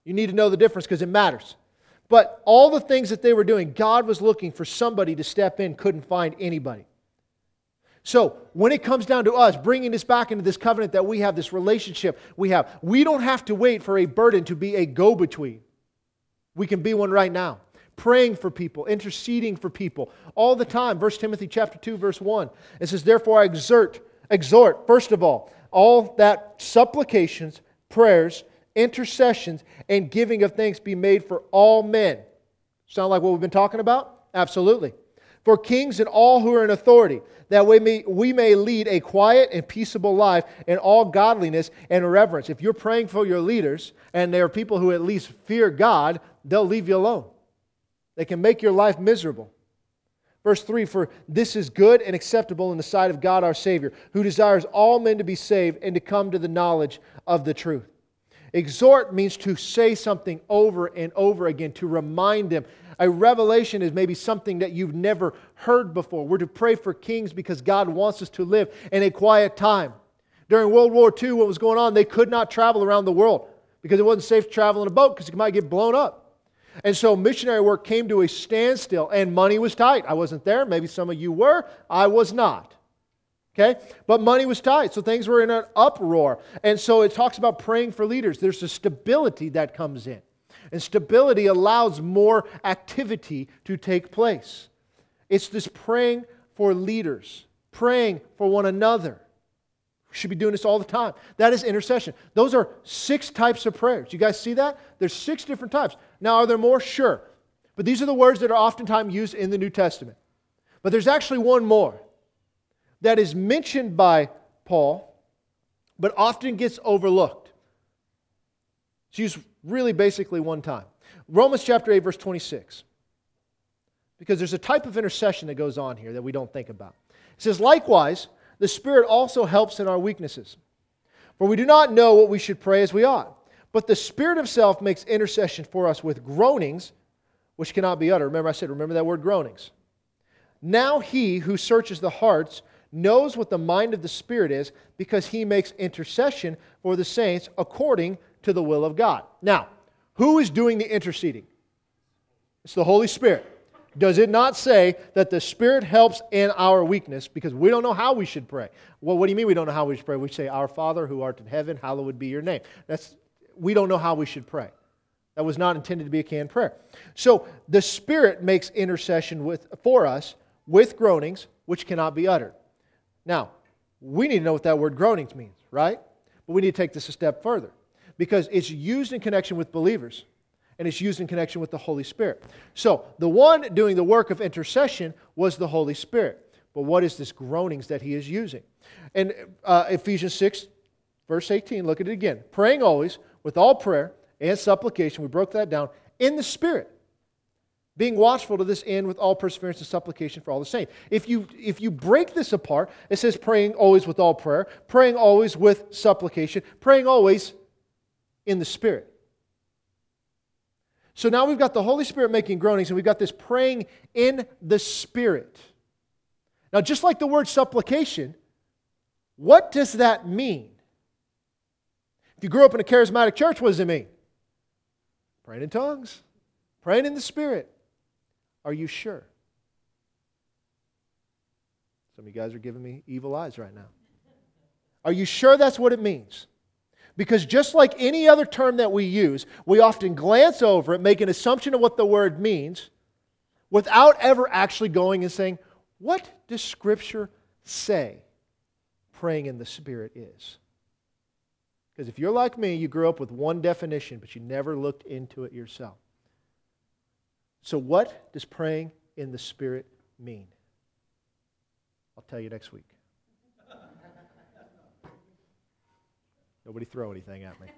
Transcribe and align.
You 0.05 0.13
need 0.13 0.27
to 0.29 0.35
know 0.35 0.51
the 0.51 0.57
difference 0.57 0.85
because 0.85 1.01
it 1.01 1.09
matters. 1.09 1.55
But 2.09 2.43
all 2.45 2.71
the 2.71 2.81
things 2.81 3.09
that 3.11 3.23
they 3.23 3.33
were 3.33 3.45
doing, 3.45 3.73
God 3.73 4.07
was 4.07 4.21
looking 4.21 4.51
for 4.51 4.65
somebody 4.65 5.15
to 5.15 5.25
step 5.25 5.61
in, 5.61 5.77
couldn't 5.77 6.07
find 6.07 6.35
anybody. 6.39 6.85
So, 8.03 8.37
when 8.53 8.73
it 8.73 8.83
comes 8.83 9.07
down 9.07 9.25
to 9.25 9.33
us 9.33 9.57
bringing 9.57 9.91
this 9.91 10.05
back 10.05 10.31
into 10.31 10.45
this 10.45 10.59
covenant 10.59 10.93
that 10.93 11.07
we 11.07 11.21
have, 11.21 11.37
this 11.37 11.55
relationship 11.55 12.19
we 12.37 12.51
have, 12.51 12.69
we 12.83 13.05
don't 13.05 13.23
have 13.23 13.45
to 13.47 13.55
wait 13.55 13.83
for 13.83 13.97
a 13.97 14.07
burden 14.07 14.45
to 14.45 14.57
be 14.57 14.75
a 14.75 14.85
go 14.85 15.15
between. 15.15 15.63
We 16.55 16.67
can 16.67 16.83
be 16.83 16.93
one 16.93 17.11
right 17.11 17.33
now. 17.33 17.61
Praying 17.97 18.37
for 18.37 18.51
people, 18.51 18.87
interceding 18.87 19.57
for 19.57 19.71
people 19.71 20.11
all 20.35 20.57
the 20.57 20.65
time. 20.65 20.99
1 20.99 21.11
Timothy 21.13 21.47
chapter 21.47 21.79
2 21.79 21.97
verse 21.97 22.21
1. 22.21 22.51
It 22.81 22.89
says, 22.89 23.05
"Therefore 23.05 23.41
I 23.41 23.45
exhort 23.45 24.01
exhort 24.31 24.87
first 24.87 25.13
of 25.13 25.23
all 25.23 25.51
all 25.71 26.15
that 26.17 26.55
supplications, 26.59 27.61
prayers, 27.89 28.45
intercessions 28.75 29.65
and 29.89 30.11
giving 30.11 30.43
of 30.43 30.53
thanks 30.53 30.81
be 30.81 30.95
made 30.95 31.25
for 31.25 31.43
all 31.51 31.83
men." 31.83 32.19
Sound 32.87 33.11
like 33.11 33.23
what 33.23 33.33
we've 33.33 33.41
been 33.41 33.51
talking 33.51 33.81
about? 33.81 34.25
Absolutely. 34.35 34.95
For 35.45 35.59
kings 35.59 36.01
and 36.01 36.09
all 36.09 36.41
who 36.41 36.55
are 36.55 36.65
in 36.65 36.71
authority, 36.71 37.21
that 37.51 37.67
we 37.67 37.79
may, 37.79 38.03
we 38.07 38.33
may 38.33 38.55
lead 38.55 38.89
a 38.89 39.01
quiet 39.01 39.51
and 39.53 39.67
peaceable 39.67 40.17
life 40.17 40.45
in 40.67 40.79
all 40.79 41.05
godliness 41.05 41.71
and 41.91 42.11
reverence. 42.11 42.49
If 42.49 42.63
you're 42.63 42.73
praying 42.73 43.09
for 43.09 43.27
your 43.27 43.41
leaders 43.41 43.93
and 44.13 44.33
they 44.33 44.41
are 44.41 44.49
people 44.49 44.79
who 44.79 44.93
at 44.93 45.03
least 45.03 45.29
fear 45.45 45.71
God, 45.71 46.21
they'll 46.45 46.67
leave 46.67 46.89
you 46.89 46.97
alone. 46.97 47.25
They 48.17 48.25
can 48.25 48.41
make 48.41 48.63
your 48.63 48.73
life 48.73 48.99
miserable. 48.99 49.51
Verse 50.45 50.63
3 50.63 50.85
For 50.85 51.09
this 51.29 51.57
is 51.57 51.71
good 51.71 52.03
and 52.03 52.15
acceptable 52.15 52.71
in 52.71 52.77
the 52.77 52.83
sight 52.83 53.11
of 53.11 53.21
God 53.21 53.43
our 53.43 53.55
Savior, 53.55 53.93
who 54.13 54.23
desires 54.23 54.65
all 54.67 55.01
men 55.01 55.19
to 55.19 55.25
be 55.25 55.35
saved 55.35 55.79
and 55.83 55.95
to 55.95 56.01
come 56.01 56.31
to 56.31 56.39
the 56.39 56.49
knowledge 56.49 57.01
of 57.27 57.45
the 57.45 57.55
truth. 57.55 57.89
Exhort 58.53 59.13
means 59.13 59.37
to 59.39 59.57
say 59.57 59.97
something 59.97 60.41
over 60.49 60.87
and 60.87 61.13
over 61.17 61.49
again, 61.49 61.73
to 61.73 61.89
remind 61.89 62.51
them. 62.51 62.65
A 63.01 63.11
revelation 63.11 63.83
is 63.83 63.91
maybe 63.91 64.15
something 64.15 64.61
that 64.61 64.71
you've 64.71 64.95
never 64.95 65.35
heard 65.55 65.93
before. 65.93 66.25
We're 66.25 66.39
to 66.39 66.47
pray 66.47 66.77
for 66.77 66.95
kings 66.95 67.33
because 67.33 67.61
God 67.61 67.89
wants 67.89 68.23
us 68.23 68.29
to 68.31 68.45
live 68.45 68.73
in 68.93 69.03
a 69.03 69.11
quiet 69.11 69.57
time. 69.57 69.93
During 70.49 70.71
World 70.71 70.93
War 70.93 71.13
II, 71.21 71.33
what 71.33 71.49
was 71.49 71.59
going 71.59 71.79
on? 71.79 71.95
They 71.95 72.05
could 72.05 72.31
not 72.31 72.49
travel 72.49 72.85
around 72.85 73.07
the 73.07 73.13
world 73.13 73.49
because 73.83 73.99
it 73.99 74.05
wasn't 74.05 74.25
safe 74.25 74.45
to 74.45 74.51
travel 74.51 74.83
in 74.83 74.89
a 74.89 74.93
boat 74.93 75.17
because 75.17 75.29
it 75.29 75.35
might 75.35 75.53
get 75.53 75.69
blown 75.69 75.97
up. 75.97 76.24
And 76.83 76.97
so 76.97 77.15
missionary 77.15 77.61
work 77.61 77.85
came 77.85 78.09
to 78.09 78.23
a 78.23 78.29
standstill 78.29 79.09
and 79.11 79.33
money 79.33 79.59
was 79.59 79.75
tight. 79.75 80.05
I 80.09 80.15
wasn't 80.15 80.45
there. 80.45 80.65
Maybe 80.65 80.87
some 80.87 81.11
of 81.11 81.17
you 81.17 81.31
were. 81.31 81.67
I 81.89 82.09
was 82.09 82.33
not. 82.33 82.75
Okay? 83.57 83.81
But 84.07 84.21
money 84.21 84.47
was 84.47 84.61
tight, 84.61 84.93
so 84.93 85.01
things 85.01 85.29
were 85.29 85.41
in 85.41 85.51
an 85.51 85.65
uproar. 85.77 86.41
And 86.65 86.79
so 86.79 87.03
it 87.03 87.13
talks 87.15 87.39
about 87.39 87.61
praying 87.61 87.93
for 87.93 88.05
leaders. 88.05 88.39
There's 88.39 88.63
a 88.63 88.69
stability 88.69 89.51
that 89.51 89.75
comes 89.77 90.07
in. 90.07 90.21
And 90.73 90.83
stability 90.83 91.47
allows 91.47 92.01
more 92.01 92.49
activity 92.65 93.49
to 93.65 93.77
take 93.77 94.11
place. 94.11 94.69
It's 95.29 95.49
this 95.49 95.69
praying 95.69 96.25
for 96.55 96.75
leaders, 96.75 97.47
praying 97.71 98.23
for 98.37 98.49
one 98.49 98.67
another. 98.67 99.21
We 100.11 100.17
should 100.17 100.31
be 100.31 100.37
doing 100.37 100.53
this 100.53 100.65
all 100.65 100.79
the 100.79 100.85
time. 100.85 101.13
That 101.37 101.53
is 101.53 101.65
intercession. 101.65 102.15
Those 102.35 102.55
are 102.55 102.69
six 102.85 103.31
types 103.31 103.67
of 103.67 103.75
prayers. 103.75 104.13
You 104.13 104.19
guys 104.19 104.41
see 104.41 104.55
that? 104.55 104.79
There's 104.99 105.13
six 105.13 105.45
different 105.45 105.73
types. 105.73 105.97
Now, 106.25 106.37
are 106.37 106.47
there 106.47 106.57
more? 106.57 106.81
Sure. 106.81 107.21
But 107.77 107.85
these 107.85 108.01
are 108.01 108.07
the 108.07 108.15
words 108.15 108.41
that 108.41 108.51
are 108.51 108.57
oftentimes 108.57 109.15
used 109.15 109.35
in 109.35 109.51
the 109.51 109.59
New 109.59 109.69
Testament. 109.69 110.17
But 110.83 110.91
there's 110.91 111.07
actually 111.07 111.39
one 111.39 111.67
more 111.67 112.01
that 113.03 113.19
is 113.19 113.35
mentioned 113.35 113.95
by 113.95 114.31
Paul, 114.65 115.15
but 115.99 116.15
often 116.17 116.57
gets 116.57 116.79
overlooked. 116.83 117.53
It's 119.11 119.19
used 119.19 119.39
really 119.65 119.93
basically 119.93 120.41
one 120.41 120.63
time. 120.63 120.85
Romans 121.29 121.63
chapter 121.63 121.93
8, 121.93 121.99
verse 121.99 122.17
26. 122.17 122.85
Because 124.19 124.39
there's 124.39 124.55
a 124.55 124.59
type 124.59 124.87
of 124.87 124.97
intercession 124.97 125.49
that 125.49 125.57
goes 125.57 125.77
on 125.77 125.99
here 125.99 126.15
that 126.15 126.23
we 126.23 126.33
don't 126.33 126.51
think 126.51 126.71
about. 126.71 126.95
It 127.11 127.43
says, 127.43 127.61
Likewise, 127.61 128.29
the 128.61 128.69
Spirit 128.69 129.07
also 129.07 129.45
helps 129.45 129.79
in 129.79 129.89
our 129.89 129.99
weaknesses. 129.99 130.57
For 131.37 131.47
we 131.47 131.57
do 131.57 131.67
not 131.67 131.93
know 131.93 132.15
what 132.15 132.31
we 132.31 132.39
should 132.39 132.61
pray 132.61 132.81
as 132.81 132.95
we 132.95 133.05
ought. 133.05 133.37
But 133.75 133.89
the 133.89 133.97
Spirit 133.97 134.37
Himself 134.37 134.81
makes 134.81 135.03
intercession 135.03 135.65
for 135.65 135.89
us 135.89 136.05
with 136.05 136.25
groanings 136.25 136.93
which 137.57 137.75
cannot 137.75 137.99
be 137.99 138.13
uttered. 138.13 138.27
Remember, 138.29 138.49
I 138.49 138.53
said, 138.53 138.71
remember 138.71 138.95
that 138.95 139.05
word 139.05 139.21
groanings. 139.21 139.73
Now 140.63 141.01
He 141.01 141.39
who 141.39 141.57
searches 141.57 141.99
the 141.99 142.09
hearts 142.09 142.63
knows 142.93 143.37
what 143.37 143.51
the 143.51 143.59
mind 143.59 143.93
of 143.93 144.01
the 144.01 144.09
Spirit 144.09 144.53
is 144.53 144.71
because 144.97 145.27
he 145.27 145.45
makes 145.45 145.73
intercession 145.73 146.57
for 146.83 146.95
the 146.95 147.05
saints 147.05 147.49
according 147.59 148.17
to 148.45 148.53
the 148.53 148.63
will 148.63 148.85
of 148.85 148.95
God. 148.95 149.25
Now, 149.43 149.67
who 150.15 150.39
is 150.39 150.51
doing 150.51 150.79
the 150.79 150.95
interceding? 150.95 151.45
It's 152.65 152.75
the 152.75 152.85
Holy 152.85 153.09
Spirit. 153.09 153.45
Does 153.99 154.19
it 154.19 154.31
not 154.31 154.57
say 154.57 154.95
that 155.15 155.31
the 155.31 155.41
Spirit 155.41 155.83
helps 155.83 156.23
in 156.31 156.53
our 156.53 156.85
weakness 156.85 157.27
because 157.27 157.53
we 157.53 157.71
don't 157.71 157.83
know 157.83 157.93
how 157.93 158.13
we 158.13 158.25
should 158.25 158.47
pray? 158.47 158.69
Well, 159.01 159.19
what 159.19 159.27
do 159.27 159.31
you 159.31 159.37
mean 159.37 159.49
we 159.49 159.55
don't 159.55 159.67
know 159.67 159.73
how 159.73 159.87
we 159.87 159.97
should 159.97 160.07
pray? 160.07 160.17
We 160.17 160.29
say, 160.29 160.47
Our 160.47 160.69
Father 160.69 161.09
who 161.09 161.23
art 161.23 161.41
in 161.41 161.47
heaven, 161.47 161.77
hallowed 161.77 162.21
be 162.21 162.29
your 162.29 162.43
name. 162.43 162.61
That's, 162.87 163.17
we 163.59 163.75
don't 163.75 163.89
know 163.89 163.99
how 163.99 164.15
we 164.15 164.27
should 164.27 164.47
pray. 164.47 164.71
That 165.35 165.45
was 165.45 165.59
not 165.59 165.77
intended 165.77 166.05
to 166.05 166.11
be 166.11 166.21
a 166.21 166.25
canned 166.25 166.51
prayer. 166.51 166.75
So 167.15 167.49
the 167.69 167.83
Spirit 167.83 168.43
makes 168.43 168.71
intercession 168.71 169.45
with, 169.45 169.67
for 169.83 170.07
us 170.07 170.37
with 170.67 170.97
groanings 170.97 171.47
which 171.67 171.87
cannot 171.87 172.15
be 172.15 172.29
uttered. 172.29 172.55
Now, 173.27 173.51
we 174.01 174.29
need 174.29 174.39
to 174.39 174.45
know 174.45 174.53
what 174.53 174.63
that 174.65 174.79
word 174.79 174.97
groanings 174.97 175.35
means, 175.35 175.57
right? 175.71 175.99
But 176.47 176.53
we 176.53 176.63
need 176.63 176.75
to 176.75 176.83
take 176.83 176.93
this 176.93 177.09
a 177.09 177.13
step 177.13 177.43
further 177.43 177.71
because 178.17 178.49
it's 178.53 178.71
used 178.71 179.13
in 179.13 179.21
connection 179.21 179.57
with 179.57 179.73
believers 179.73 180.25
and 180.79 180.87
it's 180.87 181.01
used 181.01 181.21
in 181.21 181.27
connection 181.27 181.61
with 181.61 181.71
the 181.71 181.79
Holy 181.79 182.05
Spirit. 182.05 182.43
So, 182.75 183.05
the 183.19 183.29
one 183.29 183.63
doing 183.75 183.97
the 183.97 184.05
work 184.05 184.31
of 184.31 184.41
intercession 184.41 185.15
was 185.37 185.57
the 185.57 185.69
Holy 185.69 185.95
Spirit. 185.95 186.41
But 186.75 186.83
what 186.83 187.05
is 187.05 187.17
this 187.17 187.31
groanings 187.31 187.87
that 187.87 188.03
he 188.03 188.15
is 188.15 188.29
using? 188.29 188.63
In 189.15 189.33
uh, 189.63 189.87
Ephesians 189.89 190.35
6, 190.35 190.67
verse 191.29 191.51
18, 191.51 191.87
look 191.87 192.01
at 192.01 192.09
it 192.09 192.13
again. 192.13 192.43
Praying 192.51 192.83
always 192.83 193.19
with 193.45 193.57
all 193.57 193.77
prayer 193.77 194.13
and 194.41 194.59
supplication, 194.59 195.23
we 195.23 195.29
broke 195.29 195.53
that 195.53 195.71
down, 195.71 195.89
in 196.19 196.35
the 196.35 196.43
Spirit 196.43 196.91
being 197.97 198.17
watchful 198.17 198.59
to 198.59 198.65
this 198.65 198.83
end 198.87 199.07
with 199.07 199.19
all 199.19 199.37
perseverance 199.37 199.79
and 199.79 199.87
supplication 199.87 200.43
for 200.43 200.51
all 200.51 200.59
the 200.59 200.67
saints. 200.67 200.93
If 201.11 201.29
you, 201.29 201.47
if 201.57 201.81
you 201.81 201.91
break 201.91 202.35
this 202.35 202.53
apart, 202.53 202.91
it 203.09 203.17
says 203.17 203.37
praying 203.37 203.75
always 203.75 204.07
with 204.07 204.19
all 204.19 204.35
prayer, 204.35 204.67
praying 204.89 205.17
always 205.17 205.57
with 205.57 205.85
supplication, 205.95 206.63
praying 206.81 207.07
always 207.07 207.53
in 208.47 208.59
the 208.59 208.65
Spirit. 208.65 209.09
So 211.15 211.29
now 211.29 211.45
we've 211.45 211.59
got 211.59 211.73
the 211.73 211.83
Holy 211.83 212.05
Spirit 212.05 212.33
making 212.33 212.59
groanings, 212.59 212.91
and 212.91 212.97
we've 212.97 213.05
got 213.05 213.21
this 213.21 213.31
praying 213.31 213.87
in 214.13 214.45
the 214.61 214.81
Spirit. 214.81 215.57
Now, 216.73 216.81
just 216.81 217.05
like 217.05 217.21
the 217.21 217.29
word 217.29 217.47
supplication, 217.47 218.35
what 219.37 219.71
does 219.71 219.93
that 219.95 220.27
mean? 220.27 220.71
You 222.45 222.51
grew 222.51 222.67
up 222.67 222.75
in 222.75 222.81
a 222.81 222.85
charismatic 222.85 223.37
church, 223.37 223.63
what 223.63 223.71
does 223.71 223.81
it 223.81 223.87
mean? 223.87 224.07
Praying 225.47 225.63
in 225.63 225.71
tongues, 225.71 226.23
praying 226.83 227.07
in 227.07 227.15
the 227.15 227.21
Spirit. 227.23 227.73
Are 228.67 228.73
you 228.75 228.87
sure? 228.87 229.25
Some 232.15 232.27
of 232.27 232.27
you 232.27 232.39
guys 232.39 232.53
are 232.53 232.59
giving 232.59 232.83
me 232.83 233.03
evil 233.07 233.35
eyes 233.35 233.57
right 233.57 233.75
now. 233.75 233.87
Are 235.07 235.13
you 235.13 235.25
sure 235.25 235.57
that's 235.57 235.79
what 235.79 235.95
it 235.95 236.03
means? 236.03 236.47
Because 237.17 237.47
just 237.47 237.75
like 237.75 237.95
any 237.97 238.29
other 238.29 238.45
term 238.45 238.77
that 238.77 238.93
we 238.93 239.05
use, 239.05 239.47
we 239.65 239.81
often 239.81 240.15
glance 240.15 240.61
over 240.61 240.93
it, 240.93 241.01
make 241.01 241.23
an 241.23 241.31
assumption 241.31 241.73
of 241.73 241.81
what 241.81 241.97
the 241.97 242.05
word 242.05 242.39
means, 242.39 242.91
without 243.71 244.21
ever 244.21 244.53
actually 244.53 244.91
going 244.91 245.23
and 245.23 245.33
saying, 245.33 245.59
What 245.97 246.31
does 246.47 246.61
Scripture 246.61 247.31
say 247.63 248.19
praying 249.15 249.47
in 249.47 249.57
the 249.57 249.65
Spirit 249.65 250.13
is? 250.15 250.59
Because 251.95 252.09
if 252.09 252.19
you're 252.19 252.33
like 252.33 252.59
me, 252.59 252.75
you 252.75 252.89
grew 252.89 253.09
up 253.09 253.21
with 253.21 253.31
one 253.31 253.61
definition, 253.61 254.19
but 254.19 254.35
you 254.35 254.41
never 254.41 254.77
looked 254.77 255.05
into 255.05 255.45
it 255.45 255.53
yourself. 255.53 255.97
So, 257.63 257.79
what 257.79 258.33
does 258.33 258.45
praying 258.45 258.91
in 259.17 259.31
the 259.31 259.39
Spirit 259.39 259.87
mean? 260.19 260.49
I'll 262.17 262.25
tell 262.29 262.41
you 262.41 262.51
next 262.51 262.73
week. 262.73 262.87
Nobody 266.67 266.85
throw 266.85 267.13
anything 267.13 267.45
at 267.45 267.61
me. 267.61 267.69